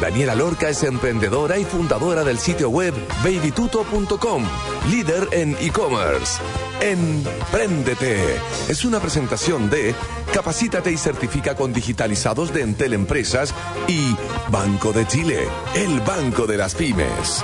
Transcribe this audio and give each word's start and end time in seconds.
Daniela 0.00 0.34
Lorca 0.34 0.68
es 0.68 0.82
emprendedora 0.82 1.58
y 1.58 1.64
fundadora 1.64 2.22
del 2.22 2.38
sitio 2.38 2.68
web 2.68 2.94
babytuto.com, 3.24 4.44
líder 4.90 5.28
en 5.32 5.56
e-commerce. 5.60 6.40
Empréndete 6.80 8.36
es 8.68 8.84
una 8.84 9.00
presentación 9.00 9.70
de 9.70 9.94
Capacítate 10.32 10.92
y 10.92 10.98
certifica 10.98 11.54
con 11.54 11.72
digitalizados 11.72 12.52
de 12.52 12.62
Entel 12.62 12.92
Empresas 12.92 13.54
y 13.88 14.14
Banco 14.50 14.92
de 14.92 15.06
Chile, 15.06 15.48
el 15.74 16.00
banco 16.00 16.46
de 16.46 16.58
las 16.58 16.74
pymes. 16.74 17.42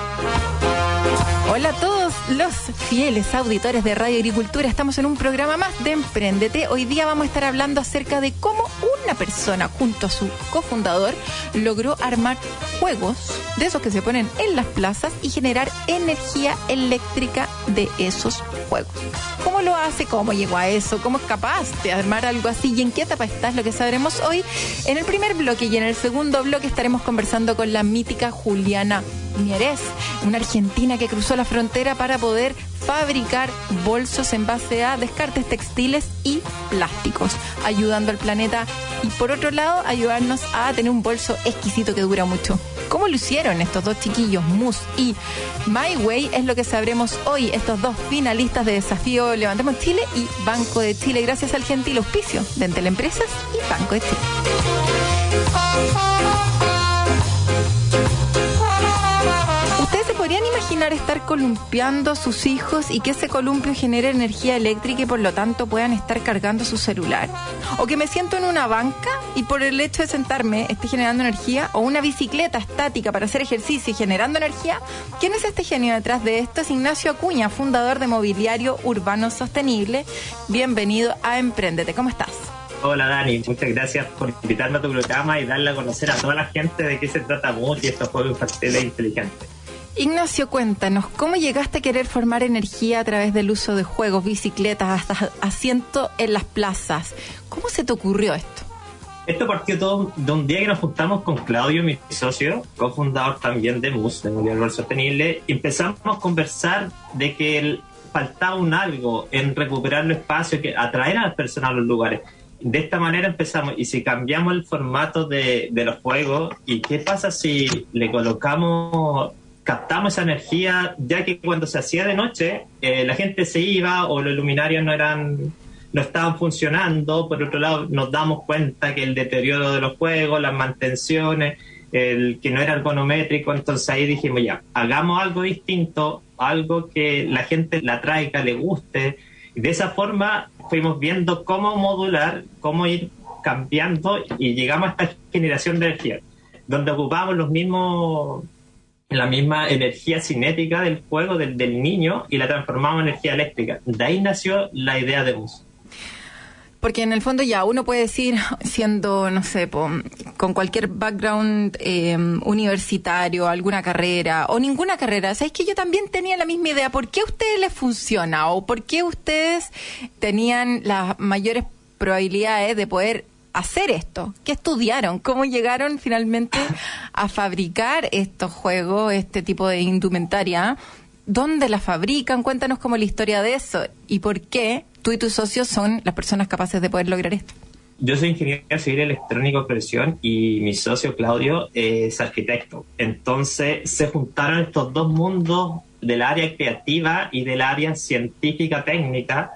Hola 1.51 1.71
a 1.71 1.81
todos 1.81 2.13
los 2.31 2.55
fieles 2.89 3.35
auditores 3.35 3.85
de 3.85 3.95
Radio 3.95 4.17
Agricultura. 4.17 4.69
Estamos 4.69 4.99
en 4.99 5.07
un 5.07 5.17
programa 5.17 5.57
más 5.57 5.85
de 5.85 5.93
Emprendete. 5.93 6.69
Hoy 6.69 6.85
día 6.85 7.07
vamos 7.07 7.25
a 7.25 7.27
estar 7.27 7.45
hablando 7.45 7.81
acerca 7.81 8.21
de 8.21 8.33
cómo 8.33 8.69
una 9.05 9.15
persona 9.15 9.69
junto 9.69 10.07
a 10.07 10.11
su 10.11 10.29
cofundador 10.51 11.15
logró 11.55 11.97
armar 12.01 12.37
juegos 12.81 13.17
de 13.57 13.67
esos 13.67 13.83
que 13.83 13.91
se 13.91 14.03
ponen 14.03 14.29
en 14.39 14.57
las 14.57 14.67
plazas 14.67 15.13
y 15.23 15.31
generar 15.31 15.71
energía 15.87 16.57
eléctrica 16.69 17.49
de 17.69 17.89
esos 17.99 18.43
juegos. 18.69 18.93
¿Cómo 19.63 19.77
lo 19.77 19.81
hace? 19.81 20.07
¿Cómo 20.07 20.33
llegó 20.33 20.57
a 20.57 20.67
eso? 20.67 21.01
¿Cómo 21.01 21.19
es 21.19 21.25
capaz 21.25 21.71
de 21.85 21.93
armar 21.93 22.27
algo 22.27 22.49
así? 22.49 22.75
¿Y 22.75 22.83
en 22.83 22.91
qué 22.91 23.03
etapa 23.03 23.27
está? 23.27 23.51
Es 23.51 23.55
lo 23.55 23.63
que 23.63 23.71
sabremos 23.71 24.19
hoy. 24.23 24.43
En 24.87 24.99
el 24.99 25.05
primer 25.05 25.35
bloque 25.35 25.67
y 25.67 25.77
en 25.77 25.85
el 25.85 25.95
segundo 25.95 26.43
bloque 26.43 26.67
estaremos 26.67 27.03
conversando 27.03 27.55
con 27.55 27.73
la 27.73 27.85
mítica 27.85 28.33
Juliana 28.33 29.05
Mieres, 29.39 29.79
una 30.27 30.39
argentina 30.39 30.99
que 30.99 31.07
cruzó 31.07 31.37
la 31.37 31.45
frontera 31.45 31.95
para 31.95 32.19
poder 32.19 32.55
fabricar 32.85 33.49
bolsos 33.85 34.33
en 34.33 34.47
base 34.47 34.85
a 34.85 34.97
descartes 34.97 35.49
textiles 35.49 36.07
y 36.25 36.41
plásticos, 36.69 37.33
ayudando 37.65 38.11
al 38.11 38.19
planeta 38.19 38.67
y 39.03 39.07
por 39.09 39.31
otro 39.31 39.51
lado 39.51 39.83
ayudarnos 39.87 40.41
a 40.55 40.73
tener 40.73 40.91
un 40.91 41.03
bolso 41.03 41.37
exquisito 41.45 41.95
que 41.95 42.03
dura 42.03 42.25
mucho. 42.25 42.59
¿Cómo 42.89 43.09
lo 43.09 43.15
hicieron 43.15 43.61
estos 43.63 43.85
dos 43.85 43.99
chiquillos, 44.01 44.45
Mus 44.45 44.79
y 44.99 45.15
My 45.67 45.97
Way? 46.05 46.31
Es 46.35 46.45
lo 46.45 46.55
que 46.55 46.65
sabremos 46.65 47.19
hoy, 47.25 47.51
estos 47.51 47.81
dos 47.81 47.97
finalistas 48.11 48.67
de 48.67 48.73
desafío 48.73 49.35
Levantemos 49.53 49.85
Chile 49.85 50.01
y 50.17 50.27
Banco 50.47 50.81
de 50.81 50.97
Chile, 50.97 51.21
gracias 51.21 51.53
al 51.53 51.63
gentil 51.63 51.99
auspicio 51.99 52.43
de 52.57 52.65
Empresas 52.65 53.27
y 53.53 53.71
Banco 53.71 53.95
de 53.95 54.01
Chile. 54.01 54.82
Podrían 60.33 60.51
imaginar 60.51 60.93
estar 60.95 61.27
columpiando 61.27 62.11
a 62.11 62.17
sus 62.17 62.47
hijos 62.47 62.91
y 62.91 63.01
que 63.01 63.11
ese 63.11 63.29
columpio 63.29 63.75
genere 63.75 64.09
energía 64.09 64.57
eléctrica 64.57 65.03
y 65.03 65.07
por 65.07 65.21
lo 65.21 65.35
tanto 65.35 65.67
puedan 65.67 65.93
estar 65.93 66.23
cargando 66.23 66.65
su 66.65 66.79
celular? 66.79 67.29
¿O 67.77 67.87
que 67.87 67.99
me 67.99 68.07
siento 68.07 68.39
en 68.39 68.45
una 68.45 68.67
banca 68.67 69.11
y 69.35 69.43
por 69.43 69.63
el 69.63 69.79
hecho 69.79 70.01
de 70.01 70.09
sentarme 70.09 70.67
esté 70.71 70.89
generando 70.89 71.23
energía? 71.23 71.69
¿O 71.75 71.81
una 71.81 72.01
bicicleta 72.01 72.57
estática 72.57 73.13
para 73.13 73.27
hacer 73.27 73.43
ejercicio 73.43 73.91
y 73.91 73.95
generando 73.95 74.39
energía? 74.39 74.81
¿Quién 75.21 75.35
es 75.35 75.45
este 75.45 75.65
genio 75.65 75.93
detrás 75.93 76.25
de 76.25 76.39
esto? 76.39 76.63
Es 76.63 76.71
Ignacio 76.71 77.11
Acuña, 77.11 77.51
fundador 77.51 77.99
de 77.99 78.07
Mobiliario 78.07 78.79
Urbano 78.85 79.31
Sostenible. 79.31 80.07
Bienvenido 80.49 81.15
a 81.23 81.41
Emprendete. 81.41 81.93
¿Cómo 81.93 82.09
estás? 82.09 82.31
Hola 82.83 83.07
Dani, 83.07 83.43
muchas 83.47 83.69
gracias 83.69 84.07
por 84.19 84.33
invitarme 84.43 84.79
a 84.79 84.81
tu 84.81 84.91
programa 84.91 85.39
y 85.39 85.45
darle 85.45 85.73
a 85.73 85.75
conocer 85.75 86.11
a 86.11 86.17
toda 86.17 86.35
la 86.35 86.47
gente 86.47 86.85
de 86.85 86.99
qué 86.99 87.07
se 87.07 87.21
trata 87.21 87.53
mucho 87.53 87.83
y 87.83 87.89
estos 87.89 88.09
juegos 88.09 88.31
infantiles 88.31 88.83
inteligentes. 88.83 89.52
Ignacio, 89.95 90.49
cuéntanos, 90.49 91.07
¿cómo 91.17 91.37
llegaste 91.37 91.79
a 91.79 91.81
querer 91.83 92.07
formar 92.07 92.43
energía 92.43 93.01
a 93.01 93.05
través 93.05 93.35
del 93.35 93.51
uso 93.51 93.77
de 93.77 93.85
juegos, 93.85 94.25
bicicletas, 94.25 95.11
hasta 95.11 95.31
asiento 95.43 96.11
en 96.17 96.33
las 96.33 96.45
plazas? 96.45 97.15
¿Cómo 97.51 97.69
se 97.69 97.85
te 97.85 97.93
ocurrió 97.93 98.33
esto? 98.33 98.63
Esto 99.27 99.47
partió 99.47 99.79
todo 99.79 100.13
de 100.17 100.33
un 100.33 100.47
día 100.47 100.61
que 100.61 100.67
nos 100.67 100.79
juntamos 100.79 101.23
con 101.23 101.37
Claudio, 101.37 101.83
mi 101.83 101.99
socio, 102.09 102.63
cofundador 102.77 103.39
también 103.39 103.83
de 103.83 103.91
MUS, 103.91 104.23
de 104.23 104.31
Movilidad 104.31 104.71
Sostenible, 104.71 105.43
y 105.47 105.53
empezamos 105.53 106.01
a 106.05 106.19
conversar 106.19 106.91
de 107.13 107.37
que 107.37 107.81
faltaba 108.13 108.57
un 108.57 108.73
algo 108.73 109.29
en 109.31 109.55
recuperar 109.55 110.07
el 110.07 110.13
espacio, 110.13 110.63
que 110.63 110.75
atraer 110.75 111.19
a 111.19 111.27
las 111.27 111.35
personas 111.35 111.71
a 111.71 111.75
los 111.75 111.85
lugares. 111.85 112.23
De 112.61 112.79
esta 112.79 112.99
manera 112.99 113.29
empezamos, 113.29 113.75
y 113.77 113.85
si 113.85 114.03
cambiamos 114.03 114.55
el 114.55 114.65
formato 114.65 115.29
de, 115.29 115.69
de 115.71 115.85
los 115.85 116.01
juegos, 116.01 116.55
¿y 116.65 116.81
qué 116.81 116.99
pasa 116.99 117.31
si 117.31 117.87
le 117.93 118.11
colocamos 118.11 119.33
captamos 119.63 120.15
esa 120.15 120.23
energía, 120.23 120.95
ya 120.99 121.25
que 121.25 121.39
cuando 121.39 121.67
se 121.67 121.79
hacía 121.79 122.07
de 122.07 122.15
noche, 122.15 122.67
eh, 122.81 123.05
la 123.05 123.15
gente 123.15 123.45
se 123.45 123.61
iba 123.61 124.07
o 124.07 124.21
los 124.21 124.35
luminarios 124.35 124.85
no 124.85 124.93
eran 124.93 125.53
no 125.93 126.01
estaban 126.01 126.39
funcionando. 126.39 127.29
Por 127.29 127.43
otro 127.43 127.61
lado, 127.61 127.87
nos 127.89 128.11
damos 128.11 128.45
cuenta 128.45 128.95
que 128.95 129.03
el 129.03 129.15
deterioro 129.15 129.73
de 129.73 129.81
los 129.81 129.97
juegos, 129.99 130.41
las 130.41 130.55
mantenciones, 130.55 131.59
el 131.93 132.41
que 132.41 132.51
no 132.51 132.61
era 132.61 132.73
ergonométrico, 132.73 133.53
entonces 133.53 133.89
ahí 133.91 134.07
dijimos 134.07 134.43
ya, 134.43 134.63
hagamos 134.73 135.21
algo 135.21 135.43
distinto, 135.43 136.23
algo 136.39 136.89
que 136.89 137.27
la 137.29 137.45
gente 137.45 137.83
la 137.83 138.01
traiga, 138.01 138.43
le 138.43 138.55
guste. 138.55 139.19
Y 139.55 139.61
de 139.61 139.71
esa 139.71 139.91
forma 139.91 140.51
fuimos 140.71 140.99
viendo 140.99 141.45
cómo 141.45 141.77
modular, 141.77 142.45
cómo 142.61 142.87
ir 142.87 143.11
cambiando 143.45 144.19
y 144.39 144.55
llegamos 144.55 144.95
a 144.97 145.05
esta 145.05 145.17
generación 145.31 145.79
de 145.79 145.87
energía, 145.87 146.21
donde 146.67 146.93
ocupamos 146.93 147.37
los 147.37 147.51
mismos 147.51 148.45
la 149.17 149.27
misma 149.27 149.69
energía 149.69 150.21
cinética 150.21 150.83
del 150.83 151.03
juego 151.09 151.37
del, 151.37 151.57
niño 151.83 152.25
y 152.29 152.39
la 152.39 152.49
transformamos 152.49 153.03
en 153.03 153.09
energía 153.09 153.35
eléctrica. 153.35 153.81
De 153.85 154.05
ahí 154.05 154.21
nació 154.21 154.69
la 154.73 154.99
idea 154.99 155.25
de 155.25 155.33
bus. 155.33 155.65
Porque 156.81 157.03
en 157.03 157.13
el 157.13 157.23
fondo 157.23 157.45
ya 157.45 157.63
uno 157.65 157.85
puede 157.85 158.01
decir, 158.01 158.35
siendo, 158.65 159.31
no 159.31 159.45
sé, 159.45 159.71
con 159.71 160.55
cualquier 160.55 160.89
background 160.89 161.77
eh, 161.79 162.17
universitario, 162.45 163.47
alguna 163.47 163.83
carrera 163.83 164.47
o 164.49 164.59
ninguna 164.59 164.97
carrera, 164.97 165.35
¿sabes 165.37 165.53
que 165.53 165.65
yo 165.65 165.77
también 165.77 166.09
tenía 166.11 166.37
la 166.37 166.45
misma 166.45 166.71
idea? 166.71 166.91
¿Por 166.91 167.09
qué 167.09 167.21
a 167.21 167.25
ustedes 167.25 167.61
les 167.61 167.73
funciona? 167.73 168.49
¿O 168.49 168.67
por 168.67 168.83
qué 168.83 169.05
ustedes 169.05 169.71
tenían 170.19 170.81
las 170.85 171.19
mayores 171.21 171.65
probabilidades 171.99 172.77
de 172.77 172.87
poder 172.89 173.25
hacer 173.53 173.91
esto? 173.91 174.35
¿Qué 174.45 174.53
estudiaron? 174.53 175.19
¿Cómo 175.19 175.45
llegaron 175.45 175.99
finalmente 175.99 176.59
a 177.13 177.29
fabricar 177.29 178.09
estos 178.13 178.53
juegos, 178.53 179.13
este 179.13 179.43
tipo 179.43 179.69
de 179.69 179.81
indumentaria? 179.81 180.77
¿Dónde 181.27 181.69
la 181.69 181.79
fabrican? 181.79 182.43
Cuéntanos 182.43 182.79
cómo 182.79 182.97
la 182.97 183.05
historia 183.05 183.43
de 183.43 183.55
eso 183.55 183.87
y 184.09 184.19
por 184.19 184.41
qué 184.41 184.85
tú 185.03 185.13
y 185.13 185.19
tus 185.19 185.33
socios 185.33 185.69
son 185.69 186.01
las 186.05 186.15
personas 186.15 186.49
capaces 186.49 186.81
de 186.81 186.91
poder 186.91 187.09
lograr 187.09 187.35
esto. 187.35 187.55
Yo 188.05 188.17
soy 188.17 188.31
ingeniero 188.31 188.79
civil 188.79 189.01
electrónico 189.01 189.65
de 189.65 190.17
y 190.23 190.59
mi 190.61 190.75
socio 190.75 191.15
Claudio 191.15 191.69
es 191.73 192.21
arquitecto. 192.21 192.85
Entonces 192.99 193.89
se 193.89 194.09
juntaron 194.09 194.59
estos 194.59 194.93
dos 194.93 195.13
mundos 195.13 195.83
del 196.01 196.23
área 196.23 196.57
creativa 196.57 197.29
y 197.31 197.45
del 197.45 197.61
área 197.61 197.95
científica 197.95 198.85
técnica, 198.85 199.53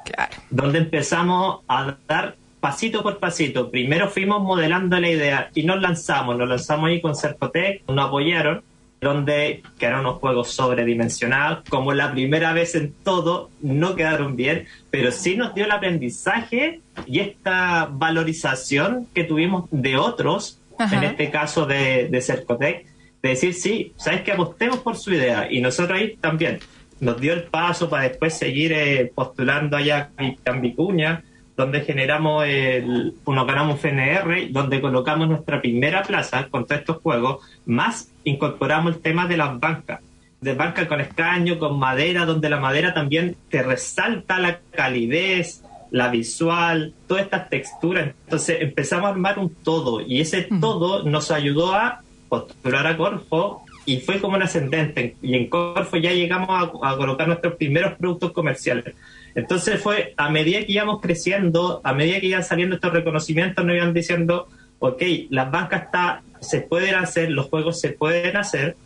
donde 0.49 0.79
empezamos 0.79 1.63
a 1.67 1.97
dar 2.07 2.37
pasito 2.67 3.01
por 3.01 3.21
pasito. 3.21 3.71
Primero 3.71 4.11
fuimos 4.11 4.43
modelando 4.43 4.99
la 4.99 5.09
idea 5.09 5.51
y 5.55 5.63
nos 5.63 5.81
lanzamos, 5.81 6.37
nos 6.37 6.49
lanzamos 6.49 6.89
ahí 6.89 7.01
con 7.01 7.15
Cercotec, 7.15 7.89
nos 7.89 8.09
apoyaron, 8.09 8.61
donde 9.01 9.63
quedaron 9.79 10.01
unos 10.01 10.17
juegos 10.17 10.51
sobredimensionados, 10.51 11.63
como 11.69 11.93
la 11.93 12.11
primera 12.11 12.53
vez 12.53 12.75
en 12.75 12.93
todo, 13.05 13.51
no 13.63 13.95
quedaron 13.95 14.35
bien, 14.35 14.67
pero 14.91 15.13
sí 15.13 15.37
nos 15.37 15.55
dio 15.55 15.67
el 15.67 15.71
aprendizaje 15.71 16.81
y 17.07 17.21
esta 17.21 17.89
valorización 17.89 19.07
que 19.15 19.23
tuvimos 19.23 19.67
de 19.71 19.97
otros, 19.97 20.61
en 20.81 21.05
este 21.05 21.31
caso 21.31 21.67
de, 21.67 22.09
de 22.09 22.21
Cercotec, 22.21 22.85
de 23.23 23.29
decir, 23.29 23.55
sí, 23.55 23.93
sabes 23.95 24.23
que 24.23 24.33
apostemos 24.33 24.79
por 24.79 24.97
su 24.97 25.15
idea, 25.15 25.47
y 25.49 25.61
nosotros 25.61 25.97
ahí 26.01 26.17
también. 26.17 26.59
Nos 26.99 27.21
dio 27.21 27.33
el 27.33 27.45
paso 27.45 27.89
para 27.89 28.09
después 28.09 28.37
seguir 28.37 28.73
eh, 28.73 29.13
postulando 29.15 29.77
allá 29.77 30.11
en 30.19 30.61
Vicuña, 30.63 31.23
donde 31.57 31.81
generamos 31.81 32.45
el, 32.47 33.15
nos 33.27 33.47
ganamos 33.47 33.81
FNR, 33.81 34.49
donde 34.51 34.81
colocamos 34.81 35.29
nuestra 35.29 35.61
primera 35.61 36.03
plaza 36.03 36.49
con 36.49 36.67
todos 36.67 36.81
estos 36.81 36.99
juegos, 36.99 37.45
más 37.65 38.13
incorporamos 38.25 38.97
el 38.97 39.01
tema 39.01 39.27
de 39.27 39.39
las 39.39 39.59
bancas, 39.59 40.01
de 40.41 40.55
bancas 40.55 40.87
con 40.87 41.01
escaño, 41.01 41.59
con 41.59 41.79
madera, 41.79 42.27
donde 42.27 42.51
la 42.51 42.61
madera 42.61 42.93
también 42.93 43.37
te 43.49 43.63
resalta 43.63 44.39
la 44.39 44.61
calidez, 44.71 45.65
la 45.91 46.09
visual, 46.09 46.93
todas 47.07 47.25
estas 47.25 47.49
texturas. 47.49 48.15
Entonces 48.25 48.59
empezamos 48.61 49.07
a 49.07 49.11
armar 49.11 49.39
un 49.39 49.55
todo 49.55 50.03
y 50.03 50.21
ese 50.21 50.49
todo 50.61 51.05
nos 51.05 51.31
ayudó 51.31 51.75
a 51.75 52.03
postular 52.29 52.87
a 52.87 52.97
Corfo 52.99 53.63
y 53.87 54.01
fue 54.01 54.21
como 54.21 54.37
un 54.37 54.43
ascendente. 54.43 55.17
Y 55.23 55.37
en 55.37 55.49
Corfo 55.49 55.97
ya 55.97 56.13
llegamos 56.13 56.51
a 56.83 56.97
colocar 56.97 57.27
nuestros 57.29 57.55
primeros 57.55 57.95
productos 57.95 58.33
comerciales. 58.33 58.95
Entonces 59.37 59.81
fue 59.81 60.15
a 60.17 60.31
medida 60.31 60.61
que 60.65 60.73
íbamos 60.73 61.01
creciendo, 61.03 61.83
a 61.85 61.93
medida 61.93 62.21
que 62.21 62.27
iban 62.27 62.43
saliendo 62.43 62.77
estos 62.77 62.93
reconocimientos, 62.93 63.65
nos 63.65 63.77
iban 63.77 63.93
diciendo, 63.93 64.49
ok, 64.79 65.03
las 65.29 65.51
bancas 65.51 65.85
está, 65.85 66.23
se 66.41 66.63
pueden 66.63 66.95
hacer, 66.95 67.31
los 67.31 67.47
juegos 67.47 67.79
se 67.79 67.91
pueden 67.91 68.35
hacer, 68.39 68.77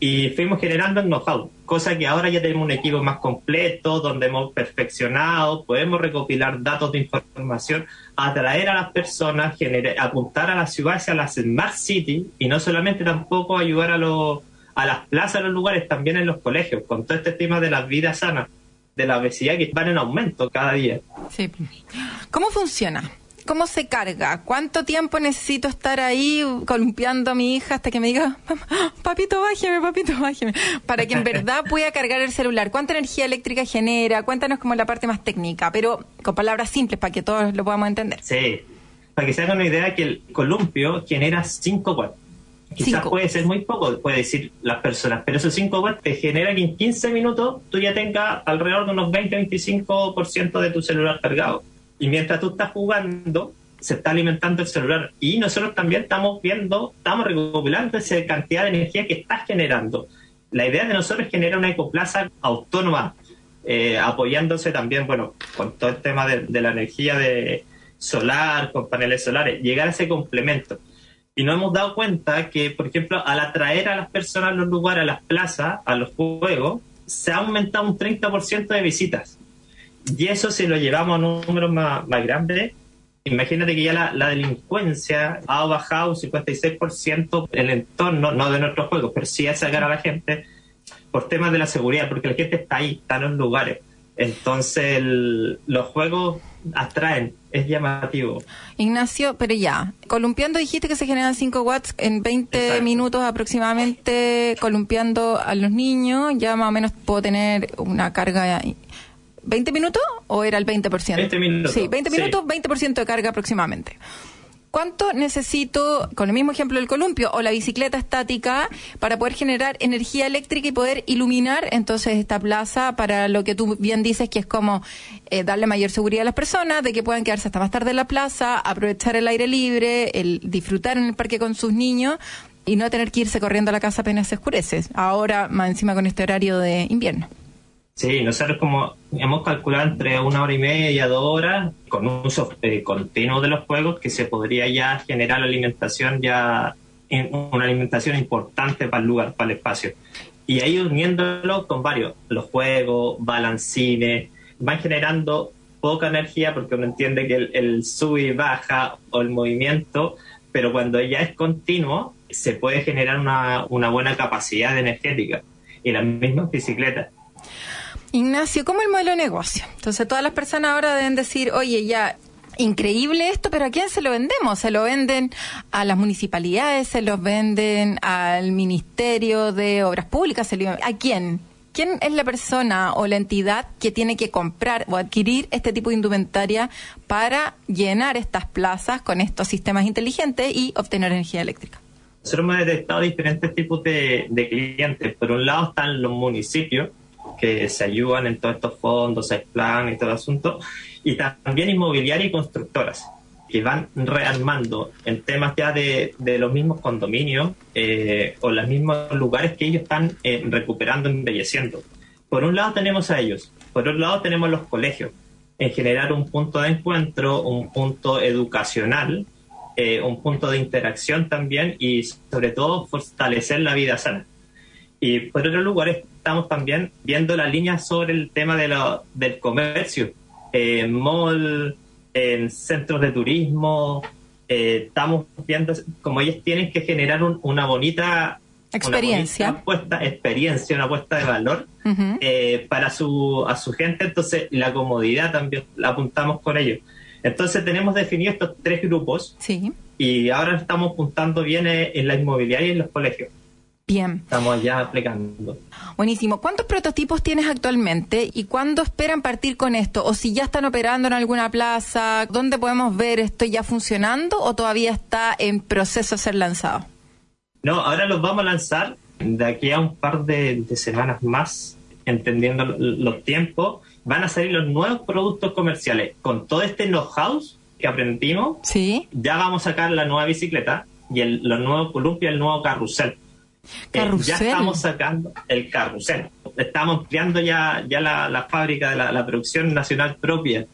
y 0.00 0.30
fuimos 0.30 0.60
generando 0.60 1.00
el 1.00 1.08
know-how, 1.08 1.50
cosa 1.66 1.98
que 1.98 2.06
ahora 2.06 2.30
ya 2.30 2.40
tenemos 2.40 2.64
un 2.64 2.70
equipo 2.70 3.02
más 3.02 3.18
completo, 3.18 4.00
donde 4.00 4.28
hemos 4.28 4.52
perfeccionado, 4.52 5.64
podemos 5.64 6.00
recopilar 6.00 6.62
datos 6.62 6.92
de 6.92 7.00
información, 7.00 7.84
atraer 8.16 8.70
a 8.70 8.74
las 8.74 8.92
personas, 8.92 9.56
apuntar 9.98 10.50
a 10.50 10.54
las 10.54 10.72
ciudades, 10.72 11.08
a 11.10 11.14
las 11.14 11.34
Smart 11.34 11.74
City, 11.74 12.30
y 12.38 12.48
no 12.48 12.60
solamente 12.60 13.04
tampoco 13.04 13.58
ayudar 13.58 13.90
a, 13.90 13.98
los, 13.98 14.38
a 14.74 14.86
las 14.86 15.06
plazas, 15.08 15.36
a 15.36 15.40
los 15.40 15.52
lugares, 15.52 15.86
también 15.86 16.16
en 16.16 16.24
los 16.24 16.38
colegios, 16.38 16.84
con 16.86 17.04
todo 17.04 17.18
este 17.18 17.32
tema 17.32 17.60
de 17.60 17.70
la 17.70 17.82
vida 17.82 18.14
sana, 18.14 18.48
de 18.98 19.06
la 19.06 19.18
obesidad 19.18 19.56
que 19.56 19.70
van 19.72 19.88
en 19.88 19.96
aumento 19.96 20.50
cada 20.50 20.72
día. 20.72 21.00
Sí. 21.30 21.48
¿Cómo 22.32 22.48
funciona? 22.50 23.08
¿Cómo 23.46 23.68
se 23.68 23.86
carga? 23.86 24.42
¿Cuánto 24.42 24.84
tiempo 24.84 25.20
necesito 25.20 25.68
estar 25.68 26.00
ahí 26.00 26.44
columpiando 26.66 27.30
a 27.30 27.34
mi 27.34 27.56
hija 27.56 27.76
hasta 27.76 27.92
que 27.92 28.00
me 28.00 28.08
diga, 28.08 28.36
papito, 29.02 29.40
bájeme, 29.40 29.80
papito, 29.80 30.12
bájeme? 30.20 30.52
Para 30.84 31.06
que 31.06 31.14
en 31.14 31.22
verdad 31.22 31.64
pueda 31.70 31.92
cargar 31.92 32.20
el 32.20 32.32
celular. 32.32 32.72
¿Cuánta 32.72 32.92
energía 32.92 33.24
eléctrica 33.24 33.64
genera? 33.64 34.24
Cuéntanos 34.24 34.58
como 34.58 34.74
la 34.74 34.84
parte 34.84 35.06
más 35.06 35.22
técnica, 35.22 35.70
pero 35.70 36.04
con 36.24 36.34
palabras 36.34 36.68
simples 36.68 36.98
para 36.98 37.12
que 37.12 37.22
todos 37.22 37.54
lo 37.54 37.64
podamos 37.64 37.86
entender. 37.86 38.18
Sí, 38.20 38.62
para 39.14 39.26
que 39.26 39.32
se 39.32 39.42
hagan 39.42 39.58
una 39.58 39.66
idea 39.66 39.94
que 39.94 40.02
el 40.02 40.22
columpio 40.32 41.04
genera 41.06 41.44
5 41.44 41.92
watts. 41.92 42.27
Quizás 42.84 43.06
puede 43.06 43.28
ser 43.28 43.44
muy 43.44 43.60
poco, 43.60 43.98
puede 44.00 44.18
decir 44.18 44.52
las 44.62 44.78
personas, 44.78 45.22
pero 45.26 45.38
esos 45.38 45.54
5 45.54 45.80
watts 45.80 46.02
te 46.02 46.14
generan 46.14 46.54
que 46.56 46.62
en 46.62 46.76
15 46.76 47.10
minutos 47.10 47.62
tú 47.70 47.78
ya 47.78 47.92
tengas 47.92 48.42
alrededor 48.46 48.86
de 48.86 48.92
unos 48.92 49.10
20-25% 49.10 50.60
de 50.60 50.70
tu 50.70 50.82
celular 50.82 51.20
cargado. 51.20 51.62
Y 51.98 52.08
mientras 52.08 52.40
tú 52.40 52.50
estás 52.50 52.70
jugando, 52.70 53.52
se 53.80 53.94
está 53.94 54.10
alimentando 54.10 54.62
el 54.62 54.68
celular. 54.68 55.12
Y 55.20 55.38
nosotros 55.38 55.74
también 55.74 56.02
estamos 56.02 56.42
viendo, 56.42 56.92
estamos 56.96 57.26
recopilando 57.26 57.98
esa 57.98 58.24
cantidad 58.26 58.62
de 58.62 58.68
energía 58.68 59.06
que 59.06 59.14
estás 59.14 59.46
generando. 59.46 60.08
La 60.50 60.66
idea 60.66 60.86
de 60.86 60.94
nosotros 60.94 61.26
es 61.26 61.30
generar 61.30 61.58
una 61.58 61.70
ecoplaza 61.70 62.30
autónoma, 62.40 63.14
eh, 63.64 63.98
apoyándose 63.98 64.72
también, 64.72 65.06
bueno, 65.06 65.34
con 65.56 65.72
todo 65.72 65.90
el 65.90 65.96
tema 65.96 66.26
de, 66.26 66.60
la 66.60 66.70
energía 66.70 67.16
de 67.18 67.64
solar, 67.98 68.72
con 68.72 68.88
paneles 68.88 69.24
solares, 69.24 69.60
llegar 69.62 69.88
a 69.88 69.90
ese 69.90 70.08
complemento. 70.08 70.78
Y 71.38 71.44
nos 71.44 71.54
hemos 71.54 71.72
dado 71.72 71.94
cuenta 71.94 72.50
que, 72.50 72.70
por 72.70 72.88
ejemplo, 72.88 73.24
al 73.24 73.38
atraer 73.38 73.88
a 73.88 73.94
las 73.94 74.10
personas 74.10 74.50
a 74.50 74.54
los 74.54 74.66
lugares, 74.66 75.02
a 75.02 75.06
las 75.06 75.22
plazas, 75.22 75.78
a 75.84 75.94
los 75.94 76.12
juegos, 76.16 76.80
se 77.06 77.30
ha 77.30 77.36
aumentado 77.36 77.86
un 77.86 77.96
30% 77.96 78.66
de 78.66 78.82
visitas. 78.82 79.38
Y 80.16 80.26
eso 80.26 80.50
si 80.50 80.66
lo 80.66 80.76
llevamos 80.76 81.14
a 81.14 81.18
números 81.18 81.70
más, 81.70 82.08
más 82.08 82.24
grandes, 82.24 82.72
imagínate 83.22 83.76
que 83.76 83.84
ya 83.84 84.10
la, 84.12 84.28
delincuencia 84.30 85.38
ha 85.46 85.64
bajado 85.66 86.10
un 86.10 86.16
56% 86.16 87.48
en 87.52 87.60
el 87.60 87.70
entorno, 87.70 88.32
no 88.32 88.50
de 88.50 88.58
nuestros 88.58 88.88
juegos, 88.88 89.12
pero 89.14 89.24
sí 89.24 89.46
a 89.46 89.54
sacar 89.54 89.84
a 89.84 89.88
la 89.88 89.98
gente 89.98 90.44
por 91.12 91.28
temas 91.28 91.52
de 91.52 91.58
la 91.58 91.68
seguridad, 91.68 92.08
porque 92.08 92.26
la 92.26 92.34
gente 92.34 92.56
está 92.56 92.78
ahí, 92.78 92.98
está 93.00 93.14
en 93.14 93.22
los 93.22 93.32
lugares. 93.34 93.78
Entonces 94.16 95.00
los 95.00 95.86
juegos 95.86 96.42
atraen, 96.74 97.36
es 97.50 97.66
llamativo. 97.66 98.42
Ignacio, 98.76 99.36
pero 99.36 99.54
ya, 99.54 99.92
columpiando 100.06 100.58
dijiste 100.58 100.88
que 100.88 100.96
se 100.96 101.06
generan 101.06 101.34
5 101.34 101.62
watts 101.62 101.94
en 101.98 102.22
20 102.22 102.82
minutos 102.82 103.22
aproximadamente, 103.22 104.56
columpiando 104.60 105.40
a 105.40 105.54
los 105.54 105.70
niños, 105.70 106.34
ya 106.36 106.56
más 106.56 106.68
o 106.68 106.72
menos 106.72 106.92
puedo 107.04 107.22
tener 107.22 107.72
una 107.78 108.12
carga 108.12 108.62
¿20 109.46 109.72
minutos 109.72 110.02
o 110.26 110.44
era 110.44 110.58
el 110.58 110.66
20%? 110.66 111.16
20 111.16 111.38
minutos. 111.38 111.72
Sí, 111.72 111.88
20 111.88 112.10
minutos, 112.10 112.44
20% 112.44 112.94
de 112.94 113.06
carga 113.06 113.30
aproximadamente. 113.30 113.96
¿Cuánto 114.70 115.14
necesito, 115.14 116.10
con 116.14 116.28
el 116.28 116.34
mismo 116.34 116.52
ejemplo 116.52 116.78
del 116.78 116.88
columpio 116.88 117.30
o 117.32 117.40
la 117.40 117.50
bicicleta 117.50 117.96
estática, 117.96 118.68
para 118.98 119.18
poder 119.18 119.32
generar 119.32 119.76
energía 119.80 120.26
eléctrica 120.26 120.68
y 120.68 120.72
poder 120.72 121.04
iluminar 121.06 121.68
entonces 121.72 122.18
esta 122.18 122.38
plaza 122.38 122.94
para 122.94 123.28
lo 123.28 123.44
que 123.44 123.54
tú 123.54 123.76
bien 123.78 124.02
dices, 124.02 124.28
que 124.28 124.40
es 124.40 124.46
como 124.46 124.82
eh, 125.30 125.42
darle 125.42 125.66
mayor 125.66 125.90
seguridad 125.90 126.22
a 126.22 126.24
las 126.26 126.34
personas, 126.34 126.82
de 126.82 126.92
que 126.92 127.02
puedan 127.02 127.24
quedarse 127.24 127.48
hasta 127.48 127.58
más 127.58 127.70
tarde 127.70 127.90
en 127.90 127.96
la 127.96 128.06
plaza, 128.06 128.58
aprovechar 128.58 129.16
el 129.16 129.26
aire 129.28 129.46
libre, 129.46 130.10
el 130.10 130.40
disfrutar 130.44 130.98
en 130.98 131.04
el 131.04 131.14
parque 131.14 131.38
con 131.38 131.54
sus 131.54 131.72
niños 131.72 132.18
y 132.66 132.76
no 132.76 132.90
tener 132.90 133.10
que 133.10 133.20
irse 133.20 133.40
corriendo 133.40 133.70
a 133.70 133.72
la 133.72 133.80
casa 133.80 134.02
apenas 134.02 134.28
se 134.28 134.34
oscurece? 134.34 134.84
Ahora, 134.92 135.48
más 135.48 135.70
encima 135.70 135.94
con 135.94 136.06
este 136.06 136.24
horario 136.24 136.58
de 136.58 136.86
invierno. 136.90 137.28
Sí, 137.98 138.22
nosotros 138.22 138.58
como 138.58 138.94
hemos 139.10 139.42
calculado 139.42 139.88
entre 139.88 140.20
una 140.20 140.44
hora 140.44 140.52
y 140.52 140.58
media, 140.58 141.08
dos 141.08 141.20
horas, 141.20 141.72
con 141.88 142.06
un 142.06 142.24
uso 142.24 142.48
eh, 142.62 142.84
continuo 142.84 143.40
de 143.40 143.48
los 143.48 143.64
juegos, 143.64 143.98
que 143.98 144.08
se 144.08 144.24
podría 144.24 144.68
ya 144.68 145.00
generar 145.00 145.42
alimentación 145.42 146.22
ya, 146.22 146.76
una 147.10 147.64
alimentación 147.64 148.16
importante 148.16 148.86
para 148.86 149.00
el 149.00 149.08
lugar, 149.08 149.34
para 149.34 149.50
el 149.50 149.56
espacio. 149.56 149.94
Y 150.46 150.60
ahí 150.60 150.78
uniéndolo 150.78 151.66
con 151.66 151.82
varios, 151.82 152.14
los 152.28 152.44
juegos, 152.44 153.16
balancines, 153.18 154.28
van 154.60 154.78
generando 154.78 155.50
poca 155.80 156.06
energía 156.06 156.54
porque 156.54 156.76
uno 156.76 156.84
entiende 156.84 157.26
que 157.26 157.34
el, 157.34 157.50
el 157.52 157.84
sube 157.84 158.22
y 158.22 158.30
baja 158.30 158.98
o 159.10 159.22
el 159.22 159.30
movimiento, 159.30 160.14
pero 160.52 160.70
cuando 160.70 161.00
ya 161.00 161.18
es 161.18 161.34
continuo, 161.34 162.14
se 162.30 162.52
puede 162.52 162.82
generar 162.82 163.18
una, 163.18 163.66
una 163.68 163.90
buena 163.90 164.16
capacidad 164.16 164.78
energética. 164.78 165.42
Y 165.82 165.90
las 165.90 166.04
mismas 166.04 166.48
bicicletas 166.52 167.08
Ignacio, 168.12 168.64
¿cómo 168.64 168.80
el 168.80 168.88
modelo 168.88 169.10
de 169.10 169.16
negocio? 169.16 169.64
Entonces 169.76 170.08
todas 170.08 170.24
las 170.24 170.32
personas 170.32 170.72
ahora 170.72 170.94
deben 170.94 171.14
decir, 171.14 171.52
oye, 171.52 171.84
ya, 171.84 172.16
increíble 172.56 173.28
esto, 173.28 173.50
pero 173.50 173.66
¿a 173.66 173.70
quién 173.70 173.90
se 173.90 174.00
lo 174.00 174.10
vendemos? 174.10 174.58
¿Se 174.58 174.70
lo 174.70 174.82
venden 174.84 175.30
a 175.70 175.84
las 175.84 175.96
municipalidades? 175.96 176.88
¿Se 176.88 177.02
los 177.02 177.22
venden 177.22 177.98
al 178.02 178.52
Ministerio 178.52 179.52
de 179.52 179.84
Obras 179.84 180.06
Públicas? 180.06 180.50
¿A 180.82 180.96
quién? 180.96 181.40
¿Quién 181.72 181.98
es 182.00 182.12
la 182.12 182.24
persona 182.24 182.94
o 182.94 183.06
la 183.06 183.16
entidad 183.16 183.66
que 183.78 183.92
tiene 183.92 184.16
que 184.16 184.30
comprar 184.30 184.86
o 184.88 184.96
adquirir 184.96 185.46
este 185.50 185.72
tipo 185.72 185.90
de 185.90 185.96
indumentaria 185.96 186.70
para 187.06 187.56
llenar 187.68 188.16
estas 188.16 188.46
plazas 188.46 189.02
con 189.02 189.20
estos 189.20 189.48
sistemas 189.48 189.86
inteligentes 189.86 190.50
y 190.56 190.72
obtener 190.76 191.12
energía 191.12 191.42
eléctrica? 191.42 191.80
Nosotros 192.24 192.44
hemos 192.44 192.58
detectado 192.66 193.00
diferentes 193.00 193.54
tipos 193.54 193.82
de 193.84 194.48
clientes. 194.50 195.14
Por 195.16 195.30
un 195.30 195.46
lado 195.46 195.68
están 195.68 196.02
los 196.02 196.10
municipios, 196.10 196.88
que 197.38 197.68
se 197.68 197.84
ayudan 197.84 198.26
en 198.26 198.38
todos 198.38 198.56
estos 198.56 198.78
fondos, 198.78 199.30
el 199.30 199.42
plan 199.42 199.88
y 199.88 199.96
todo 199.96 200.10
el 200.10 200.16
asunto, 200.16 200.58
y 201.04 201.16
también 201.16 201.70
inmobiliarias 201.70 202.28
y 202.28 202.32
constructoras 202.32 203.06
que 203.48 203.62
van 203.62 203.88
rearmando 203.94 204.92
en 205.04 205.22
temas 205.22 205.54
ya 205.56 205.72
de, 205.72 206.14
de 206.18 206.38
los 206.38 206.52
mismos 206.52 206.80
condominios 206.80 207.52
eh, 207.74 208.36
o 208.40 208.50
los 208.50 208.68
mismos 208.68 209.10
lugares 209.12 209.56
que 209.56 209.66
ellos 209.66 209.82
están 209.82 210.12
eh, 210.22 210.44
recuperando, 210.46 211.08
embelleciendo. 211.08 211.82
Por 212.28 212.44
un 212.44 212.54
lado 212.54 212.74
tenemos 212.74 213.10
a 213.10 213.20
ellos, 213.20 213.50
por 213.72 213.88
otro 213.88 213.98
lado 213.98 214.20
tenemos 214.20 214.50
los 214.50 214.66
colegios, 214.66 215.12
en 215.58 215.70
generar 215.72 216.12
un 216.12 216.30
punto 216.30 216.60
de 216.60 216.68
encuentro, 216.68 217.42
un 217.42 217.72
punto 217.72 218.20
educacional, 218.20 219.26
eh, 219.76 220.00
un 220.00 220.22
punto 220.22 220.50
de 220.50 220.58
interacción 220.58 221.28
también 221.28 221.76
y 221.78 222.02
sobre 222.02 222.50
todo 222.50 222.86
fortalecer 222.86 223.60
la 223.60 223.74
vida 223.74 223.96
sana. 223.96 224.26
Y 225.00 225.20
por 225.30 225.46
otro 225.46 225.62
lugar 225.62 226.02
estamos 226.28 226.46
también 226.46 226.92
viendo 227.04 227.34
la 227.38 227.46
línea 227.46 227.78
sobre 227.78 228.12
el 228.12 228.28
tema 228.28 228.54
de 228.54 228.68
del 229.14 229.40
comercio, 229.40 230.12
en 230.52 230.92
mall, 230.92 231.74
en 232.12 232.50
centros 232.50 233.00
de 233.00 233.12
turismo. 233.12 234.02
Eh, 234.46 234.84
estamos 234.88 235.24
viendo 235.46 235.72
como 236.02 236.20
ellos 236.20 236.42
tienen 236.44 236.70
que 236.70 236.82
generar 236.82 237.22
una 237.22 237.64
bonita 237.64 238.40
experiencia, 238.70 239.52
una 239.52 239.64
puesta, 239.64 240.04
experiencia, 240.04 240.76
una 240.76 240.86
puesta 240.86 241.16
de 241.16 241.24
valor 241.24 241.66
eh, 242.20 242.66
para 242.68 242.90
su 242.90 243.46
a 243.48 243.56
su 243.56 243.72
gente. 243.72 244.04
Entonces 244.04 244.48
la 244.50 244.74
comodidad 244.74 245.32
también 245.32 245.64
la 245.76 245.88
apuntamos 245.88 246.42
con 246.42 246.58
ellos. 246.58 246.80
Entonces 247.22 247.64
tenemos 247.64 247.94
definido 247.94 248.32
estos 248.32 248.54
tres 248.62 248.82
grupos 248.82 249.34
sí. 249.38 249.72
y 249.96 250.28
ahora 250.28 250.58
estamos 250.58 250.92
apuntando 250.92 251.42
bien 251.42 251.66
en 251.66 252.06
la 252.06 252.16
inmobiliaria 252.16 252.68
y 252.68 252.72
en 252.72 252.78
los 252.80 252.90
colegios. 252.90 253.30
Bien. 253.88 254.20
Estamos 254.24 254.62
ya 254.62 254.80
aplicando. 254.80 255.56
Buenísimo. 255.96 256.42
¿Cuántos 256.42 256.66
prototipos 256.66 257.22
tienes 257.22 257.46
actualmente 257.46 258.28
y 258.34 258.44
cuándo 258.44 258.82
esperan 258.82 259.22
partir 259.22 259.56
con 259.56 259.74
esto? 259.74 260.04
O 260.04 260.12
si 260.12 260.34
ya 260.34 260.44
están 260.44 260.66
operando 260.66 261.08
en 261.08 261.14
alguna 261.14 261.50
plaza, 261.50 262.26
¿dónde 262.30 262.58
podemos 262.58 262.94
ver 262.94 263.18
esto 263.18 263.46
ya 263.46 263.62
funcionando 263.62 264.38
o 264.42 264.54
todavía 264.54 264.92
está 264.92 265.34
en 265.38 265.60
proceso 265.60 266.16
de 266.16 266.18
ser 266.18 266.34
lanzado? 266.34 266.84
No, 267.62 267.80
ahora 267.80 268.04
los 268.04 268.20
vamos 268.20 268.42
a 268.42 268.44
lanzar 268.44 268.96
de 269.20 269.44
aquí 269.46 269.70
a 269.70 269.80
un 269.80 269.96
par 269.96 270.26
de, 270.26 270.66
semanas 270.76 271.22
más, 271.22 271.78
entendiendo 272.04 272.66
los 272.66 273.24
tiempos. 273.24 273.80
Van 274.04 274.22
a 274.22 274.28
salir 274.28 274.52
los 274.52 274.66
nuevos 274.66 275.00
productos 275.06 275.52
comerciales 275.52 276.14
con 276.20 276.46
todo 276.46 276.60
este 276.60 276.88
know-how 276.88 277.42
que 277.78 277.88
aprendimos. 277.88 278.58
Sí. 278.64 279.08
Ya 279.12 279.38
vamos 279.38 279.66
a 279.66 279.70
sacar 279.70 279.92
la 279.92 280.04
nueva 280.04 280.26
bicicleta 280.26 280.84
y 281.08 281.22
el, 281.22 281.42
los 281.42 281.58
nuevos 281.60 281.90
columpios, 281.92 282.34
el 282.34 282.38
nuevo 282.38 282.62
carrusel 282.62 283.16
eh, 283.92 284.10
ya 284.22 284.36
estamos 284.36 284.80
sacando 284.80 285.32
el 285.48 285.70
carrusel. 285.70 286.30
Estamos 286.56 287.00
ampliando 287.00 287.40
ya, 287.40 287.84
ya 287.88 288.00
la, 288.00 288.46
fábrica 288.50 288.90
de 288.90 288.96
la, 288.96 289.26
producción 289.26 289.72
nacional 289.74 290.16
propia. 290.16 290.66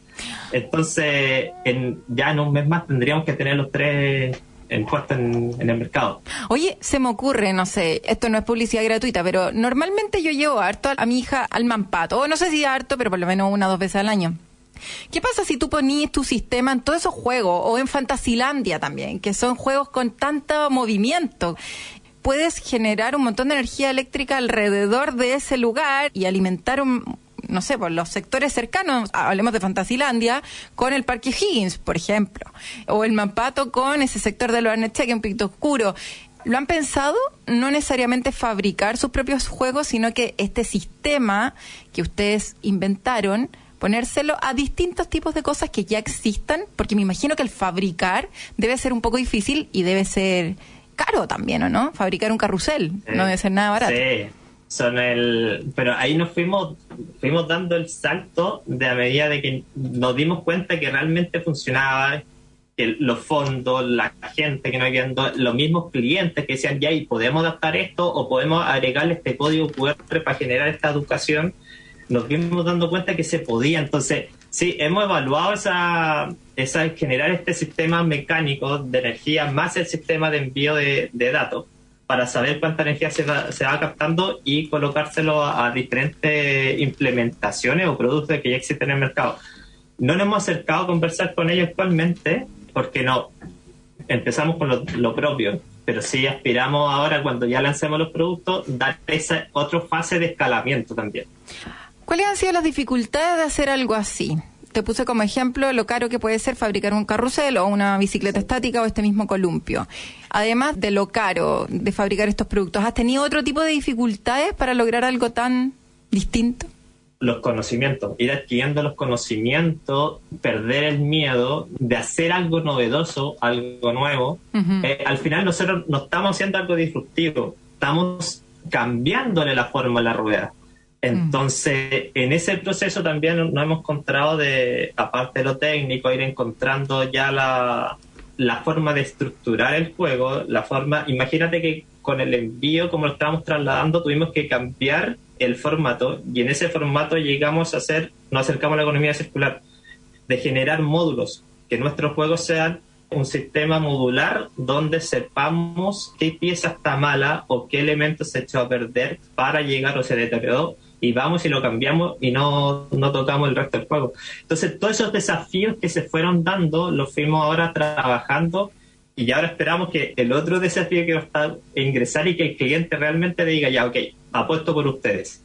Entonces, 0.51 1.51
en, 1.63 2.01
ya 2.07 2.31
en 2.31 2.39
un 2.39 2.53
mes 2.53 2.67
más 2.67 2.87
tendríamos 2.87 3.25
que 3.25 3.33
tener 3.33 3.55
los 3.55 3.71
tres 3.71 4.41
en 4.69 4.85
puesto 4.85 5.13
en, 5.13 5.55
el 5.59 5.77
mercado. 5.77 6.21
Oye, 6.49 6.77
se 6.81 6.99
me 6.99 7.09
ocurre, 7.09 7.53
no 7.53 7.65
sé, 7.65 8.01
esto 8.05 8.29
no 8.29 8.37
es 8.37 8.43
publicidad 8.43 8.83
gratuita, 8.83 9.23
pero 9.23 9.51
normalmente 9.51 10.23
yo 10.23 10.31
llevo 10.31 10.59
harto 10.59 10.89
a 10.95 11.05
mi 11.05 11.19
hija 11.19 11.45
al 11.49 11.65
Mampato, 11.65 12.19
o 12.19 12.27
no 12.27 12.37
sé 12.37 12.49
si 12.49 12.65
harto, 12.65 12.97
pero 12.97 13.09
por 13.09 13.19
lo 13.19 13.27
menos 13.27 13.51
una 13.51 13.67
o 13.67 13.69
dos 13.69 13.79
veces 13.79 13.97
al 13.97 14.09
año. 14.09 14.33
¿Qué 15.11 15.21
pasa 15.21 15.45
si 15.45 15.57
tú 15.57 15.69
ponías 15.69 16.11
tu 16.11 16.23
sistema 16.23 16.71
en 16.71 16.81
todos 16.81 16.99
esos 16.99 17.13
juegos 17.13 17.61
o 17.63 17.77
en 17.77 17.87
Fantasilandia 17.87 18.79
también, 18.79 19.19
que 19.19 19.33
son 19.33 19.55
juegos 19.55 19.89
con 19.89 20.11
tanto 20.11 20.69
movimiento? 20.69 21.57
Puedes 22.25 22.57
generar 22.57 23.15
un 23.15 23.23
montón 23.23 23.49
de 23.49 23.53
energía 23.53 23.91
eléctrica 23.91 24.37
alrededor 24.37 25.13
de 25.13 25.35
ese 25.35 25.57
lugar 25.57 26.09
y 26.15 26.25
alimentar 26.25 26.81
un, 26.81 27.19
no 27.47 27.61
sé, 27.61 27.77
por 27.77 27.91
los 27.91 28.09
sectores 28.09 28.51
cercanos, 28.51 29.11
hablemos 29.13 29.53
de 29.53 29.59
Fantasilandia, 29.59 30.41
con 30.73 30.93
el 30.93 31.03
Parque 31.03 31.29
Higgins, 31.29 31.77
por 31.77 31.95
ejemplo, 31.95 32.51
o 32.87 33.03
el 33.03 33.11
Mampato 33.11 33.71
con 33.71 34.01
ese 34.01 34.17
sector 34.17 34.51
de 34.51 34.63
que 35.03 35.11
es 35.11 35.13
un 35.13 35.21
poquito 35.21 35.45
oscuro. 35.45 35.93
¿Lo 36.45 36.57
han 36.57 36.65
pensado? 36.65 37.15
No 37.45 37.69
necesariamente 37.69 38.31
fabricar 38.31 38.97
sus 38.97 39.11
propios 39.11 39.47
juegos, 39.47 39.85
sino 39.85 40.11
que 40.11 40.33
este 40.39 40.63
sistema 40.63 41.53
que 41.93 42.01
ustedes 42.01 42.55
inventaron, 42.63 43.51
ponérselo 43.77 44.35
a 44.41 44.55
distintos 44.55 45.11
tipos 45.11 45.35
de 45.35 45.43
cosas 45.43 45.69
que 45.69 45.85
ya 45.85 45.99
existan, 45.99 46.61
porque 46.75 46.95
me 46.95 47.03
imagino 47.03 47.35
que 47.35 47.43
el 47.43 47.49
fabricar 47.49 48.29
debe 48.57 48.79
ser 48.79 48.93
un 48.93 49.01
poco 49.01 49.17
difícil 49.17 49.69
y 49.71 49.83
debe 49.83 50.05
ser 50.05 50.55
caro 50.95 51.27
también, 51.27 51.63
¿o 51.63 51.69
no? 51.69 51.91
Fabricar 51.93 52.31
un 52.31 52.37
carrusel 52.37 52.91
no 53.13 53.25
debe 53.25 53.37
ser 53.37 53.51
nada 53.51 53.71
barato. 53.71 53.93
Sí 53.93 54.29
son 54.67 54.97
el 54.97 55.71
pero 55.75 55.93
ahí 55.95 56.17
nos 56.17 56.31
fuimos 56.31 56.75
fuimos 57.19 57.47
dando 57.47 57.75
el 57.75 57.87
salto 57.87 58.63
de 58.65 58.87
a 58.87 58.95
medida 58.95 59.29
de 59.29 59.41
que 59.41 59.63
nos 59.75 60.15
dimos 60.15 60.43
cuenta 60.43 60.79
que 60.79 60.89
realmente 60.89 61.39
funcionaba 61.39 62.23
que 62.75 62.95
los 62.99 63.19
fondos 63.19 63.85
la 63.85 64.13
gente 64.35 64.71
que 64.71 64.77
nos 64.77 64.91
viendo 64.91 65.31
los 65.35 65.55
mismos 65.55 65.91
clientes 65.91 66.45
que 66.45 66.53
decían 66.53 66.79
ya 66.79 66.91
y 66.91 67.05
podemos 67.05 67.43
adaptar 67.43 67.75
esto 67.75 68.11
o 68.11 68.27
podemos 68.27 68.65
agregarle 68.65 69.13
este 69.13 69.37
código 69.37 69.69
QR 69.69 70.23
para 70.23 70.37
generar 70.37 70.67
esta 70.67 70.89
educación 70.89 71.53
nos 72.09 72.25
fuimos 72.25 72.65
dando 72.65 72.89
cuenta 72.89 73.15
que 73.15 73.23
se 73.23 73.39
podía 73.39 73.79
entonces 73.79 74.25
sí 74.55 74.77
hemos 74.79 75.03
evaluado 75.03 75.53
esa 75.53 76.29
esa 76.55 76.89
generar 76.89 77.31
este 77.31 77.53
sistema 77.53 78.03
mecánico 78.03 78.77
de 78.77 78.99
energía 78.99 79.51
más 79.51 79.75
el 79.75 79.87
sistema 79.87 80.31
de 80.31 80.37
envío 80.37 80.75
de 80.75 81.09
datos 81.33 81.65
para 82.07 82.27
saber 82.27 82.59
cuánta 82.59 82.83
energía 82.83 83.09
se 83.09 83.23
va, 83.23 83.51
se 83.51 83.65
va 83.65 83.79
captando 83.79 84.39
y 84.43 84.69
colocárselo 84.69 85.43
a, 85.43 85.71
diferentes 85.71 86.79
implementaciones 86.79 87.87
o 87.87 87.97
productos 87.97 88.39
que 88.41 88.51
ya 88.51 88.57
existen 88.57 88.89
en 88.89 88.95
el 88.95 89.01
mercado. 89.01 89.37
No 89.97 90.13
nos 90.13 90.23
hemos 90.23 90.43
acercado 90.43 90.83
a 90.83 90.87
conversar 90.87 91.33
con 91.33 91.49
ellos 91.49 91.69
actualmente 91.69 92.45
porque 92.73 93.01
no 93.01 93.29
empezamos 94.07 94.57
con 94.57 94.85
lo, 95.01 95.15
propio, 95.15 95.59
pero 95.83 96.01
sí 96.01 96.27
aspiramos 96.27 96.93
ahora 96.93 97.23
cuando 97.23 97.47
ya 97.47 97.61
lancemos 97.61 97.97
los 97.97 98.09
productos 98.09 98.65
dar 98.67 98.99
esa 99.07 99.47
otra 99.53 99.81
fase 99.81 100.19
de 100.19 100.27
escalamiento 100.27 100.93
también. 100.93 101.25
¿Cuáles 102.05 102.27
han 102.27 102.37
sido 102.37 102.51
las 102.51 102.63
dificultades 102.63 103.37
de 103.37 103.43
hacer 103.43 103.69
algo 103.69 103.95
así? 103.95 104.37
te 104.75 104.83
puse 104.83 105.05
como 105.05 105.23
ejemplo 105.23 105.71
lo 105.71 105.85
caro 105.85 106.09
que 106.09 106.19
puede 106.19 106.37
ser 106.37 106.57
fabricar 106.57 106.93
un 106.93 107.05
carrusel 107.05 107.55
o 107.55 107.65
una 107.65 107.97
bicicleta 107.97 108.39
estática 108.39 108.81
o 108.81 108.85
este 108.85 109.01
mismo 109.01 109.25
columpio. 109.25 109.87
Además 110.29 110.81
de 110.81 110.91
lo 110.91 111.07
caro 111.07 111.65
de 111.69 111.93
fabricar 111.93 112.27
estos 112.27 112.47
productos, 112.47 112.83
¿has 112.83 112.93
tenido 112.93 113.23
otro 113.23 113.41
tipo 113.41 113.61
de 113.61 113.71
dificultades 113.71 114.53
para 114.53 114.73
lograr 114.73 115.05
algo 115.05 115.31
tan 115.31 115.71
distinto? 116.11 116.67
Los 117.21 117.37
conocimientos, 117.37 118.15
ir 118.17 118.33
adquiriendo 118.33 118.83
los 118.83 118.95
conocimientos, 118.95 120.19
perder 120.41 120.83
el 120.83 120.99
miedo 120.99 121.69
de 121.79 121.95
hacer 121.95 122.33
algo 122.33 122.59
novedoso, 122.59 123.37
algo 123.39 123.93
nuevo. 123.93 124.39
Eh, 124.83 125.05
al 125.05 125.17
final 125.19 125.45
nosotros 125.45 125.85
no 125.87 125.99
estamos 125.99 126.31
haciendo 126.31 126.57
algo 126.57 126.75
disruptivo, 126.75 127.55
estamos 127.75 128.43
cambiándole 128.69 129.55
la 129.55 129.67
forma 129.67 130.01
a 130.01 130.03
la 130.03 130.11
rueda. 130.11 130.51
Entonces, 131.05 132.11
en 132.13 132.33
ese 132.33 132.57
proceso 132.57 133.03
también 133.03 133.37
nos 133.37 133.63
hemos 133.63 133.79
encontrado 133.79 134.37
de, 134.37 134.91
aparte 134.95 135.39
de 135.39 135.45
lo 135.45 135.57
técnico, 135.57 136.11
ir 136.11 136.21
encontrando 136.21 137.09
ya 137.11 137.31
la, 137.31 137.97
la 138.37 138.63
forma 138.63 138.93
de 138.93 139.01
estructurar 139.01 139.75
el 139.75 139.93
juego, 139.93 140.43
la 140.47 140.63
forma, 140.63 141.05
imagínate 141.07 141.61
que 141.61 141.85
con 142.01 142.21
el 142.21 142.33
envío, 142.33 142.89
como 142.89 143.05
lo 143.05 143.13
estábamos 143.13 143.43
trasladando, 143.43 144.01
tuvimos 144.01 144.31
que 144.31 144.47
cambiar 144.47 145.17
el 145.39 145.55
formato 145.55 146.21
y 146.33 146.41
en 146.41 146.49
ese 146.49 146.69
formato 146.69 147.17
llegamos 147.17 147.73
a 147.73 147.77
hacer, 147.77 148.11
nos 148.31 148.41
acercamos 148.41 148.73
a 148.73 148.77
la 148.77 148.83
economía 148.83 149.13
circular, 149.13 149.61
de 150.27 150.37
generar 150.37 150.81
módulos, 150.81 151.43
que 151.69 151.77
nuestros 151.77 152.13
juegos 152.13 152.45
sean 152.45 152.79
un 153.11 153.25
sistema 153.25 153.79
modular 153.79 154.49
donde 154.57 154.99
sepamos 154.99 156.13
qué 156.19 156.31
pieza 156.39 156.69
está 156.69 156.97
mala 156.97 157.45
o 157.47 157.67
qué 157.67 157.79
elemento 157.79 158.25
se 158.25 158.39
echó 158.39 158.59
a 158.59 158.69
perder 158.69 159.19
para 159.35 159.61
llegar 159.61 159.97
o 159.97 160.03
se 160.03 160.15
deterioró 160.15 160.75
y 161.05 161.11
vamos 161.11 161.45
y 161.45 161.49
lo 161.49 161.61
cambiamos 161.61 162.17
y 162.19 162.31
no, 162.31 162.87
no 162.91 163.11
tocamos 163.11 163.49
el 163.49 163.55
resto 163.55 163.77
del 163.77 163.87
juego. 163.87 164.13
Entonces, 164.41 164.79
todos 164.79 164.99
esos 164.99 165.13
desafíos 165.13 165.75
que 165.79 165.87
se 165.87 166.03
fueron 166.03 166.43
dando 166.43 166.89
los 166.89 167.13
fuimos 167.13 167.43
ahora 167.43 167.73
trabajando 167.73 168.71
y 169.15 169.31
ahora 169.31 169.49
esperamos 169.49 169.89
que 169.89 170.13
el 170.17 170.33
otro 170.33 170.59
desafío 170.59 171.05
que 171.05 171.13
va 171.13 171.19
a 171.19 171.23
estar 171.23 171.57
ingresar 171.75 172.27
y 172.27 172.35
que 172.35 172.47
el 172.47 172.57
cliente 172.57 172.97
realmente 172.97 173.45
diga, 173.45 173.69
ya, 173.69 173.85
ok, 173.85 173.97
apuesto 174.33 174.73
por 174.73 174.87
ustedes 174.87 175.43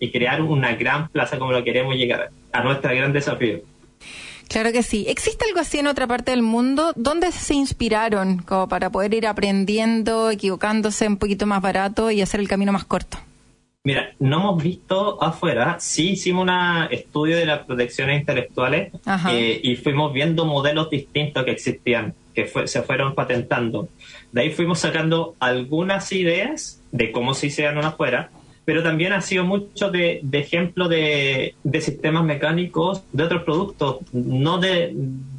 y 0.00 0.10
crear 0.10 0.40
una 0.40 0.74
gran 0.74 1.08
plaza 1.08 1.38
como 1.38 1.52
lo 1.52 1.62
queremos 1.62 1.94
llegar 1.96 2.30
a 2.52 2.62
nuestro 2.62 2.94
gran 2.94 3.12
desafío. 3.12 3.60
Claro 4.48 4.72
que 4.72 4.82
sí. 4.82 5.04
¿Existe 5.08 5.44
algo 5.46 5.60
así 5.60 5.78
en 5.78 5.86
otra 5.86 6.06
parte 6.06 6.30
del 6.30 6.42
mundo? 6.42 6.92
¿Dónde 6.96 7.30
se 7.32 7.54
inspiraron 7.54 8.38
como 8.38 8.68
para 8.68 8.90
poder 8.90 9.12
ir 9.14 9.26
aprendiendo, 9.26 10.30
equivocándose 10.30 11.06
un 11.06 11.18
poquito 11.18 11.46
más 11.46 11.60
barato 11.60 12.10
y 12.10 12.22
hacer 12.22 12.40
el 12.40 12.48
camino 12.48 12.72
más 12.72 12.84
corto? 12.84 13.18
Mira, 13.86 14.14
no 14.18 14.38
hemos 14.38 14.62
visto 14.62 15.22
afuera, 15.22 15.76
sí 15.78 16.12
hicimos 16.12 16.44
un 16.44 16.50
estudio 16.90 17.36
de 17.36 17.44
las 17.44 17.66
protecciones 17.66 18.18
intelectuales 18.18 18.94
eh, 19.30 19.60
y 19.62 19.76
fuimos 19.76 20.10
viendo 20.14 20.46
modelos 20.46 20.88
distintos 20.88 21.44
que 21.44 21.50
existían, 21.50 22.14
que 22.34 22.50
se 22.64 22.80
fueron 22.80 23.14
patentando. 23.14 23.90
De 24.32 24.40
ahí 24.40 24.50
fuimos 24.52 24.78
sacando 24.78 25.36
algunas 25.38 26.10
ideas 26.12 26.80
de 26.92 27.12
cómo 27.12 27.34
se 27.34 27.48
hicieron 27.48 27.84
afuera, 27.84 28.30
pero 28.64 28.82
también 28.82 29.12
ha 29.12 29.20
sido 29.20 29.44
mucho 29.44 29.90
de, 29.90 30.20
de 30.22 30.38
ejemplo 30.38 30.88
de, 30.88 31.54
sistemas 31.82 32.24
mecánicos 32.24 33.02
de 33.12 33.24
otros 33.24 33.42
productos, 33.42 33.98
no 34.14 34.56
de, 34.56 34.96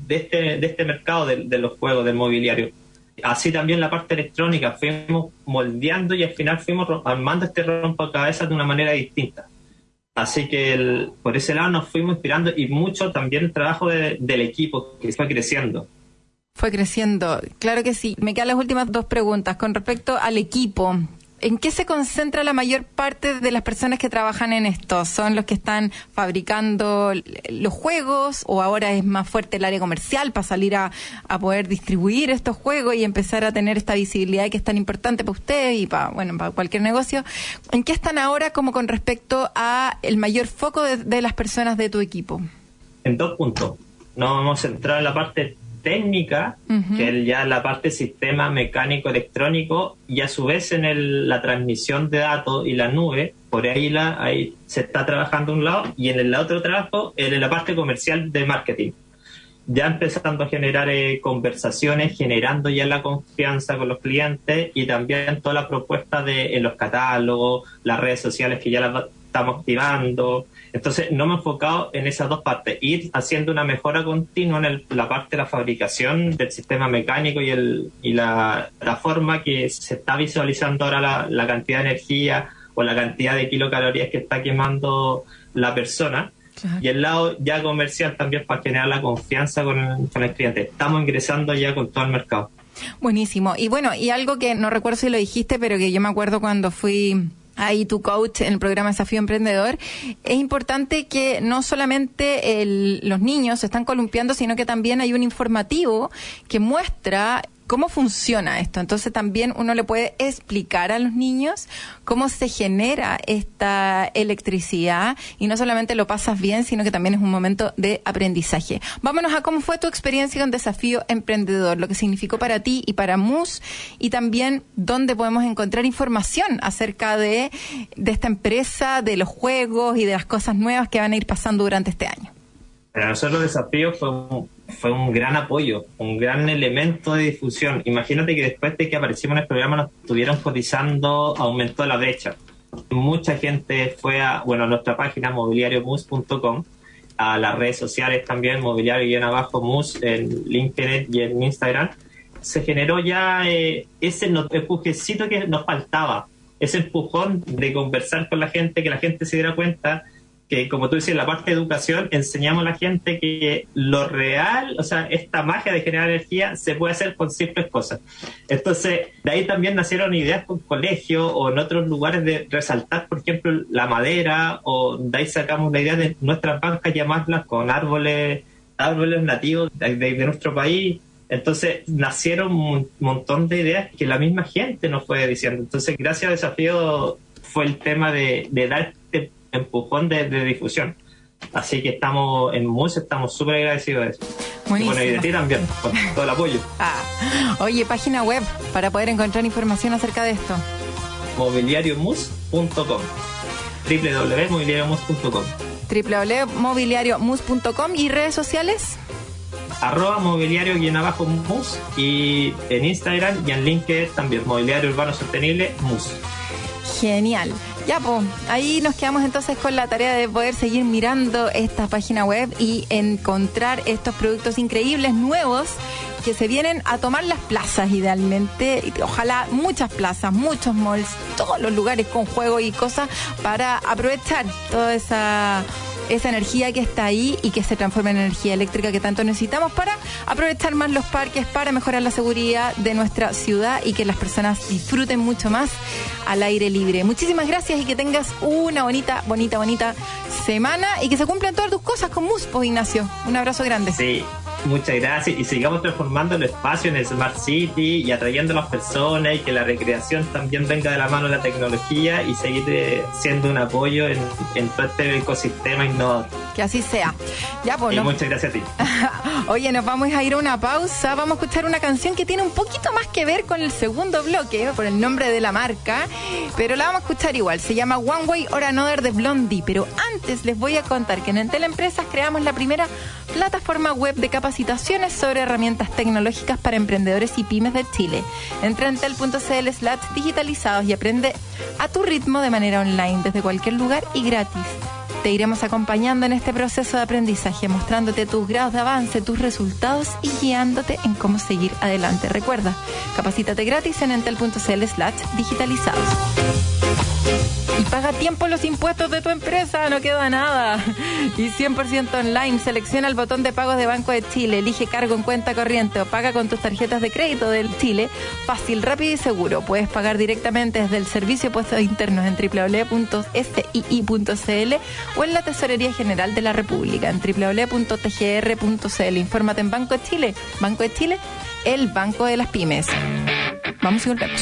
este, 0.07 0.59
de 0.59 0.67
este 0.67 0.85
mercado 0.85 1.25
de 1.25 1.57
los 1.57 1.79
juegos, 1.79 2.05
del 2.05 2.13
mobiliario 2.13 2.69
así 3.23 3.51
también 3.51 3.79
la 3.79 3.89
parte 3.89 4.13
electrónica, 4.13 4.71
fuimos 4.73 5.31
moldeando 5.45 6.15
y 6.15 6.23
al 6.23 6.33
final 6.33 6.59
fuimos 6.59 6.87
armando 7.05 7.45
este 7.45 7.63
rompecabezas 7.63 8.49
de 8.49 8.55
una 8.55 8.65
manera 8.65 8.91
distinta. 8.91 9.47
Así 10.15 10.47
que 10.47 11.09
por 11.21 11.35
ese 11.35 11.53
lado 11.53 11.69
nos 11.69 11.89
fuimos 11.89 12.13
inspirando 12.13 12.51
y 12.55 12.67
mucho 12.67 13.11
también 13.11 13.43
el 13.43 13.53
trabajo 13.53 13.87
del 13.87 14.41
equipo 14.41 14.97
que 14.99 15.11
fue 15.11 15.27
creciendo. 15.27 15.87
Fue 16.57 16.71
creciendo, 16.71 17.41
claro 17.59 17.83
que 17.83 17.93
sí. 17.93 18.15
Me 18.19 18.33
quedan 18.33 18.47
las 18.47 18.57
últimas 18.57 18.89
dos 18.89 19.05
preguntas 19.05 19.57
con 19.57 19.73
respecto 19.73 20.17
al 20.17 20.37
equipo. 20.37 20.97
¿En 21.45 21.59
qué 21.59 21.69
se 21.69 21.85
concentra 21.85 22.43
la 22.43 22.53
mayor 22.53 22.85
parte 22.85 23.39
de 23.39 23.51
las 23.51 23.61
personas 23.61 23.99
que 23.99 24.09
trabajan 24.09 24.51
en 24.51 24.65
esto? 24.65 25.05
¿Son 25.05 25.35
los 25.35 25.45
que 25.45 25.53
están 25.53 25.91
fabricando 26.11 27.13
los 27.49 27.71
juegos 27.71 28.43
o 28.47 28.63
ahora 28.63 28.93
es 28.93 29.05
más 29.05 29.29
fuerte 29.29 29.57
el 29.57 29.65
área 29.65 29.79
comercial 29.79 30.31
para 30.31 30.43
salir 30.43 30.75
a, 30.75 30.91
poder 31.39 31.67
distribuir 31.67 32.31
estos 32.31 32.57
juegos 32.57 32.95
y 32.95 33.03
empezar 33.03 33.43
a 33.43 33.51
tener 33.51 33.77
esta 33.77 33.93
visibilidad 33.93 34.49
que 34.49 34.57
es 34.57 34.63
tan 34.63 34.75
importante 34.75 35.23
para 35.23 35.33
ustedes 35.33 35.77
y 35.77 35.85
para, 35.85 36.09
bueno, 36.09 36.35
para 36.35 36.49
cualquier 36.49 36.81
negocio? 36.81 37.23
¿En 37.71 37.83
qué 37.83 37.91
están 37.91 38.17
ahora 38.17 38.49
como 38.49 38.71
con 38.71 38.87
respecto 38.87 39.51
a 39.53 39.99
el 40.01 40.17
mayor 40.17 40.47
foco 40.47 40.81
de, 40.81 40.97
de 40.97 41.21
las 41.21 41.33
personas 41.33 41.77
de 41.77 41.91
tu 41.91 41.99
equipo? 41.99 42.41
En 43.03 43.17
dos 43.17 43.37
puntos. 43.37 43.75
Nos 44.15 44.31
vamos 44.31 44.57
a 44.57 44.61
centrar 44.63 44.97
en 44.97 45.03
la 45.03 45.13
parte 45.13 45.57
técnica, 45.85 46.57
que 46.97 47.07
es 47.07 47.25
ya 47.25 47.45
la 47.45 47.61
parte 47.61 47.91
sistema 47.91 48.49
mecánico 48.49 49.07
electrónico, 49.07 49.97
y 50.07 50.21
a 50.21 50.27
su 50.27 50.45
vez 50.45 50.71
en 50.73 50.83
el, 50.83 51.29
la 51.29 51.41
transmisión 51.41 52.09
de 52.09 52.17
datos 52.17 52.67
y 52.67 52.73
la 52.73 52.89
nube, 52.89 53.35
por 53.49 53.65
ahí, 53.67 53.89
la, 53.89 54.21
ahí 54.21 54.55
se 54.65 54.81
está 54.81 55.05
trabajando 55.05 55.53
un 55.53 55.63
lado, 55.63 55.93
y 55.95 56.09
en 56.09 56.19
el 56.19 56.33
otro 56.35 56.61
trabajo, 56.61 57.13
en 57.15 57.39
la 57.39 57.49
parte 57.49 57.75
comercial 57.75 58.31
de 58.31 58.45
marketing. 58.45 58.91
Ya 59.67 59.87
empezando 59.87 60.43
a 60.43 60.47
generar 60.49 60.89
eh, 60.89 61.19
conversaciones, 61.21 62.17
generando 62.17 62.69
ya 62.69 62.85
la 62.85 63.01
confianza 63.01 63.77
con 63.77 63.87
los 63.87 63.99
clientes 63.99 64.71
y 64.73 64.85
también 64.85 65.41
toda 65.41 65.53
la 65.53 65.67
propuesta 65.67 66.23
de 66.23 66.55
en 66.55 66.63
los 66.63 66.73
catálogos, 66.73 67.67
las 67.83 67.99
redes 67.99 68.21
sociales 68.21 68.59
que 68.59 68.69
ya 68.69 68.81
las 68.81 69.05
estamos 69.27 69.59
activando, 69.59 70.45
entonces, 70.75 71.09
no 71.09 71.25
me 71.25 71.35
he 71.35 71.37
enfocado 71.37 71.89
en 71.93 72.05
esas 72.05 72.27
dos 72.27 72.41
partes, 72.41 72.77
ir 72.81 73.09
haciendo 73.13 73.53
una 73.53 73.63
mejora 73.63 74.03
continua 74.03 74.57
en 74.57 74.83
la 74.89 75.07
parte 75.07 75.37
de 75.37 75.43
la 75.43 75.45
fabricación 75.45 76.35
del 76.35 76.51
sistema 76.51 76.89
mecánico 76.89 77.39
y, 77.39 77.49
el, 77.49 77.91
y 78.01 78.11
la, 78.11 78.71
forma 79.01 79.41
que 79.41 79.69
se 79.69 79.93
está 79.93 80.17
visualizando 80.17 80.83
ahora 80.83 81.27
la, 81.29 81.47
cantidad 81.47 81.81
de 81.81 81.91
energía 81.91 82.49
o 82.73 82.83
la 82.83 82.93
cantidad 82.93 83.37
de 83.37 83.49
kilocalorías 83.49 84.09
que 84.09 84.17
está 84.17 84.43
quemando 84.43 85.23
la 85.53 85.73
persona. 85.73 86.33
Y 86.81 86.89
el 86.89 87.01
lado 87.01 87.37
ya 87.39 87.63
comercial 87.63 88.17
también 88.17 88.45
para 88.45 88.61
generar 88.61 88.89
la 88.89 89.01
confianza 89.01 89.63
con 89.63 89.79
el, 89.79 90.09
con 90.09 90.23
el 90.23 90.33
cliente. 90.33 90.63
Estamos 90.63 91.01
ingresando 91.01 91.53
ya 91.53 91.73
con 91.73 91.89
todo 91.89 92.03
el 92.03 92.11
mercado. 92.11 92.51
Buenísimo. 92.99 93.53
Y 93.57 93.69
bueno, 93.69 93.95
y 93.95 94.09
algo 94.09 94.39
que 94.39 94.55
no 94.55 94.69
recuerdo 94.69 94.97
si 94.97 95.07
lo 95.07 95.17
dijiste, 95.17 95.57
pero 95.57 95.77
que 95.77 95.93
yo 95.93 96.01
me 96.01 96.09
acuerdo 96.09 96.41
cuando 96.41 96.69
fui 96.69 97.29
ahí 97.55 97.85
tu 97.85 98.01
coach 98.01 98.41
en 98.41 98.53
el 98.53 98.59
programa 98.59 98.89
Desafío 98.89 99.19
Emprendedor, 99.19 99.77
es 100.23 100.35
importante 100.35 101.07
que 101.07 101.39
no 101.41 101.61
solamente 101.61 102.63
los 103.03 103.19
niños 103.19 103.59
se 103.59 103.67
están 103.67 103.85
columpiando, 103.85 104.33
sino 104.33 104.55
que 104.55 104.65
también 104.65 105.01
hay 105.01 105.13
un 105.13 105.23
informativo 105.23 106.11
que 106.47 106.59
muestra 106.59 107.41
cómo 107.67 107.89
funciona 107.89 108.59
esto. 108.59 108.79
Entonces 108.79 109.11
también 109.11 109.53
uno 109.55 109.73
le 109.73 109.83
puede 109.83 110.15
explicar 110.19 110.91
a 110.91 110.99
los 110.99 111.13
niños 111.13 111.67
cómo 112.03 112.29
se 112.29 112.47
genera 112.47 113.17
esta 113.27 114.09
electricidad 114.13 115.17
y 115.39 115.47
no 115.47 115.57
solamente 115.57 115.95
lo 115.95 116.07
pasas 116.07 116.39
bien, 116.39 116.63
sino 116.63 116.83
que 116.83 116.91
también 116.91 117.15
es 117.15 117.21
un 117.21 117.31
momento 117.31 117.73
de 117.77 118.01
aprendizaje. 118.05 118.81
Vámonos 119.01 119.33
a 119.33 119.41
cómo 119.41 119.61
fue 119.61 119.77
tu 119.77 119.87
experiencia 119.87 120.41
con 120.41 120.51
Desafío 120.51 121.03
Emprendedor, 121.07 121.77
lo 121.77 121.87
que 121.87 121.95
significó 121.95 122.37
para 122.37 122.59
ti 122.59 122.83
y 122.85 122.93
para 122.93 123.17
MUS 123.17 123.61
y 123.99 124.09
también 124.09 124.63
dónde 124.75 125.15
podemos 125.15 125.43
encontrar 125.43 125.85
información 125.85 126.59
acerca 126.61 127.17
de, 127.17 127.51
de 127.95 128.11
esta 128.11 128.27
empresa, 128.27 129.01
de 129.01 129.17
los 129.17 129.27
juegos 129.27 129.97
y 129.97 130.05
de 130.05 130.13
las 130.13 130.25
cosas 130.25 130.55
nuevas 130.55 130.89
que 130.89 130.99
van 130.99 131.13
a 131.13 131.15
ir 131.15 131.25
pasando 131.25 131.63
durante 131.63 131.89
este 131.89 132.07
año. 132.07 132.31
Para 132.91 133.09
nosotros 133.09 133.41
Desafío 133.41 133.93
fue 133.93 134.09
un, 134.09 134.49
fue 134.67 134.91
un 134.91 135.11
gran 135.11 135.35
apoyo, 135.35 135.85
un 135.97 136.17
gran 136.17 136.49
elemento 136.49 137.13
de 137.13 137.23
difusión. 137.23 137.81
Imagínate 137.85 138.35
que 138.35 138.43
después 138.43 138.77
de 138.77 138.89
que 138.89 138.95
aparecimos 138.95 139.37
en 139.37 139.43
el 139.43 139.47
programa 139.47 139.77
nos 139.77 139.91
estuvieron 140.01 140.37
cotizando, 140.37 141.35
aumentó 141.37 141.85
la 141.85 141.97
brecha. 141.97 142.35
Mucha 142.89 143.37
gente 143.37 143.95
fue 143.97 144.21
a, 144.21 144.41
bueno, 144.45 144.65
a 144.65 144.67
nuestra 144.67 144.97
página 144.97 145.29
mobiliariomus.com, 145.31 146.63
a 147.17 147.37
las 147.37 147.55
redes 147.55 147.77
sociales 147.77 148.25
también, 148.25 148.61
mobiliario 148.61 149.07
y 149.07 149.15
en 149.15 149.23
abajo 149.23 149.61
mus, 149.61 150.01
en 150.01 150.45
LinkedIn 150.45 151.07
y 151.13 151.21
en 151.21 151.43
Instagram. 151.43 151.89
Se 152.41 152.61
generó 152.63 152.99
ya 152.99 153.49
eh, 153.49 153.87
ese 154.01 154.25
empujecito 154.25 155.29
que 155.29 155.47
nos 155.47 155.65
faltaba, 155.65 156.27
ese 156.59 156.79
empujón 156.79 157.43
de 157.45 157.71
conversar 157.71 158.29
con 158.29 158.39
la 158.39 158.49
gente, 158.49 158.83
que 158.83 158.89
la 158.89 158.97
gente 158.97 159.25
se 159.25 159.37
diera 159.37 159.55
cuenta 159.55 160.03
que 160.49 160.69
como 160.69 160.89
tú 160.89 160.95
dices, 160.95 161.15
la 161.15 161.25
parte 161.25 161.51
de 161.51 161.57
educación 161.57 162.07
enseñamos 162.11 162.61
a 162.61 162.69
la 162.69 162.75
gente 162.75 163.19
que 163.19 163.67
lo 163.73 164.07
real, 164.07 164.75
o 164.77 164.83
sea, 164.83 165.07
esta 165.09 165.41
magia 165.41 165.73
de 165.73 165.81
generar 165.81 166.09
energía 166.09 166.55
se 166.55 166.75
puede 166.75 166.91
hacer 166.91 167.15
con 167.15 167.31
simples 167.31 167.67
cosas. 167.67 167.99
Entonces, 168.47 169.07
de 169.23 169.31
ahí 169.31 169.45
también 169.45 169.75
nacieron 169.75 170.13
ideas 170.13 170.45
con 170.45 170.59
colegios 170.59 171.31
o 171.33 171.49
en 171.49 171.57
otros 171.57 171.87
lugares 171.87 172.23
de 172.23 172.47
resaltar, 172.49 173.07
por 173.07 173.19
ejemplo, 173.19 173.51
la 173.71 173.87
madera, 173.87 174.59
o 174.63 174.97
de 174.97 175.17
ahí 175.17 175.27
sacamos 175.27 175.73
la 175.73 175.81
idea 175.81 175.95
de 175.95 176.15
nuestras 176.21 176.61
bancas 176.61 176.93
llamarlas 176.93 177.45
con 177.45 177.71
árboles, 177.71 178.43
árboles 178.77 179.23
nativos 179.23 179.71
de, 179.73 180.13
nuestro 180.25 180.53
país. 180.53 180.99
Entonces 181.27 181.89
nacieron 181.89 182.51
un 182.51 182.87
montón 182.99 183.47
de 183.47 183.61
ideas 183.61 183.89
que 183.95 184.05
la 184.05 184.19
misma 184.19 184.43
gente 184.43 184.89
nos 184.89 185.07
fue 185.07 185.25
diciendo. 185.27 185.63
Entonces, 185.63 185.95
gracias 185.97 186.29
a 186.29 186.31
Desafío 186.31 187.17
fue 187.41 187.65
el 187.65 187.77
tema 187.77 188.11
de, 188.11 188.47
de 188.51 188.67
dar 188.67 188.93
empujón 189.55 190.09
de, 190.09 190.27
difusión. 190.43 190.95
Así 191.53 191.81
que 191.81 191.89
estamos 191.89 192.53
en 192.53 192.65
MUS, 192.65 192.97
estamos 192.97 193.35
súper 193.35 193.55
agradecidos 193.55 194.05
de 194.05 194.11
eso. 194.11 194.19
Buenísimo. 194.67 194.93
Y 194.93 194.95
bueno, 194.95 195.11
y 195.11 195.15
de 195.15 195.19
ti 195.19 195.31
también, 195.31 195.67
con 195.81 195.91
todo 196.13 196.23
el 196.23 196.29
apoyo. 196.29 196.59
Ah. 196.79 197.57
Oye, 197.59 197.85
página 197.85 198.23
web 198.23 198.43
para 198.73 198.91
poder 198.91 199.09
encontrar 199.09 199.45
información 199.45 199.93
acerca 199.93 200.23
de 200.23 200.31
esto. 200.31 200.55
mobiliariomus.com 201.37 203.01
www.mobiliariomus.com 203.87 205.43
www.mobiliariomus.com 205.87 207.95
y 207.95 208.09
redes 208.09 208.33
sociales 208.33 208.97
arroba 209.81 210.19
mobiliario 210.19 210.77
y 210.77 210.87
en 210.87 210.95
abajo 210.95 211.25
mus 211.25 211.77
y 211.97 212.53
en 212.69 212.85
Instagram 212.85 213.47
y 213.47 213.51
en 213.51 213.65
LinkedIn 213.65 214.09
también 214.15 214.43
mobiliario 214.45 214.89
urbano 214.89 215.13
sostenible 215.13 215.73
mus 215.81 216.09
genial 216.99 217.51
ya, 217.87 217.99
pues, 217.99 218.25
ahí 218.49 218.81
nos 218.81 218.95
quedamos 218.95 219.23
entonces 219.23 219.57
con 219.57 219.75
la 219.75 219.87
tarea 219.87 220.13
de 220.13 220.27
poder 220.27 220.55
seguir 220.55 220.83
mirando 220.83 221.49
esta 221.49 221.87
página 221.87 222.25
web 222.25 222.53
y 222.59 222.85
encontrar 222.89 223.81
estos 223.85 224.15
productos 224.15 224.57
increíbles 224.57 225.13
nuevos 225.13 225.69
que 226.23 226.33
se 226.33 226.47
vienen 226.47 226.81
a 226.85 226.97
tomar 226.97 227.23
las 227.23 227.37
plazas 227.37 227.91
idealmente, 227.91 228.91
ojalá 229.03 229.47
muchas 229.51 229.93
plazas, 229.93 230.33
muchos 230.33 230.73
malls, 230.73 231.07
todos 231.37 231.61
los 231.61 231.71
lugares 231.71 232.07
con 232.07 232.25
juego 232.25 232.59
y 232.59 232.71
cosas 232.71 233.07
para 233.43 233.77
aprovechar 233.77 234.45
toda 234.71 234.95
esa 234.95 235.63
esa 236.09 236.29
energía 236.29 236.71
que 236.71 236.79
está 236.79 237.05
ahí 237.05 237.37
y 237.41 237.51
que 237.51 237.63
se 237.63 237.75
transforma 237.75 238.11
en 238.11 238.17
energía 238.17 238.53
eléctrica 238.53 238.91
que 238.91 238.99
tanto 238.99 239.23
necesitamos 239.23 239.71
para 239.71 239.97
aprovechar 240.25 240.75
más 240.75 240.91
los 240.91 241.05
parques, 241.05 241.45
para 241.47 241.71
mejorar 241.71 242.01
la 242.01 242.11
seguridad 242.11 242.75
de 242.77 242.93
nuestra 242.93 243.33
ciudad 243.33 243.81
y 243.83 243.93
que 243.93 244.05
las 244.05 244.17
personas 244.17 244.69
disfruten 244.69 245.19
mucho 245.19 245.49
más 245.49 245.69
al 246.27 246.43
aire 246.43 246.69
libre. 246.69 247.03
Muchísimas 247.03 247.47
gracias 247.47 247.79
y 247.79 247.85
que 247.85 247.95
tengas 247.95 248.33
una 248.41 248.83
bonita, 248.83 249.23
bonita, 249.27 249.57
bonita 249.57 249.95
semana 250.45 250.87
y 251.01 251.09
que 251.09 251.17
se 251.17 251.25
cumplan 251.25 251.55
todas 251.55 251.71
tus 251.71 251.81
cosas 251.81 252.09
con 252.09 252.23
Muspo, 252.25 252.63
Ignacio. 252.63 253.09
Un 253.27 253.35
abrazo 253.35 253.63
grande. 253.63 253.91
Sí. 253.91 254.23
Muchas 254.65 254.95
gracias 254.95 255.37
y 255.39 255.43
sigamos 255.43 255.83
transformando 255.83 256.35
el 256.35 256.43
espacio 256.43 256.89
en 256.89 256.97
el 256.97 257.05
Smart 257.05 257.37
City 257.37 257.97
y 257.97 258.11
atrayendo 258.11 258.53
a 258.53 258.55
las 258.55 258.65
personas 258.65 259.35
y 259.35 259.39
que 259.39 259.51
la 259.51 259.63
recreación 259.63 260.25
también 260.33 260.67
venga 260.67 260.91
de 260.91 260.97
la 260.97 261.07
mano 261.07 261.27
de 261.29 261.37
la 261.37 261.43
tecnología 261.43 262.23
y 262.23 262.33
seguir 262.33 262.63
eh, 262.67 263.03
siendo 263.13 263.49
un 263.51 263.59
apoyo 263.59 264.07
en, 264.07 264.17
todo 264.75 264.87
este 264.87 265.17
ecosistema 265.17 265.85
innovador. 265.85 266.25
Que 266.55 266.63
así 266.63 266.81
sea. 266.81 267.13
Ya, 267.63 267.77
pues, 267.77 267.95
y 267.95 267.99
muchas 267.99 268.27
gracias 268.27 268.51
a 268.51 268.53
ti. 268.53 268.63
Oye, 269.47 269.71
nos 269.71 269.85
vamos 269.85 270.11
a 270.11 270.23
ir 270.23 270.33
a 270.33 270.37
una 270.37 270.59
pausa. 270.59 271.13
Vamos 271.13 271.37
a 271.37 271.41
escuchar 271.41 271.65
una 271.65 271.79
canción 271.79 272.15
que 272.15 272.25
tiene 272.25 272.41
un 272.41 272.51
poquito 272.51 272.91
más 272.93 273.05
que 273.07 273.25
ver 273.25 273.43
con 273.43 273.61
el 273.61 273.71
segundo 273.71 274.23
bloque, 274.23 274.71
por 274.75 274.85
el 274.85 274.99
nombre 274.99 275.29
de 275.29 275.41
la 275.41 275.51
marca, 275.51 276.07
pero 276.57 276.75
la 276.75 276.85
vamos 276.87 277.01
a 277.01 277.03
escuchar 277.03 277.35
igual. 277.35 277.59
Se 277.59 277.75
llama 277.75 277.97
One 277.97 278.25
Way 278.25 278.47
or 278.51 278.63
Another 278.63 279.01
de 279.03 279.11
Blondie. 279.11 279.63
Pero 279.63 279.87
antes 280.13 280.43
les 280.43 280.57
voy 280.57 280.77
a 280.77 280.81
contar 280.81 281.21
que 281.21 281.31
en 281.31 281.37
Entel 281.37 281.63
Empresas 281.63 282.05
creamos 282.11 282.41
la 282.41 282.53
primera 282.53 282.87
plataforma 283.33 283.91
web 283.91 284.15
de 284.15 284.29
capacitación 284.29 284.44
capacitaciones 284.45 285.11
sobre 285.11 285.39
herramientas 285.39 285.89
tecnológicas 285.89 286.59
para 286.59 286.77
emprendedores 286.77 287.33
y 287.37 287.43
pymes 287.43 287.73
de 287.73 287.83
Chile. 287.97 288.23
Entra 288.61 288.89
en 288.89 288.97
tel.cl 288.97 289.69
slash 289.71 289.99
digitalizados 290.13 290.85
y 290.85 290.93
aprende 290.93 291.33
a 291.79 291.87
tu 291.87 292.03
ritmo 292.03 292.41
de 292.41 292.51
manera 292.51 292.81
online 292.81 293.21
desde 293.23 293.41
cualquier 293.41 293.73
lugar 293.73 294.03
y 294.13 294.21
gratis. 294.21 294.61
Te 295.23 295.31
iremos 295.31 295.63
acompañando 295.63 296.27
en 296.27 296.33
este 296.33 296.53
proceso 296.53 296.97
de 296.97 297.01
aprendizaje, 297.01 297.67
mostrándote 297.67 298.27
tus 298.27 298.47
grados 298.47 298.73
de 298.73 298.81
avance, 298.81 299.19
tus 299.19 299.39
resultados 299.39 300.09
y 300.21 300.29
guiándote 300.39 300.99
en 301.03 301.15
cómo 301.15 301.39
seguir 301.39 301.71
adelante. 301.81 302.29
Recuerda, 302.29 302.75
capacítate 303.15 303.65
gratis 303.65 303.99
en 304.03 304.11
entel.cl 304.11 304.85
slash 304.85 305.15
digitalizados 305.37 306.07
y 307.79 307.83
paga 307.83 308.13
tiempo 308.13 308.47
los 308.47 308.63
impuestos 308.63 309.11
de 309.11 309.21
tu 309.21 309.29
empresa, 309.29 309.89
no 309.89 309.99
queda 310.01 310.29
nada. 310.29 310.83
Y 311.37 311.49
100% 311.49 312.13
online, 312.13 312.59
selecciona 312.59 313.07
el 313.07 313.15
botón 313.15 313.43
de 313.43 313.51
pagos 313.51 313.77
de 313.77 313.85
Banco 313.85 314.11
de 314.11 314.21
Chile, 314.21 314.59
elige 314.59 314.87
cargo 314.87 315.15
en 315.15 315.23
cuenta 315.23 315.53
corriente 315.53 315.99
o 315.99 316.05
paga 316.05 316.31
con 316.31 316.47
tus 316.47 316.59
tarjetas 316.59 317.01
de 317.01 317.11
crédito 317.11 317.49
del 317.49 317.75
Chile, 317.77 318.09
fácil, 318.45 318.81
rápido 318.81 319.13
y 319.13 319.17
seguro. 319.17 319.61
Puedes 319.61 319.89
pagar 319.89 320.17
directamente 320.17 320.81
desde 320.81 320.97
el 320.97 321.05
servicio 321.05 321.49
de 321.49 321.53
puestos 321.53 321.81
internos 321.81 322.25
en 322.25 322.35
www.sii.cl 322.35 323.03
o 325.17 325.23
en 325.23 325.33
la 325.33 325.41
Tesorería 325.41 325.91
General 325.93 326.33
de 326.33 326.41
la 326.41 326.53
República 326.53 327.09
en 327.09 327.19
www.tgr.cl. 327.19 329.17
Infórmate 329.17 329.61
en 329.61 329.71
Banco 329.71 329.97
de 329.97 330.03
Chile. 330.03 330.35
Banco 330.59 330.83
de 330.83 330.93
Chile, 330.93 331.17
el 331.65 331.87
banco 331.87 332.25
de 332.25 332.37
las 332.37 332.47
pymes. 332.47 332.87
Vamos 333.81 334.05
y 334.05 334.09
volvemos. 334.09 334.41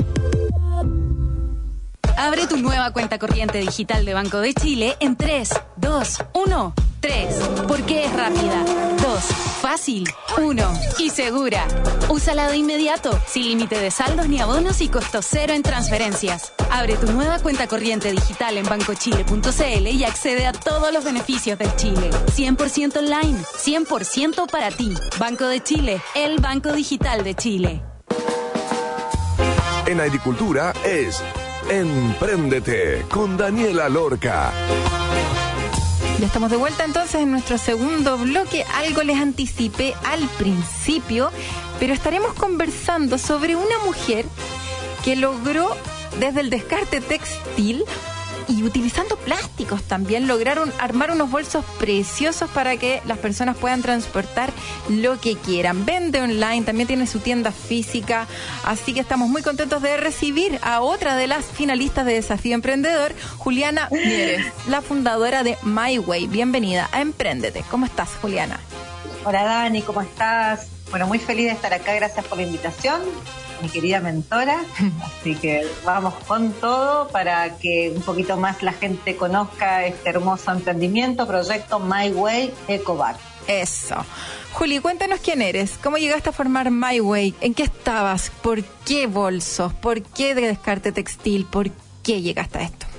Abre 2.21 2.45
tu 2.45 2.55
nueva 2.57 2.91
cuenta 2.91 3.17
corriente 3.17 3.57
digital 3.57 4.05
de 4.05 4.13
Banco 4.13 4.37
de 4.37 4.53
Chile 4.53 4.95
en 4.99 5.15
3, 5.15 5.49
2, 5.77 6.17
1. 6.33 6.73
3. 6.99 7.35
Porque 7.67 8.05
es 8.05 8.13
rápida. 8.13 8.63
2. 9.01 9.23
Fácil. 9.59 10.07
1. 10.37 10.73
Y 10.99 11.09
segura. 11.09 11.67
Úsala 12.09 12.47
de 12.49 12.57
inmediato, 12.57 13.19
sin 13.25 13.47
límite 13.47 13.79
de 13.79 13.89
saldos 13.89 14.29
ni 14.29 14.39
abonos 14.39 14.81
y 14.81 14.89
costo 14.89 15.23
cero 15.23 15.53
en 15.53 15.63
transferencias. 15.63 16.53
Abre 16.69 16.95
tu 16.95 17.11
nueva 17.11 17.39
cuenta 17.39 17.65
corriente 17.65 18.11
digital 18.11 18.55
en 18.55 18.69
bancochile.cl 18.69 19.87
y 19.87 20.03
accede 20.03 20.45
a 20.45 20.53
todos 20.53 20.93
los 20.93 21.03
beneficios 21.03 21.57
del 21.57 21.75
Chile. 21.75 22.11
100% 22.11 22.97
online, 22.97 23.39
100% 23.39 24.47
para 24.47 24.69
ti. 24.69 24.93
Banco 25.17 25.45
de 25.47 25.63
Chile, 25.63 25.99
el 26.13 26.39
Banco 26.39 26.71
Digital 26.71 27.23
de 27.23 27.33
Chile. 27.33 27.81
En 29.87 29.99
agricultura 29.99 30.71
es 30.85 31.23
Empréndete 31.71 33.05
con 33.09 33.37
Daniela 33.37 33.87
Lorca. 33.87 34.51
Ya 36.19 36.25
estamos 36.25 36.51
de 36.51 36.57
vuelta 36.57 36.83
entonces 36.83 37.21
en 37.21 37.31
nuestro 37.31 37.57
segundo 37.57 38.17
bloque. 38.17 38.65
Algo 38.75 39.03
les 39.03 39.15
anticipé 39.15 39.93
al 40.03 40.19
principio, 40.37 41.31
pero 41.79 41.93
estaremos 41.93 42.33
conversando 42.33 43.17
sobre 43.17 43.55
una 43.55 43.79
mujer 43.85 44.25
que 45.05 45.15
logró 45.15 45.69
desde 46.19 46.41
el 46.41 46.49
descarte 46.49 46.99
textil 46.99 47.85
y 48.51 48.63
utilizando 48.63 49.15
plásticos 49.15 49.83
también 49.83 50.27
lograron 50.27 50.71
armar 50.79 51.11
unos 51.11 51.31
bolsos 51.31 51.63
preciosos 51.79 52.49
para 52.49 52.77
que 52.77 53.01
las 53.05 53.17
personas 53.17 53.57
puedan 53.57 53.81
transportar 53.81 54.51
lo 54.89 55.19
que 55.19 55.35
quieran. 55.37 55.85
Vende 55.85 56.21
online, 56.21 56.63
también 56.63 56.87
tiene 56.87 57.07
su 57.07 57.19
tienda 57.19 57.51
física, 57.51 58.27
así 58.63 58.93
que 58.93 58.99
estamos 58.99 59.29
muy 59.29 59.41
contentos 59.41 59.81
de 59.81 59.97
recibir 59.97 60.59
a 60.61 60.81
otra 60.81 61.15
de 61.15 61.27
las 61.27 61.45
finalistas 61.45 62.05
de 62.05 62.13
Desafío 62.13 62.55
Emprendedor, 62.55 63.15
Juliana 63.37 63.87
Mieres, 63.91 64.45
la 64.67 64.81
fundadora 64.81 65.43
de 65.43 65.57
My 65.63 65.99
Way. 65.99 66.27
Bienvenida 66.27 66.89
a 66.91 67.01
Emprendete. 67.01 67.63
¿Cómo 67.71 67.85
estás, 67.85 68.09
Juliana? 68.21 68.59
Hola 69.23 69.43
Dani, 69.43 69.81
¿cómo 69.81 70.01
estás? 70.01 70.80
Bueno, 70.91 71.07
muy 71.07 71.19
feliz 71.19 71.47
de 71.47 71.53
estar 71.53 71.73
acá, 71.73 71.93
gracias 71.93 72.25
por 72.25 72.37
la 72.37 72.43
invitación 72.43 73.01
mi 73.61 73.69
querida 73.69 73.99
mentora. 73.99 74.63
Así 75.19 75.35
que 75.35 75.67
vamos 75.85 76.13
con 76.27 76.51
todo 76.53 77.07
para 77.09 77.57
que 77.57 77.93
un 77.95 78.01
poquito 78.01 78.37
más 78.37 78.61
la 78.63 78.73
gente 78.73 79.15
conozca 79.15 79.85
este 79.85 80.09
hermoso 80.09 80.51
emprendimiento, 80.51 81.27
proyecto 81.27 81.79
My 81.79 82.09
Way 82.09 82.53
EcoBack. 82.67 83.17
Eso. 83.47 83.95
Juli, 84.53 84.79
cuéntanos 84.79 85.19
quién 85.19 85.41
eres, 85.41 85.79
cómo 85.81 85.97
llegaste 85.97 86.29
a 86.29 86.33
formar 86.33 86.69
My 86.71 86.99
Way, 86.99 87.35
en 87.41 87.53
qué 87.53 87.63
estabas, 87.63 88.31
por 88.41 88.63
qué 88.63 89.07
bolsos, 89.07 89.73
por 89.73 90.01
qué 90.01 90.35
de 90.35 90.41
descarte 90.47 90.91
textil, 90.91 91.45
por 91.45 91.71
qué 92.03 92.21
llegaste 92.21 92.59
a 92.59 92.61
esto. 92.63 92.90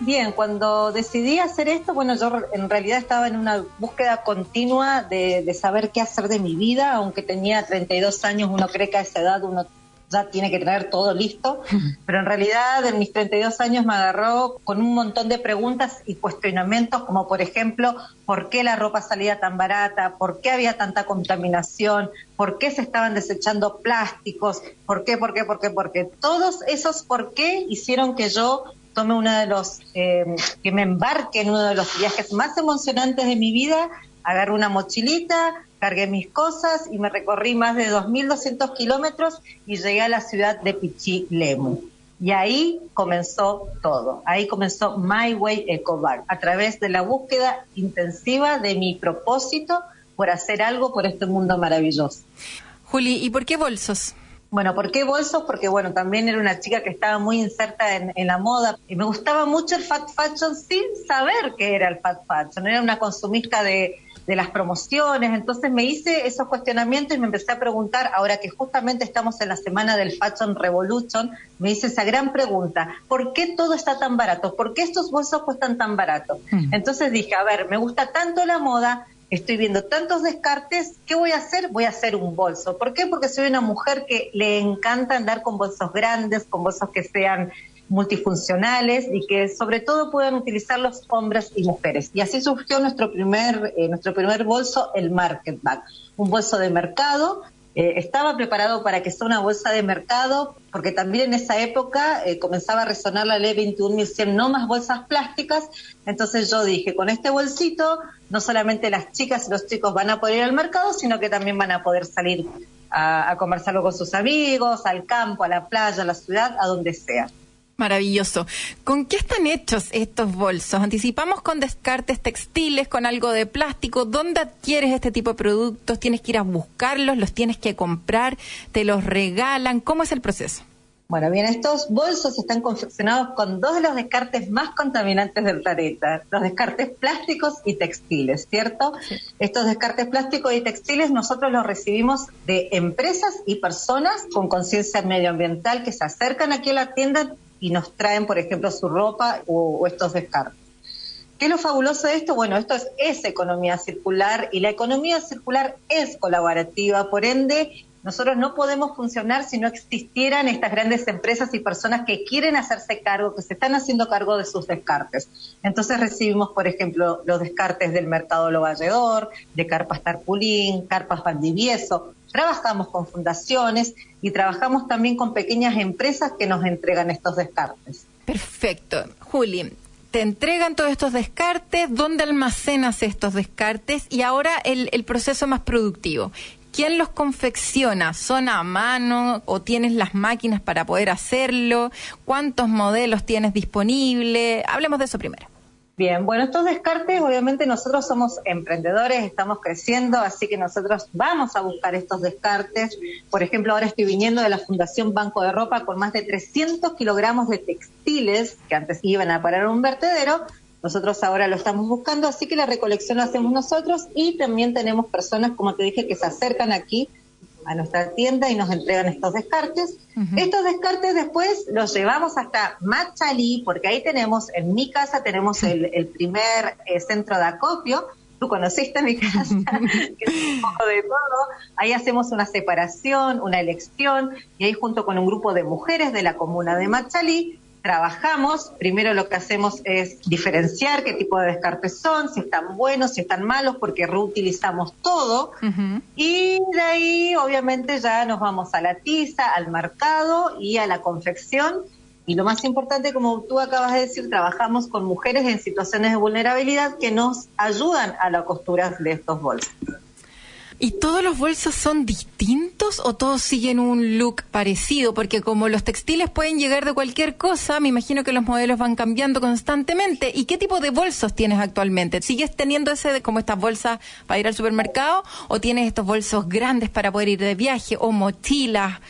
Bien, 0.00 0.32
cuando 0.32 0.92
decidí 0.92 1.38
hacer 1.38 1.68
esto, 1.68 1.92
bueno, 1.92 2.14
yo 2.16 2.30
en 2.52 2.70
realidad 2.70 2.98
estaba 2.98 3.26
en 3.26 3.36
una 3.36 3.64
búsqueda 3.78 4.22
continua 4.22 5.02
de, 5.02 5.42
de, 5.42 5.54
saber 5.54 5.90
qué 5.90 6.00
hacer 6.00 6.28
de 6.28 6.38
mi 6.38 6.54
vida, 6.54 6.92
aunque 6.92 7.22
tenía 7.22 7.66
32 7.66 8.24
años, 8.24 8.50
uno 8.52 8.68
cree 8.68 8.90
que 8.90 8.96
a 8.98 9.00
esa 9.00 9.20
edad 9.20 9.42
uno 9.42 9.66
ya 10.10 10.30
tiene 10.30 10.50
que 10.50 10.58
tener 10.58 10.90
todo 10.90 11.14
listo, 11.14 11.62
pero 12.06 12.20
en 12.20 12.26
realidad 12.26 12.84
en 12.86 12.98
mis 12.98 13.12
32 13.12 13.60
años 13.60 13.84
me 13.84 13.94
agarró 13.94 14.58
con 14.64 14.80
un 14.80 14.94
montón 14.94 15.28
de 15.28 15.38
preguntas 15.38 16.02
y 16.06 16.14
cuestionamientos, 16.16 17.04
como 17.04 17.28
por 17.28 17.42
ejemplo, 17.42 17.96
¿por 18.24 18.48
qué 18.48 18.64
la 18.64 18.76
ropa 18.76 19.02
salía 19.02 19.40
tan 19.40 19.56
barata? 19.56 20.14
¿Por 20.18 20.40
qué 20.40 20.50
había 20.50 20.76
tanta 20.76 21.04
contaminación? 21.04 22.10
¿Por 22.36 22.58
qué 22.58 22.70
se 22.70 22.82
estaban 22.82 23.14
desechando 23.14 23.78
plásticos? 23.78 24.62
¿Por 24.86 25.04
qué, 25.04 25.16
por 25.18 25.34
qué, 25.34 25.44
por 25.44 25.60
qué, 25.60 25.70
por 25.70 25.92
qué? 25.92 26.04
Todos 26.04 26.62
esos 26.66 27.02
por 27.02 27.34
qué 27.34 27.64
hicieron 27.68 28.14
que 28.14 28.28
yo 28.28 28.64
tome 28.98 29.14
uno 29.14 29.32
de 29.32 29.46
los, 29.46 29.78
eh, 29.94 30.24
que 30.60 30.72
me 30.72 30.82
embarque 30.82 31.42
en 31.42 31.50
uno 31.50 31.62
de 31.62 31.76
los 31.76 31.96
viajes 32.00 32.32
más 32.32 32.58
emocionantes 32.58 33.26
de 33.26 33.36
mi 33.36 33.52
vida, 33.52 33.88
agarré 34.24 34.50
una 34.50 34.68
mochilita, 34.68 35.54
cargué 35.78 36.08
mis 36.08 36.26
cosas 36.26 36.88
y 36.90 36.98
me 36.98 37.08
recorrí 37.08 37.54
más 37.54 37.76
de 37.76 37.92
2.200 37.92 38.76
kilómetros 38.76 39.40
y 39.66 39.76
llegué 39.76 40.00
a 40.00 40.08
la 40.08 40.20
ciudad 40.20 40.60
de 40.62 40.74
Pichilemu. 40.74 41.80
Y 42.20 42.32
ahí 42.32 42.80
comenzó 42.92 43.68
todo. 43.82 44.24
Ahí 44.26 44.48
comenzó 44.48 44.98
My 44.98 45.32
Way 45.34 45.66
Ecobar, 45.68 46.24
a 46.26 46.40
través 46.40 46.80
de 46.80 46.88
la 46.88 47.02
búsqueda 47.02 47.64
intensiva 47.76 48.58
de 48.58 48.74
mi 48.74 48.96
propósito 48.96 49.78
por 50.16 50.28
hacer 50.28 50.60
algo 50.60 50.92
por 50.92 51.06
este 51.06 51.26
mundo 51.26 51.56
maravilloso. 51.56 52.22
Juli, 52.86 53.24
¿y 53.24 53.30
por 53.30 53.44
qué 53.44 53.56
bolsos? 53.56 54.16
Bueno, 54.50 54.74
¿por 54.74 54.90
qué 54.90 55.04
bolsos? 55.04 55.44
Porque, 55.44 55.68
bueno, 55.68 55.92
también 55.92 56.28
era 56.28 56.38
una 56.38 56.58
chica 56.60 56.82
que 56.82 56.90
estaba 56.90 57.18
muy 57.18 57.40
inserta 57.40 57.96
en, 57.96 58.12
en, 58.14 58.26
la 58.26 58.38
moda 58.38 58.78
y 58.88 58.96
me 58.96 59.04
gustaba 59.04 59.44
mucho 59.44 59.76
el 59.76 59.82
fat 59.82 60.08
fashion 60.08 60.56
sin 60.56 60.84
saber 61.06 61.54
qué 61.58 61.74
era 61.74 61.88
el 61.88 61.98
fat 61.98 62.26
fashion. 62.26 62.66
Era 62.66 62.80
una 62.80 62.98
consumista 62.98 63.62
de, 63.62 64.00
de 64.28 64.36
las 64.36 64.50
promociones. 64.50 65.32
Entonces 65.32 65.72
me 65.72 65.84
hice 65.84 66.26
esos 66.26 66.48
cuestionamientos 66.48 67.16
y 67.16 67.20
me 67.20 67.26
empecé 67.26 67.50
a 67.50 67.58
preguntar, 67.58 68.10
ahora 68.14 68.36
que 68.36 68.50
justamente 68.50 69.02
estamos 69.02 69.40
en 69.40 69.48
la 69.48 69.56
semana 69.56 69.96
del 69.96 70.12
Fashion 70.12 70.54
Revolution, 70.54 71.30
me 71.58 71.70
hice 71.70 71.86
esa 71.86 72.04
gran 72.04 72.30
pregunta, 72.30 72.94
¿por 73.08 73.32
qué 73.32 73.54
todo 73.56 73.72
está 73.72 73.98
tan 73.98 74.18
barato? 74.18 74.54
¿Por 74.54 74.74
qué 74.74 74.82
estos 74.82 75.10
bolsos 75.10 75.42
cuestan 75.44 75.78
tan 75.78 75.96
barato? 75.96 76.40
Mm. 76.50 76.74
Entonces 76.74 77.10
dije, 77.10 77.34
a 77.34 77.42
ver, 77.42 77.68
me 77.70 77.78
gusta 77.78 78.12
tanto 78.12 78.44
la 78.44 78.58
moda, 78.58 79.06
estoy 79.30 79.56
viendo 79.56 79.84
tantos 79.84 80.22
descartes, 80.22 80.96
¿qué 81.06 81.14
voy 81.14 81.32
a 81.32 81.36
hacer? 81.36 81.68
Voy 81.68 81.84
a 81.84 81.90
hacer 81.90 82.16
un 82.16 82.34
bolso. 82.34 82.78
¿Por 82.78 82.94
qué? 82.94 83.06
Porque 83.06 83.28
soy 83.28 83.46
una 83.48 83.60
mujer 83.60 84.04
que 84.08 84.30
le 84.32 84.58
encanta 84.58 85.16
andar 85.16 85.42
con 85.42 85.58
bolsos 85.58 85.92
grandes, 85.92 86.44
con 86.44 86.62
bolsos 86.62 86.90
que 86.90 87.02
sean 87.02 87.52
multifuncionales 87.88 89.06
y 89.10 89.26
que 89.26 89.48
sobre 89.48 89.80
todo 89.80 90.10
puedan 90.10 90.34
utilizar 90.34 90.78
los 90.78 91.04
hombres 91.08 91.52
y 91.56 91.64
mujeres. 91.64 92.10
Y 92.12 92.20
así 92.20 92.40
surgió 92.40 92.80
nuestro 92.80 93.12
primer, 93.12 93.74
eh, 93.76 93.88
nuestro 93.88 94.14
primer 94.14 94.44
bolso, 94.44 94.90
el 94.94 95.10
Market 95.10 95.58
Bag, 95.62 95.82
un 96.16 96.30
bolso 96.30 96.58
de 96.58 96.70
mercado. 96.70 97.42
Eh, 97.78 97.96
estaba 98.00 98.36
preparado 98.36 98.82
para 98.82 99.04
que 99.04 99.12
sea 99.12 99.24
una 99.24 99.38
bolsa 99.38 99.70
de 99.70 99.84
mercado, 99.84 100.56
porque 100.72 100.90
también 100.90 101.26
en 101.26 101.34
esa 101.34 101.60
época 101.60 102.24
eh, 102.26 102.40
comenzaba 102.40 102.82
a 102.82 102.84
resonar 102.84 103.24
la 103.24 103.38
ley 103.38 103.54
21.100, 103.54 104.34
no 104.34 104.48
más 104.48 104.66
bolsas 104.66 105.06
plásticas. 105.06 105.62
Entonces 106.04 106.50
yo 106.50 106.64
dije, 106.64 106.96
con 106.96 107.08
este 107.08 107.30
bolsito, 107.30 108.00
no 108.30 108.40
solamente 108.40 108.90
las 108.90 109.12
chicas 109.12 109.46
y 109.46 109.52
los 109.52 109.68
chicos 109.68 109.94
van 109.94 110.10
a 110.10 110.18
poder 110.18 110.38
ir 110.38 110.42
al 110.42 110.54
mercado, 110.54 110.92
sino 110.92 111.20
que 111.20 111.30
también 111.30 111.56
van 111.56 111.70
a 111.70 111.84
poder 111.84 112.04
salir 112.04 112.48
a, 112.90 113.30
a 113.30 113.36
conversarlo 113.36 113.80
con 113.80 113.92
sus 113.92 114.12
amigos, 114.12 114.84
al 114.84 115.06
campo, 115.06 115.44
a 115.44 115.48
la 115.48 115.68
playa, 115.68 116.02
a 116.02 116.04
la 116.04 116.14
ciudad, 116.14 116.56
a 116.58 116.66
donde 116.66 116.92
sea. 116.94 117.28
Maravilloso. 117.78 118.44
¿Con 118.82 119.06
qué 119.06 119.16
están 119.16 119.46
hechos 119.46 119.86
estos 119.92 120.34
bolsos? 120.34 120.80
Anticipamos 120.80 121.42
con 121.42 121.60
descartes 121.60 122.18
textiles, 122.18 122.88
con 122.88 123.06
algo 123.06 123.30
de 123.30 123.46
plástico. 123.46 124.04
¿Dónde 124.04 124.40
adquieres 124.40 124.92
este 124.92 125.12
tipo 125.12 125.30
de 125.30 125.36
productos? 125.36 126.00
¿Tienes 126.00 126.20
que 126.20 126.32
ir 126.32 126.38
a 126.38 126.42
buscarlos? 126.42 127.16
¿Los 127.16 127.32
tienes 127.32 127.56
que 127.56 127.76
comprar? 127.76 128.36
¿Te 128.72 128.84
los 128.84 129.04
regalan? 129.04 129.78
¿Cómo 129.78 130.02
es 130.02 130.10
el 130.10 130.20
proceso? 130.20 130.64
Bueno, 131.06 131.30
bien, 131.30 131.46
estos 131.46 131.88
bolsos 131.88 132.36
están 132.36 132.62
confeccionados 132.62 133.28
con 133.36 133.60
dos 133.60 133.76
de 133.76 133.80
los 133.80 133.94
descartes 133.94 134.50
más 134.50 134.74
contaminantes 134.74 135.42
del 135.44 135.62
planeta, 135.62 136.24
los 136.30 136.42
descartes 136.42 136.90
plásticos 136.90 137.62
y 137.64 137.76
textiles, 137.76 138.46
¿cierto? 138.50 138.92
Estos 139.38 139.66
descartes 139.66 140.08
plásticos 140.08 140.52
y 140.52 140.60
textiles 140.60 141.12
nosotros 141.12 141.50
los 141.52 141.64
recibimos 141.64 142.26
de 142.44 142.68
empresas 142.72 143.36
y 143.46 143.54
personas 143.54 144.26
con 144.34 144.48
conciencia 144.48 145.00
medioambiental 145.00 145.84
que 145.84 145.92
se 145.92 146.04
acercan 146.04 146.52
aquí 146.52 146.70
a 146.70 146.74
la 146.74 146.92
tienda 146.92 147.36
y 147.60 147.70
nos 147.70 147.94
traen, 147.96 148.26
por 148.26 148.38
ejemplo, 148.38 148.70
su 148.70 148.88
ropa 148.88 149.42
o, 149.46 149.86
estos 149.86 150.12
descartes. 150.12 150.58
¿Qué 151.38 151.44
es 151.44 151.50
lo 151.50 151.58
fabuloso 151.58 152.08
de 152.08 152.16
esto? 152.16 152.34
Bueno, 152.34 152.56
esto 152.56 152.74
es, 152.98 153.24
economía 153.24 153.78
circular 153.78 154.48
y 154.52 154.60
la 154.60 154.70
economía 154.70 155.20
circular 155.20 155.76
es 155.88 156.16
colaborativa, 156.16 157.10
por 157.10 157.24
ende, 157.24 157.84
nosotros 158.02 158.36
no 158.36 158.54
podemos 158.54 158.96
funcionar 158.96 159.44
si 159.44 159.58
no 159.58 159.68
existieran 159.68 160.48
estas 160.48 160.70
grandes 160.70 161.06
empresas 161.08 161.52
y 161.52 161.58
personas 161.58 162.06
que 162.06 162.24
quieren 162.24 162.56
hacerse 162.56 163.00
cargo, 163.02 163.34
que 163.34 163.42
se 163.42 163.54
están 163.54 163.74
haciendo 163.74 164.08
cargo 164.08 164.36
de 164.38 164.44
sus 164.44 164.66
descartes. 164.66 165.56
Entonces 165.62 166.00
recibimos, 166.00 166.50
por 166.50 166.66
ejemplo, 166.66 167.22
los 167.26 167.40
descartes 167.40 167.92
del 167.92 168.06
mercado 168.06 168.50
Lo 168.50 168.62
Valledor, 168.62 169.30
de 169.54 169.66
Carpas 169.66 170.02
Tarpulín, 170.02 170.86
Carpas 170.86 171.22
Valdivieso, 171.22 172.14
Trabajamos 172.32 172.88
con 172.88 173.06
fundaciones 173.06 173.94
y 174.20 174.30
trabajamos 174.30 174.86
también 174.88 175.16
con 175.16 175.34
pequeñas 175.34 175.76
empresas 175.76 176.32
que 176.38 176.46
nos 176.46 176.64
entregan 176.64 177.10
estos 177.10 177.36
descartes. 177.36 178.06
Perfecto. 178.24 179.04
Juli, 179.20 179.72
te 180.10 180.22
entregan 180.22 180.74
todos 180.74 180.90
estos 180.90 181.12
descartes, 181.12 181.88
¿dónde 181.90 182.24
almacenas 182.24 183.02
estos 183.02 183.34
descartes? 183.34 184.06
Y 184.08 184.22
ahora 184.22 184.52
el, 184.64 185.04
proceso 185.04 185.46
más 185.46 185.60
productivo. 185.60 186.32
¿Quién 186.72 186.98
los 186.98 187.08
confecciona? 187.08 188.14
¿Son 188.14 188.48
a 188.48 188.62
mano 188.62 189.42
o 189.44 189.60
tienes 189.60 189.92
las 189.92 190.14
máquinas 190.14 190.60
para 190.60 190.86
poder 190.86 191.10
hacerlo? 191.10 191.90
¿Cuántos 192.24 192.68
modelos 192.68 193.24
tienes 193.24 193.52
disponibles? 193.52 194.64
Hablemos 194.66 194.98
de 194.98 195.06
eso 195.06 195.18
primero. 195.18 195.46
Bien, 195.98 196.24
bueno, 196.24 196.44
estos 196.44 196.64
descartes, 196.64 197.20
obviamente 197.20 197.66
nosotros 197.66 198.06
somos 198.06 198.38
emprendedores, 198.44 199.24
estamos 199.24 199.58
creciendo, 199.60 200.18
así 200.18 200.46
que 200.46 200.56
nosotros 200.56 201.08
vamos 201.12 201.56
a 201.56 201.60
buscar 201.60 201.96
estos 201.96 202.22
descartes. 202.22 202.96
Por 203.28 203.42
ejemplo, 203.42 203.72
ahora 203.72 203.86
estoy 203.86 204.04
viniendo 204.04 204.40
de 204.40 204.48
la 204.48 204.58
Fundación 204.58 205.12
Banco 205.12 205.42
de 205.42 205.50
Ropa 205.50 205.84
con 205.84 205.98
más 205.98 206.12
de 206.12 206.22
300 206.22 206.94
kilogramos 206.94 207.48
de 207.48 207.58
textiles 207.58 208.58
que 208.68 208.76
antes 208.76 209.00
iban 209.02 209.32
a 209.32 209.42
parar 209.42 209.66
un 209.66 209.82
vertedero. 209.82 210.46
Nosotros 210.84 211.24
ahora 211.24 211.48
lo 211.48 211.56
estamos 211.56 211.88
buscando, 211.88 212.28
así 212.28 212.46
que 212.46 212.54
la 212.54 212.66
recolección 212.66 213.18
la 213.18 213.24
hacemos 213.24 213.50
nosotros 213.50 214.06
y 214.14 214.38
también 214.38 214.74
tenemos 214.74 215.06
personas, 215.06 215.56
como 215.56 215.74
te 215.74 215.82
dije, 215.82 216.06
que 216.06 216.14
se 216.14 216.26
acercan 216.26 216.70
aquí 216.70 217.08
a 217.68 217.74
nuestra 217.74 218.14
tienda 218.14 218.50
y 218.50 218.54
nos 218.54 218.70
entregan 218.70 219.06
estos 219.06 219.34
descartes. 219.34 219.98
Estos 220.36 220.64
descartes 220.64 221.14
después 221.14 221.66
los 221.70 221.94
llevamos 221.94 222.36
hasta 222.38 222.76
Machalí, 222.80 223.62
porque 223.64 223.86
ahí 223.88 224.02
tenemos, 224.02 224.48
en 224.54 224.74
mi 224.74 224.90
casa 224.90 225.22
tenemos 225.22 225.62
el, 225.62 226.08
primer 226.08 226.76
eh, 226.86 226.98
centro 226.98 227.36
de 227.36 227.44
acopio. 227.44 228.08
Tú 228.40 228.48
conociste 228.48 229.02
mi 229.02 229.16
casa, 229.16 229.44
que 230.18 230.24
es 230.24 230.54
un 230.54 230.60
poco 230.62 230.86
de 230.86 231.02
todo. 231.02 231.48
Ahí 231.76 231.92
hacemos 231.92 232.32
una 232.32 232.46
separación, 232.46 233.40
una 233.40 233.60
elección, 233.60 234.30
y 234.56 234.64
ahí 234.64 234.72
junto 234.72 235.04
con 235.04 235.18
un 235.18 235.26
grupo 235.26 235.52
de 235.52 235.62
mujeres 235.62 236.12
de 236.12 236.22
la 236.22 236.36
comuna 236.36 236.76
de 236.76 236.88
Machalí 236.88 237.57
trabajamos, 237.82 238.72
primero 238.78 239.14
lo 239.14 239.28
que 239.28 239.36
hacemos 239.36 239.80
es 239.84 240.20
diferenciar 240.28 241.04
qué 241.04 241.14
tipo 241.14 241.38
de 241.38 241.46
descartes 241.48 242.00
son, 242.00 242.32
si 242.32 242.40
están 242.40 242.76
buenos, 242.76 243.14
si 243.14 243.22
están 243.22 243.44
malos, 243.44 243.76
porque 243.76 244.06
reutilizamos 244.06 244.92
todo. 245.02 245.52
Y 246.16 246.58
de 246.72 246.80
ahí, 246.80 247.36
obviamente, 247.36 247.98
ya 248.00 248.24
nos 248.24 248.40
vamos 248.40 248.74
a 248.74 248.80
la 248.80 248.96
tiza, 248.96 249.54
al 249.54 249.68
mercado 249.68 250.56
y 250.60 250.78
a 250.78 250.86
la 250.86 251.00
confección. 251.00 251.82
Y 252.26 252.34
lo 252.34 252.44
más 252.44 252.62
importante, 252.64 253.14
como 253.14 253.40
tú 253.42 253.58
acabas 253.58 253.94
de 253.94 254.00
decir, 254.00 254.28
trabajamos 254.28 254.86
con 254.86 255.04
mujeres 255.04 255.46
en 255.46 255.58
situaciones 255.58 256.10
de 256.10 256.16
vulnerabilidad 256.16 256.98
que 256.98 257.10
nos 257.10 257.48
ayudan 257.56 258.14
a 258.20 258.28
la 258.28 258.44
costura 258.44 258.90
de 258.98 259.12
estos 259.12 259.40
bolsos. 259.40 259.72
¿Y 260.80 260.92
todos 260.92 261.24
los 261.24 261.36
bolsos 261.38 261.74
son 261.74 262.06
distintos 262.06 263.00
o 263.04 263.16
todos 263.16 263.42
siguen 263.42 263.80
un 263.80 264.16
look 264.16 264.44
parecido? 264.52 265.12
Porque 265.12 265.40
como 265.40 265.68
los 265.68 265.82
textiles 265.82 266.30
pueden 266.30 266.60
llegar 266.60 266.84
de 266.84 266.94
cualquier 266.94 267.36
cosa, 267.36 267.80
me 267.80 267.88
imagino 267.88 268.22
que 268.22 268.32
los 268.32 268.44
modelos 268.44 268.78
van 268.78 268.94
cambiando 268.94 269.40
constantemente. 269.40 270.30
¿Y 270.32 270.44
qué 270.44 270.56
tipo 270.56 270.78
de 270.78 270.90
bolsos 270.90 271.34
tienes 271.34 271.58
actualmente? 271.58 272.22
¿Sigues 272.22 272.54
teniendo 272.54 272.92
ese 272.92 273.12
de, 273.12 273.22
como 273.22 273.40
estas 273.40 273.58
bolsas 273.58 273.98
para 274.28 274.38
ir 274.38 274.46
al 274.46 274.54
supermercado 274.54 275.24
o 275.48 275.60
tienes 275.60 275.88
estos 275.88 276.06
bolsos 276.06 276.48
grandes 276.48 276.90
para 276.90 277.10
poder 277.10 277.30
ir 277.30 277.40
de 277.40 277.56
viaje 277.56 277.96
o 277.98 278.12
mochilas? 278.12 279.00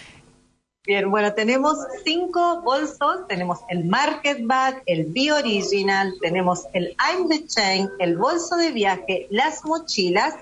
Bien, 0.87 1.11
bueno, 1.11 1.35
tenemos 1.35 1.77
cinco 2.03 2.63
bolsos. 2.63 3.29
Tenemos 3.29 3.59
el 3.69 3.85
Market 3.85 4.39
Bag, 4.47 4.83
el 4.87 5.05
Be 5.13 5.33
Original, 5.33 6.15
tenemos 6.23 6.63
el 6.73 6.97
I'm 6.99 7.29
the 7.29 7.47
Chain, 7.47 7.91
el 7.99 8.17
bolso 8.17 8.57
de 8.57 8.71
viaje, 8.71 9.27
las 9.29 9.67
mochilas 9.67 10.35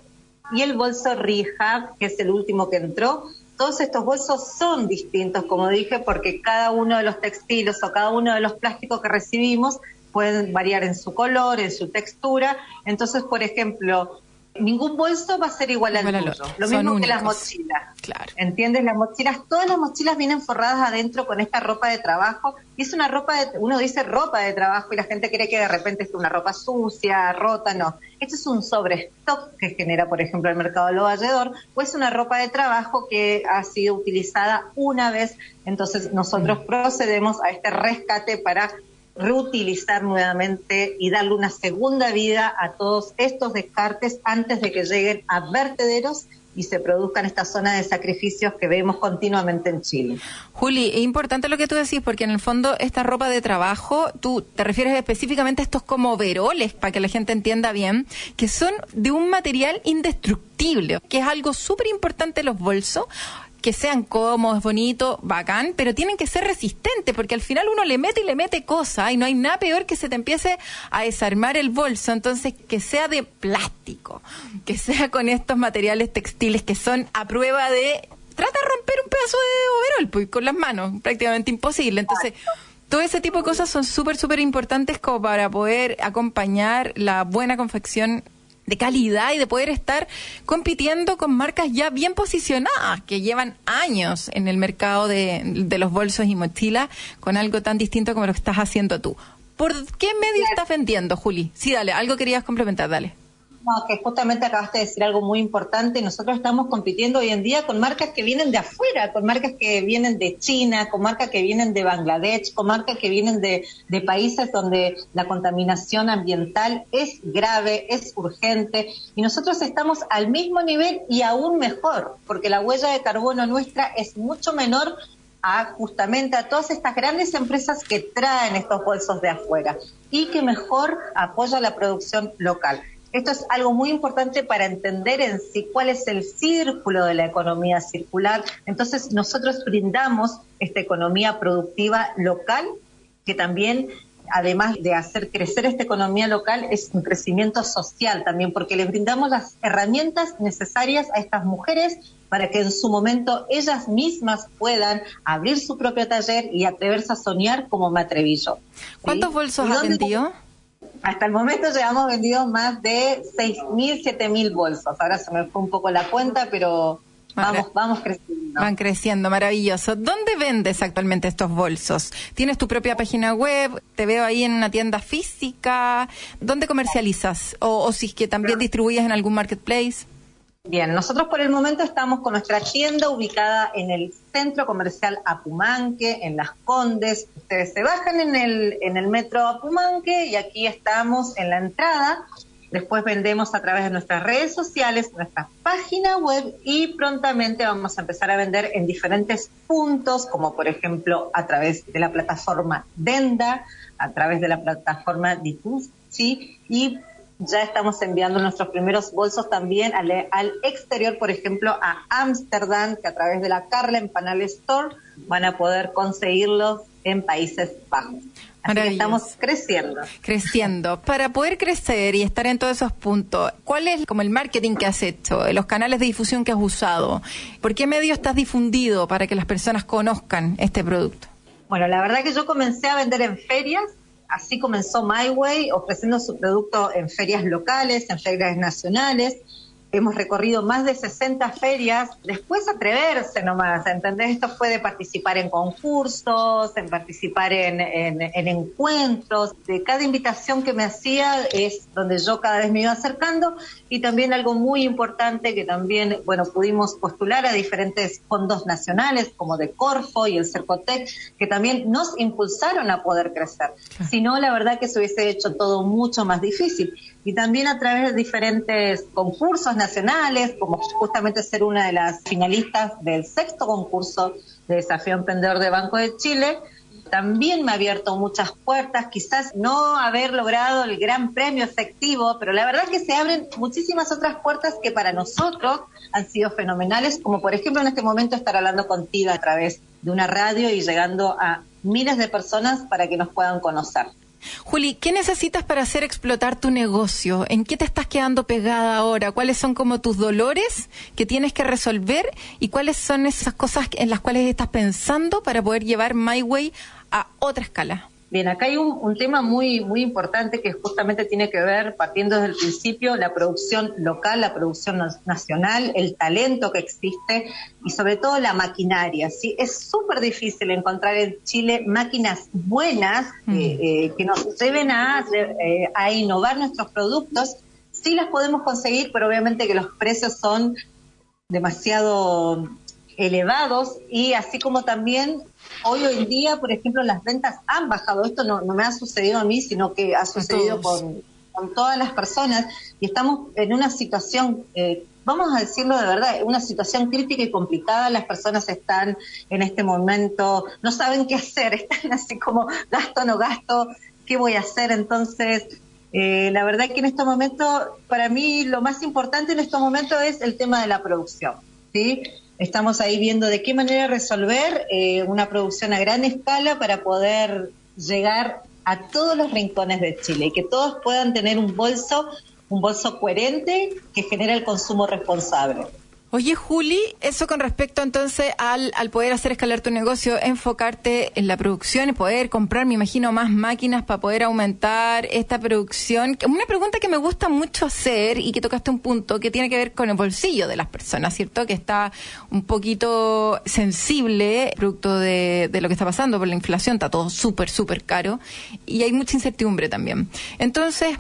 y 0.52 0.62
el 0.62 0.76
bolso 0.76 1.14
Rehab, 1.14 1.96
que 1.98 2.06
es 2.06 2.18
el 2.20 2.30
último 2.30 2.70
que 2.70 2.76
entró. 2.76 3.24
Todos 3.56 3.80
estos 3.80 4.04
bolsos 4.04 4.52
son 4.58 4.86
distintos, 4.86 5.44
como 5.44 5.68
dije, 5.68 5.98
porque 5.98 6.42
cada 6.42 6.70
uno 6.70 6.98
de 6.98 7.02
los 7.02 7.20
textiles 7.20 7.82
o 7.82 7.92
cada 7.92 8.10
uno 8.10 8.34
de 8.34 8.40
los 8.40 8.54
plásticos 8.54 9.00
que 9.00 9.08
recibimos 9.08 9.78
pueden 10.12 10.52
variar 10.52 10.84
en 10.84 10.94
su 10.94 11.14
color, 11.14 11.60
en 11.60 11.70
su 11.70 11.88
textura. 11.88 12.56
Entonces, 12.84 13.22
por 13.22 13.42
ejemplo, 13.42 14.20
ningún 14.60 14.96
bolso 14.96 15.38
va 15.38 15.46
a 15.46 15.50
ser 15.50 15.70
igual, 15.70 15.96
al 15.96 16.04
tuyo. 16.04 16.44
Lo 16.58 16.68
mismo 16.68 17.00
que 17.00 17.06
las 17.06 17.22
mochilas. 17.22 17.82
Claro. 18.00 18.32
¿Entiendes? 18.36 18.84
Las 18.84 18.96
mochilas, 18.96 19.40
todas 19.48 19.68
las 19.68 19.78
mochilas 19.78 20.16
vienen 20.16 20.40
forradas 20.40 20.88
adentro 20.88 21.26
con 21.26 21.40
esta 21.40 21.60
ropa 21.60 21.88
de 21.88 21.98
trabajo. 21.98 22.56
Y 22.76 22.82
es 22.82 22.92
una 22.92 23.08
ropa, 23.08 23.44
de, 23.44 23.58
uno 23.58 23.78
dice 23.78 24.02
ropa 24.02 24.40
de 24.40 24.52
trabajo 24.52 24.92
y 24.92 24.96
la 24.96 25.04
gente 25.04 25.30
cree 25.30 25.48
que 25.48 25.58
de 25.58 25.68
repente 25.68 26.04
es 26.04 26.14
una 26.14 26.28
ropa 26.28 26.52
sucia, 26.52 27.32
rota, 27.32 27.74
no. 27.74 27.98
Esto 28.20 28.34
es 28.34 28.46
un 28.46 28.62
sobrestock 28.62 29.56
que 29.58 29.70
genera, 29.70 30.08
por 30.08 30.20
ejemplo, 30.20 30.50
el 30.50 30.56
mercado 30.56 30.92
lo 30.92 31.04
valledor, 31.04 31.52
o 31.74 31.82
es 31.82 31.94
una 31.94 32.10
ropa 32.10 32.38
de 32.38 32.48
trabajo 32.48 33.06
que 33.08 33.42
ha 33.48 33.62
sido 33.64 33.94
utilizada 33.94 34.66
una 34.74 35.10
vez. 35.10 35.36
Entonces 35.64 36.12
nosotros 36.12 36.60
mm. 36.60 36.66
procedemos 36.66 37.42
a 37.42 37.50
este 37.50 37.70
rescate 37.70 38.38
para 38.38 38.70
reutilizar 39.18 40.02
nuevamente 40.02 40.96
y 40.98 41.10
darle 41.10 41.34
una 41.34 41.50
segunda 41.50 42.12
vida 42.12 42.54
a 42.58 42.72
todos 42.72 43.14
estos 43.16 43.52
descartes 43.52 44.20
antes 44.24 44.60
de 44.60 44.72
que 44.72 44.84
lleguen 44.84 45.24
a 45.28 45.50
vertederos 45.50 46.26
y 46.56 46.62
se 46.62 46.80
produzcan 46.80 47.26
estas 47.26 47.52
zonas 47.52 47.76
de 47.76 47.84
sacrificios 47.84 48.54
que 48.54 48.66
vemos 48.66 48.96
continuamente 48.96 49.70
en 49.70 49.82
Chile. 49.82 50.18
Juli, 50.52 50.88
es 50.88 51.00
importante 51.00 51.48
lo 51.48 51.58
que 51.58 51.68
tú 51.68 51.74
decís 51.74 52.00
porque 52.02 52.24
en 52.24 52.30
el 52.30 52.40
fondo 52.40 52.74
esta 52.78 53.02
ropa 53.02 53.28
de 53.28 53.42
trabajo, 53.42 54.10
tú 54.20 54.40
te 54.40 54.64
refieres 54.64 54.94
específicamente 54.94 55.60
a 55.60 55.64
estos 55.64 55.82
como 55.82 56.16
veroles, 56.16 56.72
para 56.72 56.92
que 56.92 57.00
la 57.00 57.08
gente 57.08 57.32
entienda 57.32 57.72
bien, 57.72 58.06
que 58.36 58.48
son 58.48 58.72
de 58.94 59.10
un 59.10 59.28
material 59.28 59.82
indestructible, 59.84 60.98
que 61.08 61.18
es 61.18 61.26
algo 61.26 61.52
súper 61.52 61.86
importante 61.88 62.42
los 62.42 62.58
bolsos 62.58 63.04
que 63.66 63.72
sean 63.72 64.04
cómodos, 64.04 64.62
bonitos, 64.62 65.18
bacán, 65.22 65.74
pero 65.74 65.92
tienen 65.92 66.16
que 66.16 66.28
ser 66.28 66.44
resistentes, 66.44 67.12
porque 67.16 67.34
al 67.34 67.40
final 67.40 67.66
uno 67.66 67.84
le 67.84 67.98
mete 67.98 68.20
y 68.20 68.24
le 68.24 68.36
mete 68.36 68.64
cosas 68.64 69.10
y 69.10 69.16
no 69.16 69.26
hay 69.26 69.34
nada 69.34 69.58
peor 69.58 69.86
que 69.86 69.96
se 69.96 70.08
te 70.08 70.14
empiece 70.14 70.56
a 70.92 71.02
desarmar 71.02 71.56
el 71.56 71.70
bolso. 71.70 72.12
Entonces, 72.12 72.54
que 72.68 72.78
sea 72.78 73.08
de 73.08 73.24
plástico, 73.24 74.22
que 74.64 74.78
sea 74.78 75.10
con 75.10 75.28
estos 75.28 75.56
materiales 75.56 76.12
textiles 76.12 76.62
que 76.62 76.76
son 76.76 77.08
a 77.12 77.26
prueba 77.26 77.68
de. 77.68 78.08
Trata 78.36 78.52
de 78.56 78.68
romper 78.68 78.94
un 79.02 79.10
pedazo 79.10 79.36
de 79.36 79.96
overol 79.96 80.10
pues, 80.12 80.28
con 80.28 80.44
las 80.44 80.54
manos, 80.54 81.02
prácticamente 81.02 81.50
imposible. 81.50 82.02
Entonces. 82.02 82.34
Todo 82.88 83.00
ese 83.00 83.20
tipo 83.20 83.38
de 83.38 83.42
cosas 83.42 83.68
son 83.68 83.82
súper, 83.82 84.16
súper 84.16 84.38
importantes 84.38 85.00
como 85.00 85.20
para 85.20 85.50
poder 85.50 85.96
acompañar 86.00 86.92
la 86.94 87.24
buena 87.24 87.56
confección 87.56 88.22
de 88.66 88.76
calidad 88.76 89.32
y 89.32 89.38
de 89.38 89.46
poder 89.46 89.68
estar 89.68 90.08
compitiendo 90.44 91.16
con 91.16 91.34
marcas 91.34 91.68
ya 91.72 91.90
bien 91.90 92.14
posicionadas, 92.14 93.02
que 93.06 93.20
llevan 93.20 93.56
años 93.64 94.30
en 94.34 94.48
el 94.48 94.56
mercado 94.56 95.08
de, 95.08 95.42
de 95.44 95.78
los 95.78 95.92
bolsos 95.92 96.26
y 96.26 96.34
mochilas, 96.34 96.88
con 97.20 97.36
algo 97.36 97.62
tan 97.62 97.78
distinto 97.78 98.14
como 98.14 98.26
lo 98.26 98.32
que 98.32 98.38
estás 98.38 98.56
haciendo 98.56 99.00
tú. 99.00 99.16
¿Por 99.56 99.72
qué 99.96 100.08
medio 100.20 100.44
estás 100.50 100.68
vendiendo, 100.68 101.16
Juli? 101.16 101.50
Sí, 101.54 101.72
dale, 101.72 101.92
algo 101.92 102.16
querías 102.16 102.44
complementar, 102.44 102.90
dale. 102.90 103.14
No, 103.66 103.84
que 103.84 104.00
justamente 104.00 104.46
acabaste 104.46 104.78
de 104.78 104.84
decir 104.84 105.02
algo 105.02 105.22
muy 105.22 105.40
importante. 105.40 106.00
Nosotros 106.00 106.36
estamos 106.36 106.68
compitiendo 106.68 107.18
hoy 107.18 107.30
en 107.30 107.42
día 107.42 107.66
con 107.66 107.80
marcas 107.80 108.10
que 108.10 108.22
vienen 108.22 108.52
de 108.52 108.58
afuera, 108.58 109.12
con 109.12 109.24
marcas 109.24 109.54
que 109.58 109.80
vienen 109.80 110.20
de 110.20 110.38
China, 110.38 110.88
con 110.88 111.02
marcas 111.02 111.30
que 111.30 111.42
vienen 111.42 111.74
de 111.74 111.82
Bangladesh, 111.82 112.54
con 112.54 112.68
marcas 112.68 112.96
que 112.96 113.10
vienen 113.10 113.40
de, 113.40 113.64
países 114.06 114.52
donde 114.52 114.96
la 115.14 115.26
contaminación 115.26 116.08
ambiental 116.10 116.84
es 116.92 117.18
grave, 117.24 117.92
es 117.92 118.12
urgente. 118.14 118.94
Y 119.16 119.22
nosotros 119.22 119.60
estamos 119.60 119.98
al 120.10 120.28
mismo 120.28 120.62
nivel 120.62 121.00
y 121.08 121.22
aún 121.22 121.58
mejor, 121.58 122.18
porque 122.28 122.48
la 122.48 122.60
huella 122.60 122.90
de 122.90 123.02
carbono 123.02 123.48
nuestra 123.48 123.86
es 123.96 124.16
mucho 124.16 124.52
menor 124.52 124.94
a 125.42 125.72
justamente 125.72 126.36
a 126.36 126.48
todas 126.48 126.70
estas 126.70 126.94
grandes 126.94 127.34
empresas 127.34 127.82
que 127.82 127.98
traen 127.98 128.54
estos 128.54 128.84
bolsos 128.84 129.20
de 129.20 129.30
afuera 129.30 129.76
y 130.12 130.26
que 130.26 130.40
mejor 130.40 131.00
apoya 131.16 131.58
la 131.58 131.74
producción 131.74 132.32
local. 132.38 132.80
Esto 133.16 133.30
es 133.30 133.46
algo 133.48 133.72
muy 133.72 133.88
importante 133.88 134.44
para 134.44 134.66
entender 134.66 135.22
en 135.22 135.40
sí 135.40 135.68
cuál 135.72 135.88
es 135.88 136.06
el 136.06 136.22
círculo 136.22 137.06
de 137.06 137.14
la 137.14 137.24
economía 137.24 137.80
circular. 137.80 138.44
Entonces, 138.66 139.10
nosotros 139.10 139.64
brindamos 139.64 140.40
esta 140.60 140.80
economía 140.80 141.40
productiva 141.40 142.08
local 142.18 142.66
que 143.24 143.32
también 143.32 143.88
además 144.30 144.76
de 144.82 144.92
hacer 144.92 145.30
crecer 145.30 145.64
esta 145.64 145.84
economía 145.84 146.26
local, 146.26 146.66
es 146.70 146.90
un 146.92 147.02
crecimiento 147.02 147.62
social 147.64 148.22
también, 148.24 148.52
porque 148.52 148.76
les 148.76 148.88
brindamos 148.88 149.30
las 149.30 149.56
herramientas 149.62 150.34
necesarias 150.40 151.06
a 151.14 151.20
estas 151.20 151.44
mujeres 151.44 151.98
para 152.28 152.50
que 152.50 152.60
en 152.60 152.72
su 152.72 152.90
momento 152.90 153.46
ellas 153.48 153.88
mismas 153.88 154.48
puedan 154.58 155.00
abrir 155.24 155.58
su 155.58 155.78
propio 155.78 156.06
taller 156.08 156.50
y 156.52 156.64
atreverse 156.64 157.12
a 157.12 157.16
soñar 157.16 157.68
como 157.68 157.90
me 157.90 158.00
atreví 158.00 158.36
yo. 158.36 158.58
¿Cuántos 159.00 159.32
bolsos 159.32 159.70
ha 159.70 159.82
vendido? 159.82 160.32
Hasta 161.02 161.26
el 161.26 161.32
momento 161.32 161.68
llevamos 161.70 162.06
vendido 162.08 162.46
más 162.46 162.82
de 162.82 163.22
6.000, 163.38 164.02
7.000 164.18 164.52
bolsos. 164.52 164.96
Ahora 164.98 165.18
se 165.18 165.30
me 165.30 165.44
fue 165.44 165.62
un 165.62 165.70
poco 165.70 165.90
la 165.90 166.08
cuenta, 166.08 166.48
pero 166.50 167.00
vamos, 167.34 167.72
vamos 167.74 168.00
creciendo. 168.00 168.60
Van 168.60 168.76
creciendo, 168.76 169.30
maravilloso. 169.30 169.94
¿Dónde 169.94 170.36
vendes 170.38 170.82
actualmente 170.82 171.28
estos 171.28 171.50
bolsos? 171.50 172.12
¿Tienes 172.34 172.58
tu 172.58 172.66
propia 172.66 172.96
página 172.96 173.34
web? 173.34 173.82
¿Te 173.94 174.06
veo 174.06 174.24
ahí 174.24 174.44
en 174.44 174.52
una 174.52 174.70
tienda 174.70 174.98
física? 174.98 176.08
¿Dónde 176.40 176.66
comercializas? 176.66 177.56
O, 177.60 177.84
o 177.84 177.92
si 177.92 178.06
es 178.06 178.14
que 178.14 178.28
también 178.28 178.58
distribuyes 178.58 179.04
en 179.04 179.12
algún 179.12 179.34
marketplace. 179.34 180.06
Bien, 180.68 180.92
nosotros 180.92 181.28
por 181.28 181.40
el 181.40 181.48
momento 181.48 181.84
estamos 181.84 182.20
con 182.20 182.32
nuestra 182.32 182.60
tienda 182.60 183.08
ubicada 183.10 183.70
en 183.72 183.92
el 183.92 184.12
centro 184.32 184.66
comercial 184.66 185.20
Apumanque, 185.24 186.18
en 186.22 186.36
Las 186.36 186.50
Condes. 186.64 187.28
Ustedes 187.36 187.72
se 187.72 187.84
bajan 187.84 188.18
en 188.18 188.34
el, 188.34 188.78
en 188.80 188.96
el 188.96 189.06
metro 189.06 189.46
Apumanque 189.46 190.26
y 190.26 190.34
aquí 190.34 190.66
estamos 190.66 191.36
en 191.36 191.50
la 191.50 191.58
entrada. 191.58 192.26
Después 192.72 193.04
vendemos 193.04 193.54
a 193.54 193.62
través 193.62 193.84
de 193.84 193.90
nuestras 193.90 194.24
redes 194.24 194.56
sociales, 194.56 195.12
nuestra 195.16 195.48
página 195.62 196.18
web 196.18 196.56
y 196.64 196.88
prontamente 196.88 197.64
vamos 197.64 197.96
a 197.96 198.00
empezar 198.00 198.32
a 198.32 198.36
vender 198.36 198.72
en 198.74 198.88
diferentes 198.88 199.48
puntos, 199.68 200.26
como 200.26 200.56
por 200.56 200.66
ejemplo 200.66 201.30
a 201.32 201.46
través 201.46 201.86
de 201.86 202.00
la 202.00 202.10
plataforma 202.10 202.86
Denda, 202.96 203.64
a 203.98 204.10
través 204.10 204.40
de 204.40 204.48
la 204.48 204.60
plataforma 204.60 205.36
Dituzzi 205.36 206.58
y 206.68 206.98
ya 207.38 207.62
estamos 207.62 208.00
enviando 208.02 208.40
nuestros 208.40 208.68
primeros 208.68 209.12
bolsos 209.12 209.50
también 209.50 209.94
al, 209.94 210.10
al 210.30 210.52
exterior, 210.62 211.18
por 211.18 211.30
ejemplo, 211.30 211.70
a 211.70 212.04
Ámsterdam, 212.08 212.96
que 212.96 213.08
a 213.08 213.14
través 213.14 213.42
de 213.42 213.48
la 213.48 213.66
Carla 213.66 213.98
Empanal 213.98 214.42
Store 214.42 214.94
van 215.16 215.44
a 215.44 215.56
poder 215.56 215.92
conseguirlos 215.92 216.82
en 217.04 217.22
Países 217.22 217.72
Bajos. 217.88 218.22
Así 218.62 218.80
que 218.80 218.88
estamos 218.88 219.36
creciendo. 219.38 220.00
Creciendo. 220.22 221.00
Para 221.02 221.28
poder 221.28 221.56
crecer 221.56 222.16
y 222.16 222.22
estar 222.22 222.46
en 222.48 222.58
todos 222.58 222.76
esos 222.76 222.92
puntos, 222.92 223.52
¿cuál 223.62 223.86
es 223.86 224.04
como 224.06 224.22
el 224.22 224.30
marketing 224.30 224.74
que 224.74 224.86
has 224.86 225.02
hecho, 225.04 225.52
los 225.52 225.66
canales 225.66 226.00
de 226.00 226.06
difusión 226.06 226.44
que 226.44 226.50
has 226.50 226.58
usado? 226.58 227.22
¿Por 227.60 227.76
qué 227.76 227.86
medio 227.86 228.12
estás 228.12 228.34
difundido 228.34 229.06
para 229.06 229.28
que 229.28 229.36
las 229.36 229.44
personas 229.44 229.84
conozcan 229.84 230.56
este 230.58 230.82
producto? 230.82 231.28
Bueno, 231.68 231.86
la 231.86 232.00
verdad 232.00 232.24
que 232.24 232.32
yo 232.32 232.44
comencé 232.44 232.88
a 232.88 232.96
vender 232.96 233.22
en 233.22 233.38
ferias 233.38 233.84
así 234.28 234.58
comenzó 234.58 235.06
My 235.06 235.30
Way, 235.30 235.70
ofreciendo 235.70 236.18
su 236.20 236.38
producto 236.38 236.92
en 236.94 237.08
ferias 237.08 237.44
locales, 237.44 238.08
en 238.10 238.18
ferias 238.18 238.56
nacionales. 238.56 239.36
Hemos 239.96 240.14
recorrido 240.14 240.62
más 240.62 240.84
de 240.84 240.94
60 240.94 241.52
ferias. 241.52 242.10
Después 242.22 242.68
atreverse 242.68 243.42
nomás, 243.42 243.86
¿entendés? 243.86 244.32
Esto 244.32 244.50
fue 244.50 244.68
de 244.68 244.78
participar 244.78 245.38
en 245.38 245.48
concursos, 245.48 246.76
en 246.76 246.90
participar 246.90 247.54
en, 247.54 247.80
en, 247.80 248.20
encuentros. 248.46 249.54
De 249.66 249.82
cada 249.82 250.02
invitación 250.02 250.62
que 250.62 250.74
me 250.74 250.84
hacía 250.84 251.46
es 251.46 251.88
donde 251.94 252.18
yo 252.18 252.42
cada 252.42 252.58
vez 252.58 252.70
me 252.70 252.82
iba 252.82 252.92
acercando. 252.92 253.56
Y 253.88 254.00
también 254.00 254.34
algo 254.34 254.52
muy 254.52 254.82
importante 254.82 255.54
que 255.54 255.64
también, 255.64 256.18
bueno, 256.26 256.44
pudimos 256.44 256.96
postular 256.96 257.46
a 257.46 257.54
diferentes 257.54 258.20
fondos 258.28 258.66
nacionales 258.66 259.32
como 259.34 259.56
de 259.56 259.70
Corfo 259.70 260.26
y 260.26 260.36
el 260.36 260.44
Cercotec, 260.44 261.08
que 261.38 261.46
también 261.46 261.90
nos 261.90 262.20
impulsaron 262.20 262.90
a 262.90 263.02
poder 263.02 263.32
crecer. 263.32 263.70
Si 264.10 264.20
no, 264.20 264.38
la 264.38 264.52
verdad 264.52 264.78
que 264.78 264.88
se 264.88 264.98
hubiese 264.98 265.30
hecho 265.30 265.54
todo 265.54 265.84
mucho 265.84 266.26
más 266.26 266.42
difícil 266.42 266.92
y 267.26 267.34
también 267.34 267.66
a 267.66 267.80
través 267.80 268.10
de 268.10 268.12
diferentes 268.12 269.04
concursos 269.12 269.74
nacionales, 269.74 270.54
como 270.60 270.78
justamente 270.78 271.42
ser 271.42 271.64
una 271.64 271.84
de 271.84 271.92
las 271.92 272.22
finalistas 272.22 272.92
del 273.00 273.26
sexto 273.26 273.66
concurso 273.66 274.34
de 274.68 274.76
Desafío 274.76 275.14
Emprendedor 275.14 275.58
de 275.58 275.68
Banco 275.68 275.96
de 275.96 276.16
Chile, 276.18 276.56
también 277.10 277.64
me 277.64 277.72
ha 277.72 277.74
abierto 277.74 278.16
muchas 278.16 278.52
puertas, 278.52 279.08
quizás 279.08 279.56
no 279.56 279.98
haber 279.98 280.32
logrado 280.32 280.84
el 280.84 280.98
gran 280.98 281.34
premio 281.34 281.64
efectivo, 281.64 282.36
pero 282.38 282.52
la 282.52 282.64
verdad 282.64 282.84
es 282.84 282.90
que 282.90 283.04
se 283.04 283.14
abren 283.14 283.48
muchísimas 283.56 284.12
otras 284.12 284.36
puertas 284.36 284.76
que 284.80 284.92
para 284.92 285.12
nosotros 285.12 285.80
han 286.12 286.30
sido 286.30 286.52
fenomenales, 286.52 287.18
como 287.20 287.40
por 287.40 287.54
ejemplo 287.54 287.82
en 287.82 287.88
este 287.88 288.02
momento 288.02 288.36
estar 288.36 288.56
hablando 288.56 288.86
contigo 288.86 289.32
a 289.32 289.38
través 289.38 289.80
de 290.00 290.12
una 290.12 290.28
radio 290.28 290.70
y 290.70 290.80
llegando 290.80 291.36
a 291.40 291.64
miles 291.82 292.18
de 292.18 292.28
personas 292.28 292.82
para 292.88 293.08
que 293.08 293.16
nos 293.16 293.30
puedan 293.30 293.58
conocer. 293.58 294.06
Juli, 294.64 294.94
¿qué 294.94 295.12
necesitas 295.12 295.64
para 295.64 295.82
hacer 295.82 296.04
explotar 296.04 296.58
tu 296.58 296.70
negocio? 296.70 297.44
¿En 297.48 297.64
qué 297.64 297.76
te 297.76 297.84
estás 297.84 298.06
quedando 298.06 298.46
pegada 298.46 298.96
ahora? 298.96 299.32
¿Cuáles 299.32 299.56
son 299.56 299.74
como 299.74 300.00
tus 300.00 300.16
dolores 300.16 300.88
que 301.14 301.26
tienes 301.26 301.52
que 301.52 301.64
resolver? 301.64 302.30
¿Y 302.58 302.68
cuáles 302.68 302.96
son 302.96 303.26
esas 303.26 303.54
cosas 303.54 303.88
en 303.92 304.10
las 304.10 304.20
cuales 304.20 304.48
estás 304.48 304.68
pensando 304.68 305.42
para 305.42 305.62
poder 305.62 305.84
llevar 305.84 306.14
MyWay 306.14 306.72
a 307.10 307.28
otra 307.38 307.64
escala? 307.64 308.10
Bien, 308.28 308.48
acá 308.48 308.66
hay 308.66 308.76
un, 308.76 309.14
tema 309.16 309.40
muy, 309.40 309.84
muy 309.84 310.02
importante 310.02 310.60
que 310.60 310.72
justamente 310.72 311.24
tiene 311.26 311.48
que 311.48 311.60
ver, 311.60 311.94
partiendo 311.94 312.34
desde 312.34 312.48
el 312.48 312.56
principio, 312.56 313.14
la 313.14 313.32
producción 313.32 313.94
local, 313.98 314.40
la 314.40 314.52
producción 314.52 315.00
nacional, 315.24 315.92
el 315.94 316.16
talento 316.16 316.72
que 316.72 316.80
existe 316.80 317.52
y 317.84 317.90
sobre 317.90 318.16
todo 318.16 318.40
la 318.40 318.52
maquinaria. 318.52 319.30
¿sí? 319.30 319.54
Es 319.58 319.78
súper 319.78 320.18
difícil 320.18 320.72
encontrar 320.72 321.16
en 321.16 321.36
Chile 321.44 321.84
máquinas 321.86 322.48
buenas 322.52 323.28
mm. 323.46 323.54
eh, 323.54 323.78
eh, 323.80 324.14
que 324.18 324.24
nos 324.24 324.58
lleven 324.58 324.90
a, 324.90 325.24
eh, 325.32 325.88
a 325.94 326.10
innovar 326.10 326.58
nuestros 326.58 326.90
productos. 326.90 327.58
Sí 327.92 328.16
las 328.16 328.26
podemos 328.26 328.62
conseguir, 328.62 329.10
pero 329.12 329.28
obviamente 329.28 329.68
que 329.68 329.74
los 329.74 329.86
precios 329.98 330.38
son 330.38 330.74
demasiado 331.48 332.68
elevados 333.16 333.98
y 334.08 334.34
así 334.34 334.58
como 334.58 334.82
también 334.84 335.42
hoy 335.84 336.04
en 336.04 336.28
día, 336.28 336.58
por 336.58 336.70
ejemplo, 336.72 337.02
las 337.02 337.22
ventas 337.24 337.56
han 337.66 337.88
bajado. 337.88 338.24
Esto 338.24 338.44
no, 338.44 338.62
me 338.62 338.84
ha 338.84 338.92
sucedido 338.92 339.38
a 339.38 339.44
mí, 339.44 339.60
sino 339.60 339.94
que 339.94 340.14
ha 340.14 340.26
sucedido 340.26 340.80
con, 340.80 341.22
todas 341.74 341.96
las 341.96 342.10
personas 342.10 342.66
y 343.00 343.06
estamos 343.06 343.48
en 343.54 343.72
una 343.72 343.88
situación, 343.88 344.64
eh, 344.74 345.06
vamos 345.24 345.56
a 345.56 345.60
decirlo 345.60 345.96
de 345.96 346.04
verdad, 346.04 346.42
una 346.44 346.60
situación 346.60 347.08
crítica 347.08 347.42
y 347.42 347.50
complicada. 347.50 348.10
Las 348.10 348.26
personas 348.26 348.68
están 348.68 349.16
en 349.48 349.62
este 349.62 349.82
momento, 349.82 350.66
no 350.82 350.92
saben 350.92 351.26
qué 351.26 351.36
hacer, 351.36 351.72
están 351.90 352.12
así 352.12 352.38
como 352.38 352.66
gasto, 352.90 353.24
no 353.24 353.38
gasto, 353.38 353.88
qué 354.26 354.36
voy 354.36 354.52
a 354.52 354.60
hacer. 354.60 354.92
Entonces, 354.92 355.80
eh, 356.12 356.50
la 356.52 356.62
verdad 356.64 356.88
que 356.88 356.98
en 356.98 357.06
este 357.06 357.24
momento, 357.24 357.96
para 358.06 358.28
mí, 358.28 358.64
lo 358.64 358.82
más 358.82 359.02
importante 359.02 359.52
en 359.52 359.60
este 359.60 359.78
momento 359.78 360.20
es 360.20 360.42
el 360.42 360.58
tema 360.58 360.82
de 360.82 360.88
la 360.88 361.02
producción. 361.02 361.54
¿sí? 361.94 362.22
Estamos 362.58 363.00
ahí 363.00 363.18
viendo 363.18 363.46
de 363.46 363.62
qué 363.62 363.74
manera 363.74 364.06
resolver 364.06 364.86
eh, 364.90 365.22
una 365.24 365.48
producción 365.48 365.92
a 365.92 366.00
gran 366.00 366.24
escala 366.24 366.78
para 366.78 367.02
poder 367.02 367.70
llegar 367.96 368.62
a 368.84 369.08
todos 369.08 369.36
los 369.36 369.52
rincones 369.52 370.00
de 370.00 370.16
Chile 370.16 370.46
y 370.46 370.52
que 370.52 370.62
todos 370.62 370.98
puedan 371.02 371.34
tener 371.34 371.58
un 371.58 371.76
bolso, 371.76 372.30
un 372.68 372.80
bolso 372.80 373.20
coherente 373.20 373.90
que 374.14 374.22
genere 374.22 374.54
el 374.54 374.64
consumo 374.64 375.06
responsable. 375.06 375.86
Oye, 376.30 376.56
Juli, 376.56 377.00
eso 377.20 377.46
con 377.46 377.60
respecto 377.60 378.02
entonces 378.02 378.52
al, 378.58 378.92
al 378.96 379.10
poder 379.10 379.32
hacer 379.32 379.52
escalar 379.52 379.80
tu 379.80 379.90
negocio, 379.90 380.36
enfocarte 380.42 381.32
en 381.36 381.46
la 381.46 381.56
producción 381.56 382.06
poder 382.14 382.50
comprar, 382.50 382.84
me 382.86 382.94
imagino, 382.94 383.32
más 383.32 383.50
máquinas 383.50 384.04
para 384.04 384.20
poder 384.20 384.42
aumentar 384.42 385.26
esta 385.30 385.58
producción. 385.58 386.36
Una 386.46 386.66
pregunta 386.66 386.98
que 386.98 387.08
me 387.08 387.16
gusta 387.16 387.48
mucho 387.48 387.86
hacer 387.86 388.38
y 388.38 388.52
que 388.52 388.60
tocaste 388.60 388.90
un 388.90 388.98
punto 388.98 389.38
que 389.40 389.50
tiene 389.50 389.70
que 389.70 389.76
ver 389.76 389.92
con 389.92 390.10
el 390.10 390.16
bolsillo 390.16 390.66
de 390.66 390.76
las 390.76 390.88
personas, 390.88 391.34
¿cierto? 391.34 391.66
Que 391.66 391.74
está 391.74 392.12
un 392.50 392.64
poquito 392.64 393.60
sensible 393.64 394.72
producto 394.76 395.18
de, 395.18 395.68
de 395.70 395.80
lo 395.80 395.88
que 395.88 395.94
está 395.94 396.04
pasando 396.04 396.38
por 396.38 396.48
la 396.48 396.54
inflación, 396.54 396.96
está 396.96 397.10
todo 397.10 397.30
súper, 397.30 397.70
súper 397.70 398.04
caro 398.04 398.40
y 398.84 399.02
hay 399.02 399.12
mucha 399.12 399.36
incertidumbre 399.36 399.88
también. 399.88 400.28
Entonces, 400.58 401.16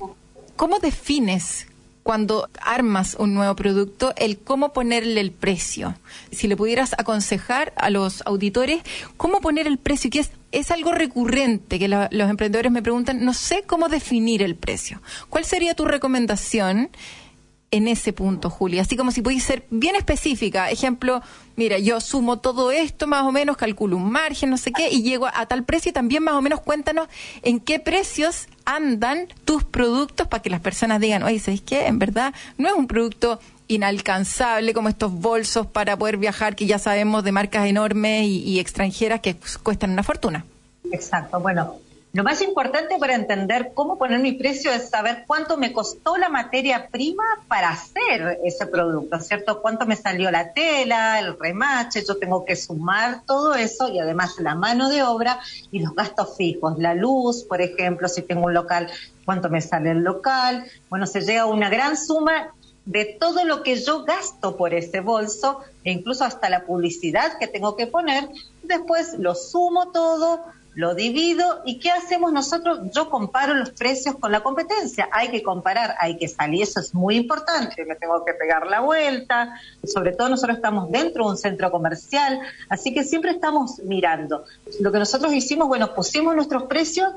¿cómo 0.56 0.78
defines 0.78 1.68
cuando 2.06 2.48
armas 2.62 3.16
un 3.18 3.34
nuevo 3.34 3.56
producto, 3.56 4.14
el 4.16 4.38
cómo 4.38 4.72
ponerle 4.72 5.20
el 5.20 5.32
precio. 5.32 5.96
Si 6.30 6.46
le 6.46 6.56
pudieras 6.56 6.94
aconsejar 6.96 7.72
a 7.74 7.90
los 7.90 8.22
auditores 8.26 8.80
cómo 9.16 9.40
poner 9.40 9.66
el 9.66 9.76
precio, 9.76 10.08
que 10.08 10.20
es, 10.20 10.30
es 10.52 10.70
algo 10.70 10.92
recurrente 10.92 11.80
que 11.80 11.88
los 11.88 12.30
emprendedores 12.30 12.70
me 12.70 12.80
preguntan, 12.80 13.24
no 13.24 13.34
sé 13.34 13.64
cómo 13.66 13.88
definir 13.88 14.44
el 14.44 14.54
precio. 14.54 15.02
¿Cuál 15.30 15.44
sería 15.44 15.74
tu 15.74 15.84
recomendación? 15.84 16.90
En 17.70 17.88
ese 17.88 18.12
punto, 18.12 18.50
Julia? 18.50 18.82
Así 18.82 18.96
como 18.96 19.10
si 19.10 19.22
pudiese 19.22 19.46
ser 19.46 19.66
bien 19.70 19.96
específica. 19.96 20.70
Ejemplo, 20.70 21.22
mira, 21.56 21.78
yo 21.78 22.00
sumo 22.00 22.38
todo 22.38 22.70
esto 22.70 23.06
más 23.06 23.22
o 23.24 23.32
menos, 23.32 23.56
calculo 23.56 23.96
un 23.96 24.10
margen, 24.10 24.50
no 24.50 24.56
sé 24.56 24.72
qué, 24.72 24.90
y 24.90 25.02
llego 25.02 25.26
a, 25.26 25.46
tal 25.46 25.64
precio 25.64 25.90
y 25.90 25.92
también 25.92 26.22
más 26.22 26.34
o 26.34 26.42
menos 26.42 26.60
cuéntanos 26.60 27.08
en 27.42 27.60
qué 27.60 27.80
precios 27.80 28.48
andan 28.64 29.28
tus 29.44 29.64
productos 29.64 30.28
para 30.28 30.42
que 30.42 30.50
las 30.50 30.60
personas 30.60 31.00
digan, 31.00 31.22
oye, 31.22 31.38
¿sabes 31.38 31.60
qué? 31.60 31.86
En 31.86 31.98
verdad 31.98 32.34
no 32.58 32.68
es 32.68 32.74
un 32.74 32.86
producto 32.86 33.40
inalcanzable 33.68 34.72
como 34.74 34.88
estos 34.88 35.12
bolsos 35.12 35.66
para 35.66 35.96
poder 35.96 36.18
viajar 36.18 36.54
que 36.54 36.66
ya 36.66 36.78
sabemos 36.78 37.24
de 37.24 37.32
marcas 37.32 37.66
enormes 37.66 38.26
y 38.26 38.60
extranjeras 38.60 39.20
que 39.20 39.36
cuestan 39.62 39.90
una 39.90 40.04
fortuna. 40.04 40.44
Exacto, 40.92 41.40
bueno, 41.40 41.76
lo 42.16 42.24
más 42.24 42.40
importante 42.40 42.96
para 42.98 43.14
entender 43.14 43.72
cómo 43.74 43.98
poner 43.98 44.20
mi 44.20 44.32
precio 44.32 44.72
es 44.72 44.88
saber 44.88 45.24
cuánto 45.26 45.58
me 45.58 45.74
costó 45.74 46.16
la 46.16 46.30
materia 46.30 46.88
prima 46.88 47.22
para 47.46 47.68
hacer 47.68 48.40
ese 48.42 48.66
producto, 48.66 49.20
¿cierto? 49.20 49.60
Cuánto 49.60 49.84
me 49.84 49.96
salió 49.96 50.30
la 50.30 50.54
tela, 50.54 51.18
el 51.18 51.38
remache, 51.38 52.02
yo 52.08 52.16
tengo 52.16 52.46
que 52.46 52.56
sumar 52.56 53.20
todo 53.26 53.54
eso 53.54 53.90
y 53.90 53.98
además 53.98 54.36
la 54.38 54.54
mano 54.54 54.88
de 54.88 55.02
obra 55.02 55.40
y 55.70 55.80
los 55.80 55.94
gastos 55.94 56.38
fijos, 56.38 56.78
la 56.78 56.94
luz, 56.94 57.44
por 57.44 57.60
ejemplo, 57.60 58.08
si 58.08 58.22
tengo 58.22 58.46
un 58.46 58.54
local, 58.54 58.90
cuánto 59.26 59.50
me 59.50 59.60
sale 59.60 59.90
el 59.90 59.98
local. 59.98 60.64
Bueno, 60.88 61.04
se 61.06 61.20
llega 61.20 61.42
a 61.42 61.46
una 61.46 61.68
gran 61.68 61.98
suma 61.98 62.54
de 62.86 63.04
todo 63.20 63.44
lo 63.44 63.62
que 63.62 63.76
yo 63.76 64.04
gasto 64.04 64.56
por 64.56 64.72
ese 64.72 65.00
bolso 65.00 65.60
e 65.84 65.92
incluso 65.92 66.24
hasta 66.24 66.48
la 66.48 66.64
publicidad 66.64 67.36
que 67.38 67.46
tengo 67.46 67.76
que 67.76 67.86
poner. 67.86 68.26
Después 68.62 69.18
lo 69.18 69.34
sumo 69.34 69.90
todo, 69.92 70.46
lo 70.76 70.94
divido 70.94 71.62
y 71.64 71.78
¿qué 71.78 71.90
hacemos 71.90 72.34
nosotros? 72.34 72.80
Yo 72.94 73.08
comparo 73.08 73.54
los 73.54 73.70
precios 73.70 74.16
con 74.16 74.30
la 74.30 74.42
competencia. 74.42 75.08
Hay 75.10 75.30
que 75.30 75.42
comparar, 75.42 75.94
hay 75.98 76.18
que 76.18 76.28
salir, 76.28 76.62
eso 76.64 76.80
es 76.80 76.94
muy 76.94 77.16
importante. 77.16 77.82
Me 77.86 77.96
tengo 77.96 78.22
que 78.26 78.34
pegar 78.34 78.66
la 78.66 78.80
vuelta, 78.80 79.58
sobre 79.82 80.12
todo 80.12 80.28
nosotros 80.28 80.58
estamos 80.58 80.90
dentro 80.90 81.24
de 81.24 81.30
un 81.30 81.38
centro 81.38 81.70
comercial, 81.70 82.40
así 82.68 82.92
que 82.92 83.04
siempre 83.04 83.30
estamos 83.30 83.78
mirando. 83.84 84.44
Lo 84.80 84.92
que 84.92 84.98
nosotros 84.98 85.32
hicimos, 85.32 85.66
bueno, 85.66 85.94
pusimos 85.94 86.36
nuestros 86.36 86.64
precios 86.64 87.10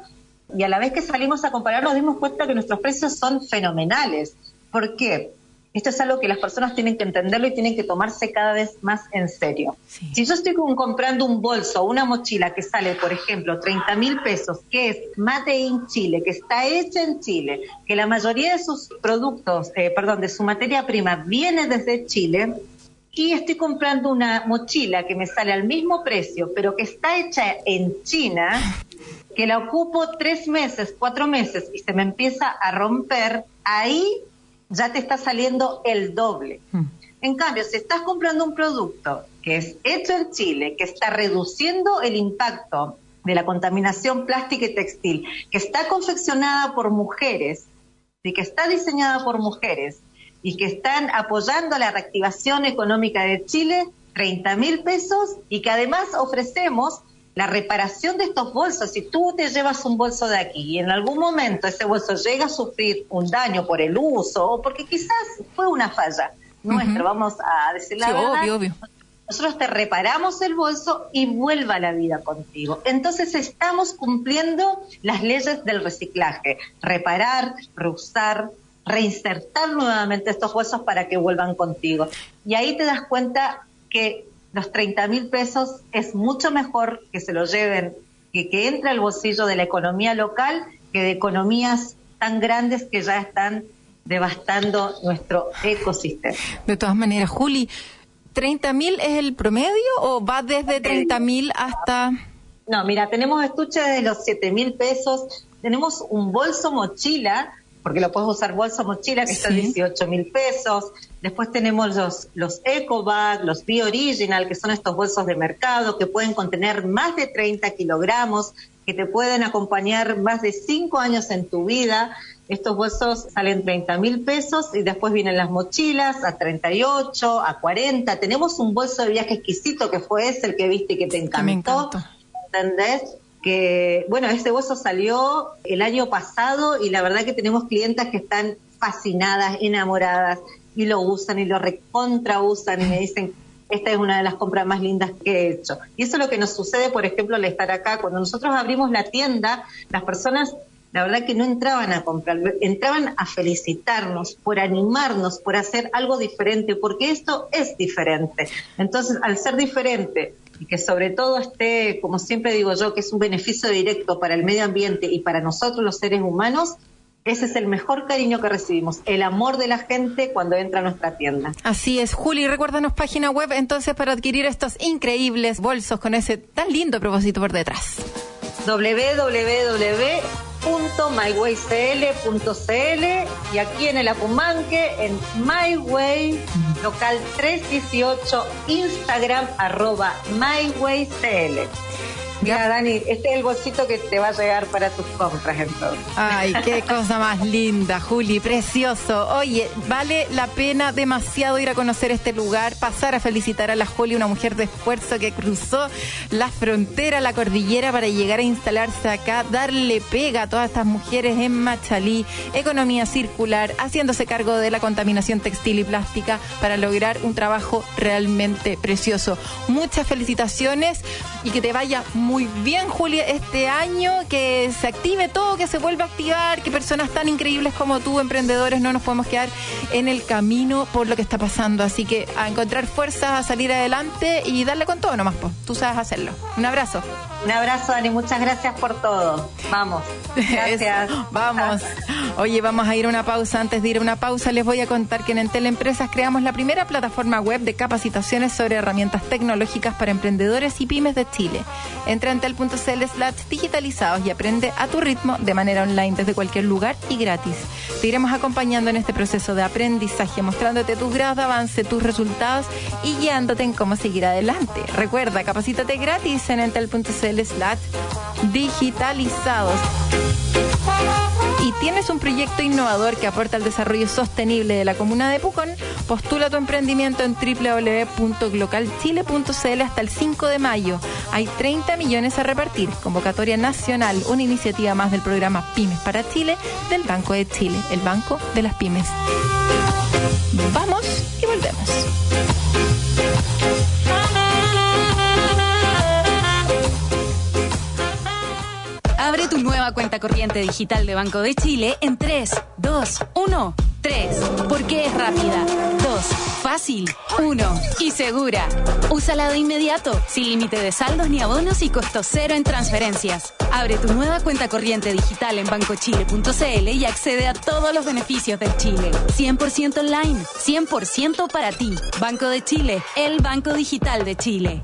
y 0.57 0.63
a 0.63 0.69
la 0.69 0.79
vez 0.79 0.93
que 0.93 1.01
salimos 1.01 1.43
a 1.43 1.51
comparar 1.51 1.83
nos 1.83 1.95
dimos 1.95 2.17
cuenta 2.17 2.47
que 2.47 2.53
nuestros 2.53 2.79
precios 2.79 3.17
son 3.17 3.45
fenomenales. 3.45 4.37
¿Por 4.71 4.95
qué? 4.95 5.33
Esto 5.71 5.89
es 5.89 6.01
algo 6.01 6.19
que 6.19 6.27
las 6.27 6.39
personas 6.39 6.73
tienen 6.73 6.97
que 6.97 7.03
entenderlo 7.03 7.45
y 7.45 7.53
tienen 7.53 7.75
que 7.75 7.83
tomarse 7.83 8.31
cada 8.31 8.53
vez 8.53 8.77
más 8.81 9.01
en 9.11 9.29
serio. 9.29 9.77
Si 10.13 10.25
yo 10.25 10.33
estoy 10.33 10.55
comprando 10.55 11.25
un 11.25 11.41
bolso 11.41 11.83
o 11.83 11.89
una 11.89 12.05
mochila 12.05 12.55
que 12.55 12.63
sale, 12.63 12.95
por 12.95 13.13
ejemplo, 13.13 13.59
30 13.59 13.95
mil 13.95 14.19
pesos, 14.21 14.61
que 14.71 14.89
es 14.89 14.97
Made 15.17 15.59
in 15.59 15.85
Chile, 15.85 16.23
que 16.23 16.31
está 16.31 16.65
hecha 16.65 17.03
en 17.03 17.19
Chile, 17.19 17.61
que 17.85 17.95
la 17.95 18.07
mayoría 18.07 18.53
de 18.53 18.63
sus 18.63 18.89
productos, 18.99 19.71
eh, 19.75 19.91
perdón, 19.95 20.21
de 20.21 20.29
su 20.29 20.43
materia 20.43 20.87
prima 20.87 21.17
viene 21.27 21.67
desde 21.67 22.07
Chile, 22.07 22.55
y 23.11 23.33
estoy 23.33 23.55
comprando 23.55 24.11
una 24.11 24.45
mochila 24.47 25.05
que 25.05 25.15
me 25.15 25.27
sale 25.27 25.51
al 25.51 25.65
mismo 25.65 26.03
precio, 26.03 26.51
pero 26.55 26.75
que 26.75 26.83
está 26.83 27.17
hecha 27.17 27.43
en 27.65 28.03
China, 28.03 28.59
que 29.35 29.45
la 29.45 29.57
ocupo 29.57 30.17
tres 30.17 30.47
meses, 30.47 30.95
cuatro 30.97 31.27
meses 31.27 31.69
y 31.73 31.79
se 31.79 31.93
me 31.93 32.03
empieza 32.03 32.49
a 32.49 32.71
romper, 32.71 33.43
ahí 33.63 34.05
ya 34.69 34.91
te 34.91 34.99
está 34.99 35.17
saliendo 35.17 35.81
el 35.83 36.15
doble. 36.15 36.61
Hmm. 36.71 36.85
En 37.21 37.35
cambio, 37.35 37.63
si 37.63 37.75
estás 37.75 38.01
comprando 38.01 38.45
un 38.45 38.55
producto 38.55 39.25
que 39.41 39.57
es 39.57 39.75
hecho 39.83 40.13
en 40.13 40.31
Chile, 40.31 40.75
que 40.77 40.85
está 40.85 41.09
reduciendo 41.09 42.01
el 42.01 42.15
impacto 42.15 42.97
de 43.25 43.35
la 43.35 43.45
contaminación 43.45 44.25
plástica 44.25 44.65
y 44.65 44.75
textil, 44.75 45.25
que 45.51 45.57
está 45.57 45.87
confeccionada 45.87 46.73
por 46.75 46.91
mujeres 46.91 47.65
y 48.23 48.33
que 48.33 48.41
está 48.41 48.67
diseñada 48.67 49.23
por 49.25 49.39
mujeres 49.39 50.01
y 50.41 50.55
que 50.55 50.65
están 50.65 51.09
apoyando 51.09 51.77
la 51.77 51.91
reactivación 51.91 52.65
económica 52.65 53.23
de 53.23 53.45
Chile, 53.45 53.87
30 54.13 54.55
mil 54.55 54.83
pesos 54.83 55.37
y 55.49 55.61
que 55.61 55.69
además 55.69 56.07
ofrecemos 56.17 57.01
la 57.35 57.47
reparación 57.47 58.17
de 58.17 58.25
estos 58.25 58.53
bolsos, 58.53 58.91
si 58.91 59.01
tú 59.01 59.33
te 59.35 59.49
llevas 59.49 59.85
un 59.85 59.97
bolso 59.97 60.27
de 60.27 60.37
aquí 60.37 60.61
y 60.61 60.79
en 60.79 60.89
algún 60.89 61.19
momento 61.19 61.67
ese 61.67 61.85
bolso 61.85 62.15
llega 62.15 62.45
a 62.45 62.49
sufrir 62.49 63.05
un 63.09 63.29
daño 63.29 63.65
por 63.65 63.81
el 63.81 63.97
uso 63.97 64.51
o 64.51 64.61
porque 64.61 64.85
quizás 64.85 65.13
fue 65.55 65.67
una 65.67 65.89
falla 65.89 66.33
nuestra, 66.63 67.03
vamos 67.03 67.35
a 67.39 67.73
decir 67.73 67.97
la 67.97 68.11
verdad, 68.11 68.73
nosotros 69.29 69.59
te 69.59 69.67
reparamos 69.67 70.41
el 70.41 70.55
bolso 70.55 71.07
y 71.13 71.27
vuelva 71.27 71.75
a 71.75 71.79
la 71.79 71.91
vida 71.91 72.19
contigo. 72.23 72.81
Entonces 72.83 73.35
estamos 73.35 73.93
cumpliendo 73.93 74.81
las 75.03 75.21
leyes 75.21 75.63
del 75.65 75.83
reciclaje, 75.83 76.57
reparar, 76.81 77.53
reusar, 77.75 78.49
reinsertar 78.85 79.69
nuevamente 79.73 80.31
estos 80.31 80.51
bolsos 80.51 80.81
para 80.81 81.07
que 81.07 81.17
vuelvan 81.17 81.53
contigo. 81.53 82.07
Y 82.43 82.55
ahí 82.55 82.75
te 82.75 82.85
das 82.85 83.01
cuenta 83.03 83.67
que 83.91 84.28
los 84.53 84.71
30 84.71 85.07
mil 85.07 85.29
pesos 85.29 85.81
es 85.91 86.15
mucho 86.15 86.51
mejor 86.51 87.01
que 87.11 87.19
se 87.19 87.33
lo 87.33 87.45
lleven, 87.45 87.93
que, 88.33 88.49
que 88.49 88.67
entre 88.67 88.89
al 88.89 88.99
bolsillo 88.99 89.45
de 89.45 89.55
la 89.55 89.63
economía 89.63 90.13
local 90.13 90.65
que 90.91 91.01
de 91.01 91.11
economías 91.11 91.95
tan 92.17 92.39
grandes 92.39 92.83
que 92.83 93.01
ya 93.01 93.19
están 93.19 93.63
devastando 94.05 94.95
nuestro 95.03 95.49
ecosistema. 95.63 96.35
De 96.65 96.77
todas 96.77 96.95
maneras, 96.95 97.29
Juli, 97.29 97.69
¿30 98.33 98.73
mil 98.73 98.99
es 98.99 99.17
el 99.17 99.35
promedio 99.35 99.71
o 100.01 100.23
va 100.23 100.41
desde 100.41 100.81
30 100.81 101.19
mil 101.19 101.51
hasta...? 101.55 102.11
No, 102.67 102.83
mira, 102.85 103.09
tenemos 103.09 103.43
estuches 103.43 103.85
de 103.85 104.01
los 104.01 104.23
7 104.23 104.51
mil 104.51 104.73
pesos, 104.73 105.45
tenemos 105.61 106.03
un 106.09 106.31
bolso 106.31 106.71
mochila 106.71 107.53
porque 107.83 107.99
lo 108.01 108.11
puedes 108.11 108.29
usar 108.29 108.53
bolsa 108.53 108.83
mochila 108.83 109.25
que 109.25 109.31
está 109.31 109.49
18 109.49 110.07
mil 110.07 110.31
pesos. 110.31 110.91
Después 111.21 111.51
tenemos 111.51 111.95
los, 111.95 112.27
los 112.33 112.61
EcoBag, 112.65 113.45
los 113.45 113.65
Be 113.65 113.83
Original, 113.83 114.47
que 114.47 114.55
son 114.55 114.71
estos 114.71 114.95
bolsos 114.95 115.25
de 115.25 115.35
mercado 115.35 115.97
que 115.97 116.05
pueden 116.05 116.33
contener 116.33 116.85
más 116.85 117.15
de 117.15 117.27
30 117.27 117.69
kilogramos, 117.71 118.53
que 118.85 118.93
te 118.93 119.05
pueden 119.05 119.43
acompañar 119.43 120.17
más 120.17 120.41
de 120.41 120.51
5 120.51 120.97
años 120.97 121.31
en 121.31 121.47
tu 121.47 121.65
vida. 121.65 122.15
Estos 122.49 122.75
bolsos 122.75 123.27
salen 123.33 123.63
30 123.63 123.97
mil 123.99 124.21
pesos 124.23 124.73
y 124.73 124.81
después 124.81 125.13
vienen 125.13 125.37
las 125.37 125.49
mochilas 125.49 126.23
a 126.23 126.37
38, 126.37 127.39
a 127.39 127.59
40. 127.59 128.19
Tenemos 128.19 128.59
un 128.59 128.73
bolso 128.73 129.03
de 129.03 129.11
viaje 129.11 129.35
exquisito 129.35 129.91
que 129.91 129.99
fue 129.99 130.27
ese 130.27 130.47
el 130.47 130.55
que 130.55 130.67
viste 130.67 130.93
y 130.93 130.97
que 130.97 131.07
te 131.07 131.17
encantó. 131.17 131.91
¿Entendés? 132.51 133.18
Que, 133.41 134.05
bueno, 134.09 134.27
ese 134.27 134.51
bolso 134.51 134.75
salió 134.75 135.49
el 135.63 135.81
año 135.81 136.09
pasado 136.09 136.83
y 136.83 136.89
la 136.89 137.01
verdad 137.01 137.23
que 137.23 137.33
tenemos 137.33 137.65
clientas 137.65 138.07
que 138.07 138.17
están 138.17 138.55
fascinadas, 138.79 139.57
enamoradas 139.61 140.39
y 140.75 140.85
lo 140.85 141.01
usan 141.01 141.39
y 141.39 141.45
lo 141.45 141.59
recontra 141.59 142.41
usan 142.41 142.81
y 142.81 142.85
me 142.85 142.99
dicen, 142.99 143.33
esta 143.69 143.91
es 143.91 143.97
una 143.97 144.17
de 144.17 144.23
las 144.23 144.35
compras 144.35 144.65
más 144.65 144.81
lindas 144.81 145.11
que 145.23 145.31
he 145.31 145.51
hecho. 145.51 145.77
Y 145.95 146.03
eso 146.03 146.17
es 146.17 146.23
lo 146.23 146.29
que 146.29 146.37
nos 146.37 146.55
sucede, 146.55 146.89
por 146.89 147.05
ejemplo, 147.05 147.35
al 147.35 147.45
estar 147.45 147.69
acá. 147.69 147.99
Cuando 147.99 148.19
nosotros 148.19 148.53
abrimos 148.55 148.89
la 148.89 149.03
tienda, 149.03 149.63
las 149.89 150.03
personas, 150.03 150.55
la 150.91 151.03
verdad 151.03 151.25
que 151.25 151.35
no 151.35 151.45
entraban 151.45 151.93
a 151.93 152.03
comprar, 152.03 152.39
entraban 152.61 153.13
a 153.17 153.25
felicitarnos, 153.25 154.35
por 154.35 154.59
animarnos, 154.59 155.39
por 155.39 155.55
hacer 155.55 155.89
algo 155.93 156.17
diferente, 156.17 156.75
porque 156.75 157.11
esto 157.11 157.47
es 157.51 157.77
diferente. 157.77 158.49
Entonces, 158.77 159.17
al 159.21 159.37
ser 159.37 159.55
diferente, 159.55 160.33
y 160.59 160.65
que 160.65 160.77
sobre 160.77 161.11
todo 161.11 161.37
esté, 161.37 161.99
como 162.01 162.19
siempre 162.19 162.53
digo 162.53 162.73
yo, 162.73 162.93
que 162.93 162.99
es 163.01 163.13
un 163.13 163.19
beneficio 163.19 163.69
directo 163.69 164.19
para 164.19 164.33
el 164.33 164.43
medio 164.43 164.65
ambiente 164.65 165.07
y 165.07 165.19
para 165.19 165.41
nosotros 165.41 165.83
los 165.83 165.99
seres 165.99 166.21
humanos, 166.21 166.75
ese 167.23 167.45
es 167.45 167.55
el 167.55 167.67
mejor 167.67 168.07
cariño 168.07 168.41
que 168.41 168.49
recibimos, 168.49 169.01
el 169.05 169.21
amor 169.21 169.57
de 169.57 169.67
la 169.67 169.77
gente 169.77 170.31
cuando 170.33 170.55
entra 170.55 170.79
a 170.79 170.83
nuestra 170.83 171.17
tienda. 171.17 171.51
Así 171.63 171.99
es, 171.99 172.13
Juli, 172.13 172.47
recuérdanos 172.47 172.93
página 172.93 173.29
web 173.29 173.51
entonces 173.51 173.93
para 173.93 174.13
adquirir 174.13 174.45
estos 174.45 174.75
increíbles 174.79 175.59
bolsos 175.59 175.99
con 175.99 176.13
ese 176.13 176.37
tan 176.37 176.71
lindo 176.71 176.99
propósito 176.99 177.39
por 177.39 177.51
detrás. 177.51 177.97
www 178.65 180.48
www.mywaycl.cl 180.63 183.53
y 183.53 183.57
aquí 183.57 183.87
en 183.87 183.97
el 183.97 184.07
Apumanque 184.07 184.95
en 184.99 185.19
MyWay 185.45 186.39
local 186.83 187.19
318 187.37 188.45
Instagram 188.67 189.47
arroba 189.57 190.13
MyWayCL. 190.33 191.67
Mira, 192.41 192.69
Dani, 192.69 193.01
este 193.07 193.29
es 193.29 193.35
el 193.35 193.43
bolsito 193.43 193.85
que 193.85 193.97
te 193.97 194.17
va 194.17 194.29
a 194.29 194.31
llegar 194.31 194.65
para 194.67 194.89
tus 194.89 195.05
compras 195.07 195.59
entonces. 195.59 195.99
Ay, 196.15 196.53
qué 196.63 196.81
cosa 196.87 197.19
más 197.19 197.45
linda, 197.45 197.99
Juli, 197.99 198.39
precioso. 198.39 199.27
Oye, 199.37 199.69
vale 199.87 200.27
la 200.31 200.47
pena 200.47 200.93
demasiado 200.93 201.59
ir 201.59 201.69
a 201.69 201.75
conocer 201.75 202.11
este 202.11 202.31
lugar, 202.31 202.75
pasar 202.75 203.13
a 203.13 203.19
felicitar 203.19 203.71
a 203.71 203.75
la 203.75 203.85
Juli, 203.85 204.15
una 204.15 204.27
mujer 204.27 204.55
de 204.55 204.65
esfuerzo 204.65 205.19
que 205.19 205.33
cruzó 205.33 205.89
la 206.31 206.49
frontera, 206.49 207.19
la 207.19 207.33
cordillera 207.33 207.91
para 207.91 208.07
llegar 208.07 208.39
a 208.39 208.43
instalarse 208.43 209.09
acá, 209.09 209.43
darle 209.51 210.01
pega 210.01 210.43
a 210.43 210.49
todas 210.49 210.69
estas 210.69 210.85
mujeres 210.85 211.37
en 211.37 211.61
Machalí, 211.61 212.25
economía 212.53 213.05
circular, 213.05 213.73
haciéndose 213.79 214.25
cargo 214.25 214.55
de 214.55 214.71
la 214.71 214.79
contaminación 214.79 215.41
textil 215.41 215.79
y 215.79 215.83
plástica 215.83 216.39
para 216.61 216.77
lograr 216.77 217.17
un 217.23 217.35
trabajo 217.35 217.83
realmente 217.97 218.77
precioso. 218.81 219.37
Muchas 219.67 220.07
felicitaciones 220.07 221.01
y 221.43 221.51
que 221.51 221.61
te 221.61 221.73
vaya 221.73 222.03
muy 222.13 222.28
muy 222.29 222.47
bien, 222.63 222.89
Julia, 222.89 223.25
este 223.25 223.67
año, 223.67 224.11
que 224.29 224.71
se 224.79 224.85
active 224.85 225.29
todo, 225.29 225.57
que 225.57 225.65
se 225.65 225.79
vuelva 225.79 226.03
a 226.05 226.07
activar, 226.09 226.61
que 226.61 226.69
personas 226.69 227.09
tan 227.09 227.27
increíbles 227.27 227.73
como 227.73 227.99
tú, 228.01 228.19
emprendedores, 228.19 228.81
no 228.81 228.93
nos 228.93 229.01
podemos 229.01 229.25
quedar 229.25 229.49
en 229.93 230.07
el 230.07 230.23
camino 230.23 230.87
por 230.93 231.07
lo 231.07 231.15
que 231.15 231.23
está 231.23 231.39
pasando. 231.39 231.83
Así 231.83 232.05
que 232.05 232.29
a 232.37 232.47
encontrar 232.47 232.85
fuerzas, 232.85 233.31
a 233.31 233.41
salir 233.41 233.71
adelante 233.71 234.43
y 234.45 234.63
darle 234.63 234.85
con 234.85 234.99
todo 234.99 235.17
nomás, 235.17 235.33
pues. 235.41 235.51
Tú 235.65 235.73
sabes 235.73 235.97
hacerlo. 235.97 236.31
Un 236.55 236.67
abrazo. 236.67 237.01
Un 237.43 237.51
abrazo, 237.51 237.93
Dani. 237.93 238.11
Muchas 238.11 238.39
gracias 238.39 238.79
por 238.79 239.01
todo. 239.01 239.49
Vamos. 239.71 240.03
Gracias. 240.35 241.09
vamos. 241.31 241.81
Oye, 242.37 242.61
vamos 242.61 242.87
a 242.87 242.95
ir 242.95 243.05
a 243.05 243.09
una 243.09 243.23
pausa. 243.23 243.61
Antes 243.61 243.81
de 243.81 243.89
ir 243.89 243.97
a 243.97 244.01
una 244.01 244.17
pausa, 244.17 244.51
les 244.51 244.65
voy 244.65 244.81
a 244.81 244.87
contar 244.87 245.23
que 245.23 245.31
en 245.31 245.39
Entel 245.39 245.65
Empresas 245.65 246.09
creamos 246.11 246.41
la 246.41 246.53
primera 246.53 246.85
plataforma 246.85 247.39
web 247.39 247.61
de 247.61 247.75
capacitaciones 247.75 248.51
sobre 248.51 248.75
herramientas 248.75 249.23
tecnológicas 249.23 249.95
para 249.95 250.11
emprendedores 250.11 250.81
y 250.81 250.85
pymes 250.85 251.15
de 251.15 251.29
Chile. 251.31 251.63
Entra 252.19 252.33
en 252.33 252.41
entel.cl 252.43 253.05
slash 253.15 253.35
digitalizados 253.49 254.25
y 254.25 254.29
aprende 254.29 254.73
a 254.77 254.87
tu 254.87 254.99
ritmo 254.99 255.37
de 255.39 255.53
manera 255.53 255.83
online 255.83 256.17
desde 256.17 256.33
cualquier 256.33 256.65
lugar 256.65 256.97
y 257.07 257.15
gratis. 257.15 257.55
Te 258.01 258.07
iremos 258.07 258.33
acompañando 258.33 258.89
en 258.89 258.97
este 258.97 259.13
proceso 259.13 259.55
de 259.55 259.63
aprendizaje, 259.63 260.41
mostrándote 260.41 260.97
tus 260.97 261.13
grados 261.13 261.37
de 261.37 261.43
avance, 261.43 261.85
tus 261.85 262.03
resultados 262.03 262.65
y 263.05 263.15
guiándote 263.15 263.63
en 263.63 263.71
cómo 263.71 263.95
seguir 263.95 264.25
adelante. 264.25 264.81
Recuerda, 264.97 265.45
capacítate 265.45 265.95
gratis 265.95 266.49
en 266.49 266.59
entel.cl 266.59 267.45
slash 267.45 267.79
digitalizados 268.51 269.79
y 271.61 271.71
tienes 271.73 272.09
un 272.09 272.17
proyecto 272.19 272.63
innovador 272.63 273.17
que 273.17 273.27
aporta 273.27 273.57
al 273.57 273.63
desarrollo 273.63 274.07
sostenible 274.07 274.73
de 274.75 274.85
la 274.85 274.95
comuna 274.95 275.29
de 275.29 275.39
Pucón, 275.39 275.69
postula 276.07 276.49
tu 276.49 276.55
emprendimiento 276.57 277.23
en 277.23 277.35
www.glocalchile.cl 277.35 279.81
hasta 279.81 280.01
el 280.01 280.09
5 280.09 280.47
de 280.47 280.59
mayo. 280.59 280.99
Hay 281.31 281.47
30 281.57 281.95
millones 281.97 282.08
a 282.09 282.43
repartir. 282.43 282.89
Convocatoria 283.03 283.55
nacional, 283.55 284.19
una 284.29 284.41
iniciativa 284.41 284.95
más 284.95 285.11
del 285.11 285.21
programa 285.21 285.63
Pymes 285.75 285.99
para 285.99 286.27
Chile 286.27 286.57
del 286.89 287.03
Banco 287.03 287.33
de 287.33 287.47
Chile, 287.47 287.77
el 287.91 287.99
Banco 287.99 288.39
de 288.55 288.63
las 288.63 288.73
Pymes. 288.75 289.05
Vamos 290.73 291.05
y 291.39 291.45
volvemos. 291.45 291.89
Abre 299.19 299.47
tu 299.47 299.59
nueva 299.59 299.93
cuenta 299.93 300.19
corriente 300.19 300.59
digital 300.61 301.05
de 301.05 301.13
Banco 301.13 301.41
de 301.41 301.53
Chile 301.53 301.95
en 302.01 302.17
3, 302.17 302.55
2, 302.77 303.19
1. 303.35 303.88
3. 304.01 304.37
Porque 304.67 305.05
es 305.05 305.13
rápida. 305.13 305.65
2. 306.03 306.25
Fácil. 306.61 307.09
1. 307.39 307.81
Y 307.99 308.11
segura. 308.11 308.67
Úsala 309.09 309.49
de 309.49 309.57
inmediato, 309.57 310.19
sin 310.27 310.49
límite 310.49 310.79
de 310.79 310.91
saldos 310.91 311.29
ni 311.29 311.41
abonos 311.41 311.81
y 311.81 311.89
costo 311.89 312.21
cero 312.23 312.53
en 312.53 312.63
transferencias. 312.63 313.53
Abre 313.71 313.97
tu 313.97 314.13
nueva 314.13 314.39
cuenta 314.39 314.67
corriente 314.67 315.11
digital 315.11 315.57
en 315.57 315.67
bancochile.cl 315.67 316.87
y 316.89 317.05
accede 317.05 317.47
a 317.47 317.53
todos 317.53 317.93
los 317.93 318.05
beneficios 318.05 318.59
del 318.59 318.75
Chile. 318.77 319.11
100% 319.11 319.99
online, 319.99 320.39
100% 320.43 321.51
para 321.51 321.71
ti. 321.71 321.95
Banco 322.19 322.47
de 322.47 322.63
Chile, 322.63 323.01
el 323.15 323.41
Banco 323.41 323.73
Digital 323.73 324.25
de 324.25 324.35
Chile. 324.35 324.83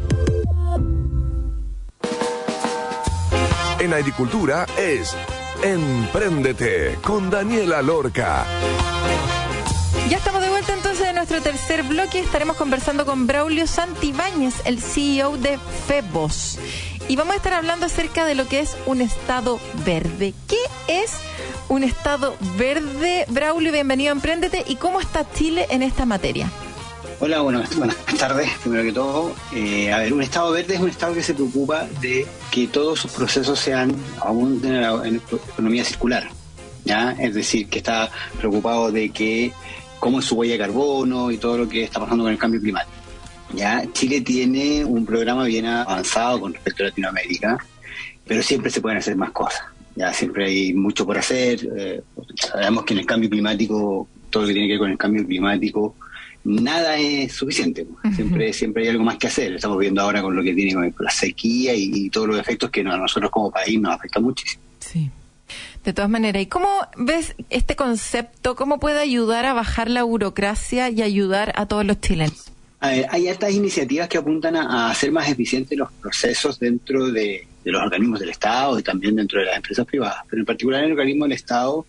En 3.79 3.93
agricultura 3.93 4.65
es 4.77 5.15
Empréndete 5.63 6.97
con 7.03 7.29
Daniela 7.29 7.81
Lorca. 7.81 8.45
Ya 10.09 10.17
estamos 10.17 10.41
de 10.41 10.49
vuelta 10.49 10.73
entonces 10.73 11.05
de 11.05 11.13
nuestro 11.13 11.41
tercer 11.41 11.83
bloque. 11.83 12.19
Estaremos 12.19 12.57
conversando 12.57 13.05
con 13.05 13.27
Braulio 13.27 13.67
Santibáñez, 13.67 14.55
el 14.65 14.81
CEO 14.81 15.37
de 15.37 15.59
Febos. 15.87 16.59
Y 17.07 17.15
vamos 17.15 17.33
a 17.33 17.37
estar 17.37 17.53
hablando 17.53 17.85
acerca 17.85 18.25
de 18.25 18.35
lo 18.35 18.47
que 18.47 18.59
es 18.59 18.75
un 18.85 19.01
estado 19.01 19.59
verde. 19.85 20.33
¿Qué 20.47 20.57
es 20.87 21.13
un 21.69 21.83
estado 21.83 22.35
verde? 22.57 23.25
Braulio, 23.29 23.71
bienvenido 23.71 24.11
a 24.11 24.15
Emprendete. 24.15 24.63
¿Y 24.67 24.75
cómo 24.75 24.99
está 24.99 25.25
Chile 25.31 25.67
en 25.69 25.81
esta 25.83 26.05
materia? 26.05 26.51
Hola, 27.23 27.41
bueno, 27.41 27.61
buenas 27.77 27.95
tardes, 28.17 28.49
primero 28.63 28.83
que 28.83 28.93
todo. 28.93 29.35
Eh, 29.53 29.93
a 29.93 29.99
ver, 29.99 30.11
un 30.11 30.23
Estado 30.23 30.51
verde 30.53 30.73
es 30.73 30.79
un 30.79 30.89
Estado 30.89 31.13
que 31.13 31.21
se 31.21 31.35
preocupa 31.35 31.87
de 32.01 32.25
que 32.49 32.65
todos 32.65 32.99
sus 32.99 33.11
procesos 33.11 33.59
sean 33.59 33.95
aún 34.21 34.59
en 34.65 35.21
economía 35.51 35.85
circular. 35.85 36.27
¿ya? 36.83 37.11
Es 37.19 37.35
decir, 37.35 37.67
que 37.67 37.77
está 37.77 38.09
preocupado 38.39 38.91
de 38.91 39.11
que 39.11 39.53
cómo 39.99 40.17
es 40.17 40.25
su 40.25 40.33
huella 40.33 40.53
de 40.53 40.59
carbono 40.61 41.29
y 41.29 41.37
todo 41.37 41.59
lo 41.59 41.69
que 41.69 41.83
está 41.83 41.99
pasando 41.99 42.23
con 42.23 42.33
el 42.33 42.39
cambio 42.39 42.59
climático. 42.59 42.97
¿ya? 43.53 43.85
Chile 43.93 44.21
tiene 44.21 44.83
un 44.83 45.05
programa 45.05 45.43
bien 45.43 45.67
avanzado 45.67 46.41
con 46.41 46.55
respecto 46.55 46.81
a 46.81 46.87
Latinoamérica, 46.87 47.63
pero 48.25 48.41
siempre 48.41 48.71
se 48.71 48.81
pueden 48.81 48.97
hacer 48.97 49.15
más 49.15 49.29
cosas. 49.29 49.61
Ya 49.95 50.11
siempre 50.11 50.47
hay 50.47 50.73
mucho 50.73 51.05
por 51.05 51.19
hacer. 51.19 51.69
Eh, 51.77 52.01
sabemos 52.35 52.83
que 52.83 52.95
en 52.95 53.01
el 53.01 53.05
cambio 53.05 53.29
climático, 53.29 54.07
todo 54.31 54.41
lo 54.41 54.47
que 54.47 54.53
tiene 54.53 54.67
que 54.69 54.73
ver 54.73 54.79
con 54.79 54.91
el 54.91 54.97
cambio 54.97 55.23
climático, 55.23 55.95
nada 56.43 56.97
es 56.97 57.33
suficiente. 57.33 57.85
Siempre, 58.15 58.53
siempre 58.53 58.83
hay 58.83 58.89
algo 58.89 59.03
más 59.03 59.17
que 59.17 59.27
hacer. 59.27 59.53
Estamos 59.53 59.77
viendo 59.77 60.01
ahora 60.01 60.21
con 60.21 60.35
lo 60.35 60.43
que 60.43 60.53
tiene 60.53 60.73
con 60.73 60.93
la 60.99 61.11
sequía 61.11 61.73
y, 61.75 62.09
todos 62.09 62.27
los 62.27 62.39
efectos 62.39 62.69
que 62.69 62.81
a 62.81 62.97
nosotros 62.97 63.31
como 63.31 63.51
país 63.51 63.79
nos 63.79 63.95
afecta 63.95 64.19
muchísimo. 64.19 64.63
Sí. 64.79 65.09
De 65.83 65.93
todas 65.93 66.09
maneras, 66.09 66.43
¿y 66.43 66.45
cómo 66.45 66.69
ves 66.97 67.35
este 67.49 67.75
concepto? 67.75 68.55
¿Cómo 68.55 68.79
puede 68.79 68.99
ayudar 68.99 69.45
a 69.45 69.53
bajar 69.53 69.89
la 69.89 70.03
burocracia 70.03 70.89
y 70.89 71.01
ayudar 71.01 71.53
a 71.55 71.65
todos 71.65 71.85
los 71.85 71.99
chilenos? 71.99 72.51
hay 72.83 73.27
estas 73.27 73.53
iniciativas 73.53 74.07
que 74.07 74.17
apuntan 74.17 74.55
a, 74.55 74.89
hacer 74.89 75.11
más 75.11 75.29
eficientes 75.29 75.77
los 75.77 75.91
procesos 75.91 76.59
dentro 76.59 77.11
de, 77.11 77.45
de, 77.63 77.71
los 77.71 77.79
organismos 77.79 78.19
del 78.19 78.29
Estado 78.29 78.79
y 78.79 78.81
también 78.81 79.15
dentro 79.15 79.39
de 79.39 79.45
las 79.45 79.57
empresas 79.57 79.85
privadas. 79.85 80.23
Pero 80.27 80.41
en 80.41 80.45
particular 80.47 80.79
en 80.79 80.87
el 80.87 80.93
organismo 80.93 81.25
del 81.25 81.33
Estado 81.33 81.85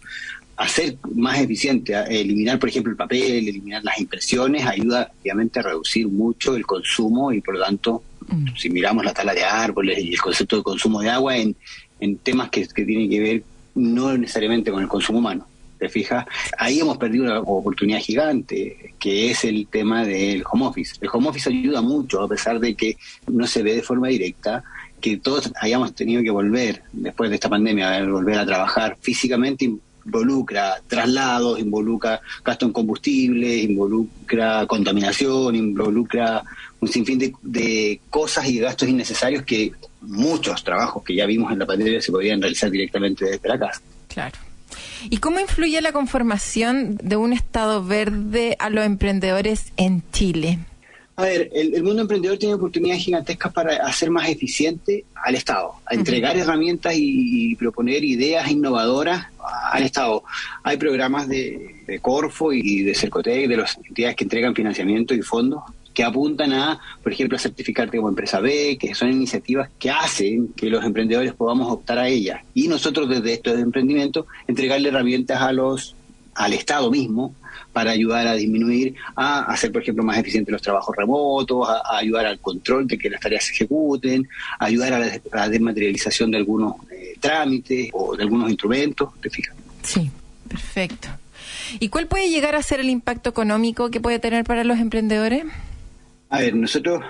hacer 0.62 0.96
más 1.14 1.40
eficiente, 1.40 1.94
eliminar, 2.08 2.58
por 2.58 2.68
ejemplo, 2.68 2.92
el 2.92 2.96
papel, 2.96 3.48
eliminar 3.48 3.82
las 3.82 3.98
impresiones, 3.98 4.64
ayuda 4.64 5.10
obviamente 5.20 5.60
a 5.60 5.62
reducir 5.62 6.08
mucho 6.08 6.54
el 6.56 6.64
consumo 6.64 7.32
y 7.32 7.40
por 7.40 7.54
lo 7.54 7.64
tanto, 7.64 8.02
mm. 8.28 8.46
si 8.56 8.70
miramos 8.70 9.04
la 9.04 9.12
tala 9.12 9.34
de 9.34 9.44
árboles 9.44 9.98
y 9.98 10.12
el 10.12 10.20
concepto 10.20 10.56
de 10.56 10.62
consumo 10.62 11.00
de 11.00 11.10
agua 11.10 11.36
en, 11.36 11.56
en 12.00 12.16
temas 12.18 12.50
que, 12.50 12.66
que 12.68 12.84
tienen 12.84 13.10
que 13.10 13.20
ver 13.20 13.42
no 13.74 14.16
necesariamente 14.16 14.70
con 14.70 14.82
el 14.82 14.88
consumo 14.88 15.18
humano. 15.18 15.46
¿Te 15.78 15.88
fijas? 15.88 16.26
Ahí 16.58 16.78
hemos 16.78 16.96
perdido 16.96 17.24
una 17.24 17.40
oportunidad 17.40 17.98
gigante, 17.98 18.94
que 19.00 19.32
es 19.32 19.44
el 19.44 19.66
tema 19.66 20.04
del 20.04 20.44
home 20.48 20.66
office. 20.66 20.94
El 21.00 21.08
home 21.12 21.28
office 21.28 21.48
ayuda 21.48 21.82
mucho, 21.82 22.22
a 22.22 22.28
pesar 22.28 22.60
de 22.60 22.76
que 22.76 22.96
no 23.26 23.48
se 23.48 23.64
ve 23.64 23.74
de 23.74 23.82
forma 23.82 24.06
directa, 24.06 24.62
que 25.00 25.16
todos 25.16 25.52
hayamos 25.60 25.92
tenido 25.92 26.22
que 26.22 26.30
volver, 26.30 26.82
después 26.92 27.30
de 27.30 27.34
esta 27.34 27.48
pandemia, 27.48 27.96
a 27.96 28.06
volver 28.06 28.38
a 28.38 28.46
trabajar 28.46 28.96
físicamente 29.00 29.72
involucra 30.04 30.80
traslados, 30.86 31.58
involucra 31.58 32.20
gasto 32.44 32.66
en 32.66 32.72
combustible, 32.72 33.56
involucra 33.56 34.66
contaminación, 34.66 35.54
involucra 35.54 36.42
un 36.80 36.88
sinfín 36.88 37.18
de, 37.42 38.00
cosas 38.10 38.48
y 38.48 38.58
gastos 38.58 38.88
innecesarios 38.88 39.44
que 39.44 39.72
muchos 40.00 40.64
trabajos 40.64 41.04
que 41.04 41.14
ya 41.14 41.26
vimos 41.26 41.52
en 41.52 41.60
la 41.60 41.66
pandemia 41.66 42.02
se 42.02 42.10
podían 42.10 42.40
realizar 42.40 42.70
directamente 42.70 43.24
desde 43.24 43.48
la 43.48 43.58
casa. 43.58 43.80
Claro. 44.08 44.38
¿Y 45.10 45.18
cómo 45.18 45.40
influye 45.40 45.80
la 45.80 45.92
conformación 45.92 46.96
de 47.02 47.16
un 47.16 47.32
Estado 47.32 47.84
verde 47.84 48.56
a 48.58 48.70
los 48.70 48.84
emprendedores 48.84 49.72
en 49.76 50.02
Chile? 50.12 50.58
A 51.22 51.26
ver, 51.26 51.50
el, 51.54 51.84
mundo 51.84 52.02
emprendedor 52.02 52.36
tiene 52.36 52.56
oportunidades 52.56 53.04
gigantescas 53.04 53.52
para 53.52 53.86
hacer 53.86 54.10
más 54.10 54.28
eficiente 54.28 55.04
al 55.14 55.36
Estado, 55.36 55.74
a 55.86 55.94
entregar 55.94 56.36
herramientas 56.36 56.94
y, 56.96 57.54
proponer 57.54 58.02
ideas 58.02 58.50
innovadoras 58.50 59.26
al 59.70 59.84
Estado. 59.84 60.24
Hay 60.64 60.78
programas 60.78 61.28
de, 61.28 62.00
Corfo 62.02 62.52
y 62.52 62.82
de 62.82 62.96
Cercotec, 62.96 63.48
de 63.48 63.56
las 63.56 63.76
entidades 63.76 64.16
que 64.16 64.24
entregan 64.24 64.52
financiamiento 64.52 65.14
y 65.14 65.22
fondos, 65.22 65.62
que 65.94 66.02
apuntan 66.02 66.52
a, 66.54 66.80
por 67.00 67.12
ejemplo, 67.12 67.36
a 67.36 67.40
certificarte 67.40 67.98
como 67.98 68.08
empresa 68.08 68.40
B, 68.40 68.76
que 68.76 68.92
son 68.92 69.12
iniciativas 69.12 69.70
que 69.78 69.90
hacen 69.90 70.48
que 70.56 70.70
los 70.70 70.84
emprendedores 70.84 71.34
podamos 71.34 71.70
optar 71.70 71.98
a 71.98 72.08
ellas. 72.08 72.40
Y 72.52 72.66
nosotros 72.66 73.08
desde 73.08 73.34
estos 73.34 73.60
emprendimientos 73.60 74.26
entregarle 74.48 74.88
herramientas 74.88 75.40
a 75.40 75.52
los 75.52 75.94
al 76.34 76.52
Estado 76.52 76.90
mismo 76.90 77.36
para 77.72 77.92
ayudar 77.92 78.26
a 78.26 78.34
disminuir, 78.34 78.94
a 79.16 79.44
hacer, 79.52 79.72
por 79.72 79.82
ejemplo, 79.82 80.04
más 80.04 80.18
eficientes 80.18 80.52
los 80.52 80.62
trabajos 80.62 80.94
remotos, 80.96 81.68
a, 81.68 81.98
ayudar 81.98 82.26
al 82.26 82.38
control 82.38 82.86
de 82.86 82.98
que 82.98 83.10
las 83.10 83.20
tareas 83.20 83.44
se 83.44 83.52
ejecuten, 83.52 84.28
a 84.58 84.66
ayudar 84.66 84.92
a 84.92 84.98
la, 84.98 85.48
desmaterialización 85.48 86.30
de 86.30 86.38
algunos 86.38 86.74
eh, 86.90 87.14
trámites 87.20 87.90
o 87.92 88.16
de 88.16 88.22
algunos 88.22 88.50
instrumentos, 88.50 89.10
¿te 89.20 89.30
fijas? 89.30 89.54
Sí, 89.82 90.10
perfecto. 90.48 91.08
¿Y 91.80 91.88
cuál 91.88 92.06
puede 92.06 92.28
llegar 92.28 92.54
a 92.54 92.62
ser 92.62 92.80
el 92.80 92.90
impacto 92.90 93.30
económico 93.30 93.90
que 93.90 94.00
puede 94.00 94.18
tener 94.18 94.44
para 94.44 94.64
los 94.64 94.78
emprendedores? 94.78 95.44
A 96.28 96.40
ver, 96.40 96.54
nosotros 96.54 97.02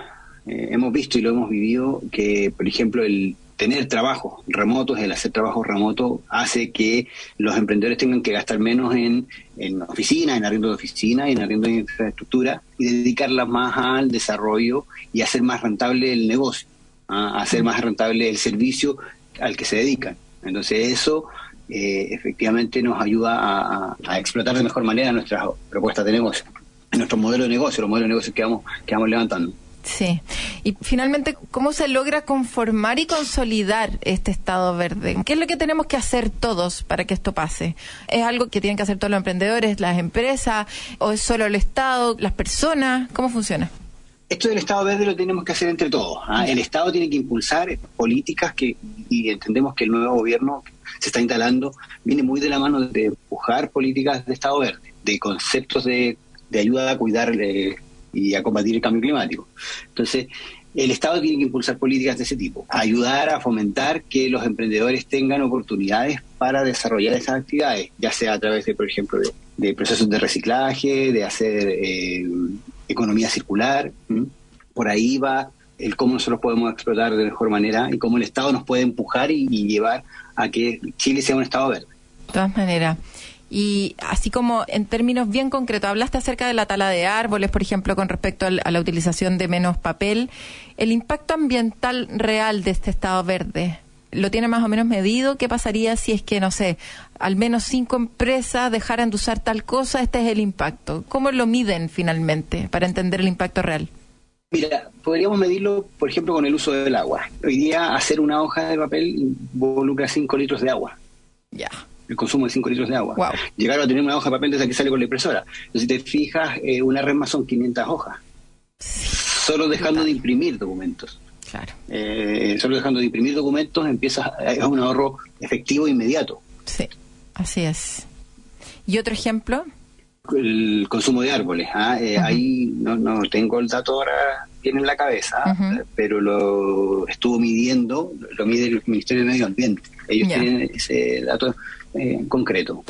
eh, 0.45 0.69
hemos 0.71 0.91
visto 0.93 1.17
y 1.17 1.21
lo 1.21 1.31
hemos 1.31 1.49
vivido 1.49 2.01
que, 2.11 2.53
por 2.55 2.67
ejemplo, 2.67 3.03
el 3.03 3.35
tener 3.63 3.87
trabajos 3.87 4.41
remotos, 4.45 4.99
el 4.99 5.13
hacer 5.13 5.31
trabajo 5.31 5.63
remoto, 5.63 6.21
hace 6.27 6.71
que 6.71 7.07
los 7.37 7.55
emprendedores 7.55 7.97
tengan 7.97 8.21
que 8.21 8.33
gastar 8.33 8.59
menos 8.59 8.93
en, 8.93 9.25
en 9.55 9.81
oficina, 9.83 10.35
en 10.35 10.43
arriendo 10.43 10.67
de 10.67 10.75
oficina 10.75 11.29
y 11.29 11.31
en 11.31 11.39
arriendo 11.39 11.69
de 11.69 11.75
infraestructura 11.75 12.61
y 12.77 12.87
dedicarla 12.87 13.45
más 13.45 13.77
al 13.77 14.11
desarrollo 14.11 14.85
y 15.13 15.21
hacer 15.21 15.43
más 15.43 15.61
rentable 15.61 16.11
el 16.11 16.27
negocio, 16.27 16.67
¿ah? 17.07 17.39
hacer 17.41 17.63
más 17.63 17.79
rentable 17.79 18.29
el 18.29 18.35
servicio 18.35 18.97
al 19.39 19.55
que 19.55 19.63
se 19.63 19.77
dedican. 19.77 20.17
Entonces 20.43 20.91
eso 20.91 21.27
eh, 21.69 22.09
efectivamente 22.11 22.83
nos 22.83 23.01
ayuda 23.01 23.39
a, 23.39 23.95
a, 24.05 24.19
explotar 24.19 24.57
de 24.57 24.63
mejor 24.63 24.83
manera 24.83 25.13
nuestras 25.13 25.45
propuestas 25.69 26.03
de 26.03 26.11
negocio, 26.11 26.43
nuestro 26.91 27.17
modelo 27.17 27.45
de 27.45 27.49
negocio, 27.49 27.79
los 27.79 27.89
modelos 27.89 28.07
de 28.07 28.13
negocio 28.13 28.33
que 28.33 28.43
vamos, 28.43 28.65
que 28.85 28.93
vamos 28.93 29.09
levantando. 29.09 29.53
Sí. 29.83 30.21
Y 30.63 30.75
finalmente, 30.81 31.37
¿cómo 31.51 31.73
se 31.73 31.87
logra 31.87 32.23
conformar 32.23 32.99
y 32.99 33.05
consolidar 33.05 33.99
este 34.01 34.31
Estado 34.31 34.75
verde? 34.77 35.17
¿Qué 35.25 35.33
es 35.33 35.39
lo 35.39 35.47
que 35.47 35.57
tenemos 35.57 35.87
que 35.87 35.97
hacer 35.97 36.29
todos 36.29 36.83
para 36.83 37.05
que 37.05 37.13
esto 37.13 37.33
pase? 37.33 37.75
¿Es 38.07 38.23
algo 38.23 38.47
que 38.47 38.61
tienen 38.61 38.77
que 38.77 38.83
hacer 38.83 38.97
todos 38.97 39.11
los 39.11 39.17
emprendedores, 39.17 39.79
las 39.79 39.99
empresas, 39.99 40.67
o 40.99 41.11
es 41.11 41.21
solo 41.21 41.45
el 41.45 41.55
Estado, 41.55 42.15
las 42.19 42.31
personas? 42.31 43.09
¿Cómo 43.11 43.29
funciona? 43.29 43.69
esto 44.33 44.49
del 44.49 44.57
Estado 44.57 44.83
verde 44.83 45.05
lo 45.05 45.15
tenemos 45.15 45.43
que 45.43 45.51
hacer 45.51 45.69
entre 45.69 45.89
todos. 45.89 46.19
¿ah? 46.27 46.47
El 46.47 46.57
Estado 46.57 46.91
tiene 46.91 47.09
que 47.09 47.17
impulsar 47.17 47.77
políticas 47.95 48.53
que, 48.53 48.75
y 49.09 49.29
entendemos 49.29 49.75
que 49.75 49.83
el 49.83 49.91
nuevo 49.91 50.15
gobierno 50.15 50.63
se 50.99 51.09
está 51.09 51.19
instalando 51.19 51.73
viene 52.03 52.23
muy 52.23 52.39
de 52.39 52.49
la 52.49 52.59
mano 52.59 52.81
de 52.81 53.05
empujar 53.05 53.69
políticas 53.69 54.25
de 54.25 54.33
Estado 54.33 54.59
verde, 54.59 54.93
de 55.03 55.19
conceptos 55.19 55.85
de, 55.85 56.17
ayuda 56.53 56.91
a 56.91 56.97
cuidar 56.97 57.33
eh, 57.39 57.75
y 58.13 58.35
a 58.35 58.43
combatir 58.43 58.75
el 58.75 58.81
cambio 58.81 59.01
climático. 59.01 59.47
Entonces, 59.89 60.27
el 60.75 60.91
Estado 60.91 61.21
tiene 61.21 61.37
que 61.37 61.43
impulsar 61.43 61.77
políticas 61.77 62.17
de 62.17 62.23
ese 62.23 62.35
tipo, 62.35 62.65
ayudar 62.69 63.29
a 63.29 63.39
fomentar 63.39 64.03
que 64.03 64.29
los 64.29 64.43
emprendedores 64.45 65.05
tengan 65.05 65.41
oportunidades 65.41 66.19
para 66.37 66.63
desarrollar 66.63 67.13
esas 67.13 67.41
actividades, 67.41 67.89
ya 67.97 68.11
sea 68.11 68.33
a 68.33 68.39
través 68.39 68.65
de, 68.65 68.73
por 68.73 68.89
ejemplo, 68.89 69.19
de, 69.57 69.73
procesos 69.73 70.09
de 70.09 70.19
reciclaje, 70.19 71.11
de 71.11 71.23
hacer 71.23 71.67
eh, 71.67 72.25
economía 72.87 73.29
circular. 73.29 73.91
Por 74.73 74.87
ahí 74.87 75.17
va 75.19 75.51
el 75.77 75.95
cómo 75.95 76.13
nosotros 76.13 76.39
podemos 76.39 76.71
explotar 76.71 77.15
de 77.15 77.25
mejor 77.25 77.49
manera 77.49 77.89
y 77.91 77.97
cómo 77.97 78.17
el 78.17 78.23
Estado 78.23 78.51
nos 78.51 78.63
puede 78.63 78.83
empujar 78.83 79.31
y, 79.31 79.47
llevar 79.67 80.03
a 80.35 80.49
que 80.49 80.79
Chile 80.97 81.21
sea 81.21 81.35
un 81.35 81.43
Estado 81.43 81.69
verde. 81.69 81.87
De 82.27 82.33
todas 82.33 82.57
maneras. 82.57 82.97
Y 83.55 83.95
así 83.99 84.31
como 84.31 84.63
en 84.67 84.87
términos 84.87 85.29
bien 85.29 85.51
concretos, 85.51 85.87
hablaste 85.87 86.17
acerca 86.17 86.47
de 86.47 86.55
la 86.55 86.65
tala 86.65 86.89
de 86.89 87.05
árboles, 87.05 87.51
por 87.51 87.61
ejemplo, 87.61 87.95
con 87.95 88.09
respecto 88.09 88.47
a 88.47 88.71
la 88.71 88.79
utilización 88.79 89.37
de 89.37 89.47
menos 89.47 89.77
papel. 89.77 90.31
El 90.75 90.91
impacto 90.91 91.35
ambiental 91.35 92.07
real 92.09 92.63
de 92.63 92.71
este 92.71 92.89
estado 92.89 93.23
verde, 93.23 93.77
¿lo 94.11 94.31
tiene 94.31 94.47
más 94.47 94.63
o 94.63 94.67
menos 94.69 94.87
medido? 94.87 95.37
¿Qué 95.37 95.47
pasaría 95.47 95.95
si 95.97 96.13
es 96.13 96.23
que, 96.23 96.39
no 96.39 96.49
sé, 96.49 96.79
al 97.19 97.35
menos 97.35 97.63
cinco 97.63 97.95
empresas 97.95 98.71
dejaran 98.71 99.11
de 99.11 99.17
usar 99.17 99.39
tal 99.39 99.63
cosa? 99.63 100.01
Este 100.01 100.23
es 100.25 100.31
el 100.31 100.39
impacto. 100.39 101.03
¿Cómo 101.07 101.29
lo 101.29 101.45
miden 101.45 101.89
finalmente 101.89 102.69
para 102.71 102.87
entender 102.87 103.19
el 103.19 103.27
impacto 103.27 103.61
real? 103.61 103.87
Mira, 104.49 104.89
podríamos 105.03 105.37
medirlo, 105.37 105.85
por 105.99 106.09
ejemplo, 106.09 106.33
con 106.33 106.47
el 106.47 106.55
uso 106.55 106.71
del 106.71 106.95
agua. 106.95 107.29
Hoy 107.43 107.57
día 107.57 107.93
hacer 107.93 108.19
una 108.19 108.41
hoja 108.41 108.69
de 108.69 108.79
papel 108.79 109.35
involucra 109.53 110.07
5 110.07 110.37
litros 110.37 110.61
de 110.61 110.71
agua. 110.71 110.97
Ya. 111.51 111.69
El 112.07 112.15
consumo 112.15 112.45
de 112.45 112.51
5 112.51 112.69
litros 112.69 112.89
de 112.89 112.95
agua. 112.95 113.15
Wow. 113.15 113.27
Llegar 113.55 113.79
a 113.79 113.87
tener 113.87 114.03
una 114.03 114.17
hoja 114.17 114.29
de 114.29 114.35
papel 114.35 114.51
desde 114.51 114.67
que 114.67 114.73
sale 114.73 114.89
con 114.89 114.99
la 114.99 115.05
impresora. 115.05 115.43
Entonces, 115.65 115.81
si 115.81 115.87
te 115.87 115.99
fijas, 115.99 116.59
eh, 116.63 116.81
una 116.81 117.01
resma 117.01 117.25
son 117.25 117.45
500 117.45 117.87
hojas. 117.87 118.17
Solo 118.79 119.67
dejando 119.67 120.03
de 120.03 120.11
imprimir 120.11 120.57
documentos. 120.57 121.19
Claro. 121.49 121.73
Eh, 121.87 122.57
solo 122.59 122.75
dejando 122.75 122.99
de 122.99 123.05
imprimir 123.05 123.35
documentos 123.35 123.87
empieza 123.87 124.33
es 124.45 124.63
un 124.63 124.79
ahorro 124.79 125.17
efectivo 125.39 125.87
e 125.87 125.91
inmediato. 125.91 126.41
Sí, 126.65 126.87
así 127.35 127.61
es. 127.61 128.05
¿Y 128.87 128.97
otro 128.97 129.13
ejemplo? 129.13 129.65
el 130.31 130.87
consumo 130.87 131.21
de 131.21 131.31
árboles. 131.31 131.67
¿ah? 131.73 131.97
Eh, 131.99 132.17
ahí 132.17 132.71
no, 132.77 132.95
no 132.95 133.21
tengo 133.29 133.59
el 133.59 133.67
dato 133.67 133.93
ahora 133.93 134.47
bien 134.61 134.77
en 134.77 134.85
la 134.85 134.95
cabeza, 134.95 135.57
pero 135.93 136.21
lo 136.21 137.05
estuvo 137.09 137.37
midiendo, 137.37 138.13
lo 138.37 138.45
mide 138.45 138.67
el 138.67 138.81
Ministerio 138.85 139.25
de 139.25 139.31
Medio 139.31 139.45
Ambiente. 139.47 139.81
Ellos 140.07 140.29
tienen 140.29 140.71
ese 140.73 141.21
dato 141.25 141.53
eh, 141.93 142.25
concreto. 142.27 142.83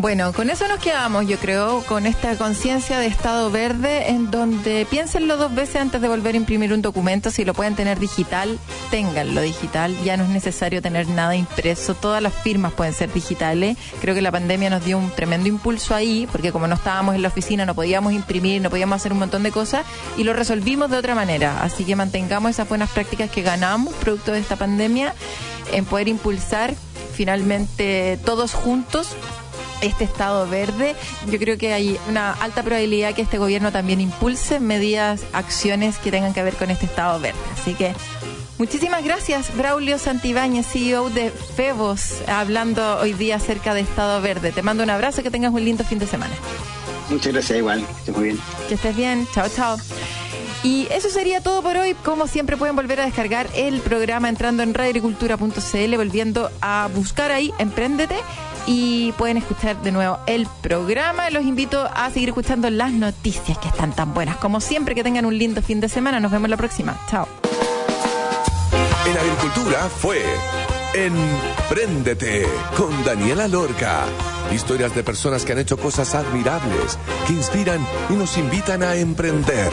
Bueno, 0.00 0.32
con 0.32 0.48
eso 0.48 0.66
nos 0.66 0.78
quedamos, 0.78 1.26
yo 1.26 1.36
creo, 1.36 1.82
con 1.82 2.06
esta 2.06 2.34
conciencia 2.36 2.98
de 2.98 3.06
estado 3.06 3.50
verde 3.50 4.08
en 4.08 4.30
donde 4.30 4.86
piénsenlo 4.88 5.36
dos 5.36 5.54
veces 5.54 5.76
antes 5.76 6.00
de 6.00 6.08
volver 6.08 6.32
a 6.34 6.38
imprimir 6.38 6.72
un 6.72 6.80
documento. 6.80 7.30
Si 7.30 7.44
lo 7.44 7.52
pueden 7.52 7.76
tener 7.76 7.98
digital, 7.98 8.58
ténganlo 8.90 9.42
digital. 9.42 9.94
Ya 10.02 10.16
no 10.16 10.24
es 10.24 10.30
necesario 10.30 10.80
tener 10.80 11.06
nada 11.08 11.36
impreso. 11.36 11.92
Todas 11.94 12.22
las 12.22 12.32
firmas 12.32 12.72
pueden 12.72 12.94
ser 12.94 13.12
digitales. 13.12 13.76
Creo 14.00 14.14
que 14.14 14.22
la 14.22 14.32
pandemia 14.32 14.70
nos 14.70 14.82
dio 14.82 14.96
un 14.96 15.10
tremendo 15.10 15.50
impulso 15.50 15.94
ahí, 15.94 16.26
porque 16.32 16.50
como 16.50 16.66
no 16.66 16.76
estábamos 16.76 17.14
en 17.14 17.20
la 17.20 17.28
oficina, 17.28 17.66
no 17.66 17.74
podíamos 17.74 18.14
imprimir, 18.14 18.62
no 18.62 18.70
podíamos 18.70 18.96
hacer 18.96 19.12
un 19.12 19.18
montón 19.18 19.42
de 19.42 19.50
cosas 19.50 19.84
y 20.16 20.24
lo 20.24 20.32
resolvimos 20.32 20.90
de 20.90 20.96
otra 20.96 21.14
manera. 21.14 21.62
Así 21.62 21.84
que 21.84 21.94
mantengamos 21.94 22.52
esas 22.52 22.66
buenas 22.66 22.88
prácticas 22.88 23.30
que 23.30 23.42
ganamos 23.42 23.92
producto 23.96 24.32
de 24.32 24.38
esta 24.38 24.56
pandemia 24.56 25.14
en 25.72 25.84
poder 25.84 26.08
impulsar 26.08 26.74
finalmente 27.10 28.18
todos 28.24 28.54
juntos 28.54 29.16
este 29.80 30.04
estado 30.04 30.48
verde, 30.48 30.94
yo 31.30 31.38
creo 31.38 31.56
que 31.56 31.72
hay 31.72 31.98
una 32.08 32.32
alta 32.32 32.62
probabilidad 32.62 33.14
que 33.14 33.22
este 33.22 33.38
gobierno 33.38 33.72
también 33.72 34.00
impulse 34.00 34.60
medidas, 34.60 35.22
acciones 35.32 35.98
que 35.98 36.10
tengan 36.10 36.34
que 36.34 36.42
ver 36.42 36.54
con 36.54 36.70
este 36.70 36.86
estado 36.86 37.18
verde. 37.20 37.38
Así 37.58 37.74
que 37.74 37.94
muchísimas 38.58 39.04
gracias, 39.04 39.56
Braulio 39.56 39.98
Santibáñez, 39.98 40.66
CEO 40.66 41.10
de 41.10 41.30
Febos, 41.30 42.16
hablando 42.28 42.98
hoy 42.98 43.12
día 43.14 43.36
acerca 43.36 43.74
de 43.74 43.80
estado 43.80 44.20
verde. 44.20 44.52
Te 44.52 44.62
mando 44.62 44.82
un 44.82 44.90
abrazo, 44.90 45.22
que 45.22 45.30
tengas 45.30 45.52
un 45.52 45.64
lindo 45.64 45.84
fin 45.84 45.98
de 45.98 46.06
semana. 46.06 46.34
Muchas 47.08 47.32
gracias, 47.32 47.58
igual, 47.58 47.84
que 47.84 47.92
estés 47.92 48.14
muy 48.14 48.24
bien. 48.24 48.38
Que 48.68 48.74
estés 48.74 48.96
bien, 48.96 49.26
chao, 49.32 49.48
chao. 49.48 49.78
Y 50.62 50.88
eso 50.90 51.08
sería 51.08 51.40
todo 51.40 51.62
por 51.62 51.76
hoy. 51.76 51.94
Como 51.94 52.26
siempre 52.26 52.56
pueden 52.56 52.76
volver 52.76 53.00
a 53.00 53.04
descargar 53.04 53.48
el 53.54 53.80
programa 53.80 54.28
entrando 54.28 54.62
en 54.62 54.74
radioagricultura.cl, 54.74 55.96
volviendo 55.96 56.50
a 56.60 56.88
buscar 56.94 57.32
ahí 57.32 57.52
Emprendete 57.58 58.16
y 58.66 59.12
pueden 59.12 59.38
escuchar 59.38 59.80
de 59.82 59.92
nuevo 59.92 60.18
el 60.26 60.46
programa. 60.60 61.30
Los 61.30 61.44
invito 61.44 61.88
a 61.94 62.10
seguir 62.10 62.28
escuchando 62.28 62.68
las 62.70 62.92
noticias 62.92 63.58
que 63.58 63.68
están 63.68 63.94
tan 63.94 64.12
buenas. 64.12 64.36
Como 64.36 64.60
siempre, 64.60 64.94
que 64.94 65.02
tengan 65.02 65.24
un 65.24 65.38
lindo 65.38 65.62
fin 65.62 65.80
de 65.80 65.88
semana. 65.88 66.20
Nos 66.20 66.30
vemos 66.30 66.50
la 66.50 66.56
próxima. 66.56 67.00
Chao. 67.10 67.26
En 69.06 69.16
Agricultura 69.16 69.88
fue 69.88 70.22
Emprendete 70.94 72.46
con 72.76 73.04
Daniela 73.04 73.46
Lorca. 73.46 74.06
Historias 74.52 74.92
de 74.92 75.04
personas 75.04 75.44
que 75.44 75.52
han 75.52 75.60
hecho 75.60 75.76
cosas 75.76 76.16
admirables, 76.16 76.98
que 77.28 77.34
inspiran 77.34 77.86
y 78.08 78.14
nos 78.14 78.36
invitan 78.36 78.82
a 78.82 78.96
emprender. 78.96 79.70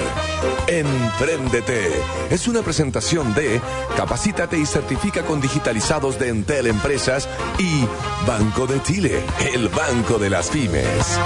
Emprendete 0.67 1.89
es 2.29 2.47
una 2.47 2.61
presentación 2.61 3.33
de 3.33 3.59
Capacítate 3.95 4.59
y 4.59 4.67
certifica 4.67 5.23
con 5.23 5.41
digitalizados 5.41 6.19
de 6.19 6.27
Entel 6.29 6.67
Empresas 6.67 7.27
y 7.57 7.83
Banco 8.27 8.67
de 8.67 8.83
Chile, 8.83 9.23
el 9.53 9.69
banco 9.69 10.19
de 10.19 10.29
las 10.29 10.49
pymes. 10.49 11.17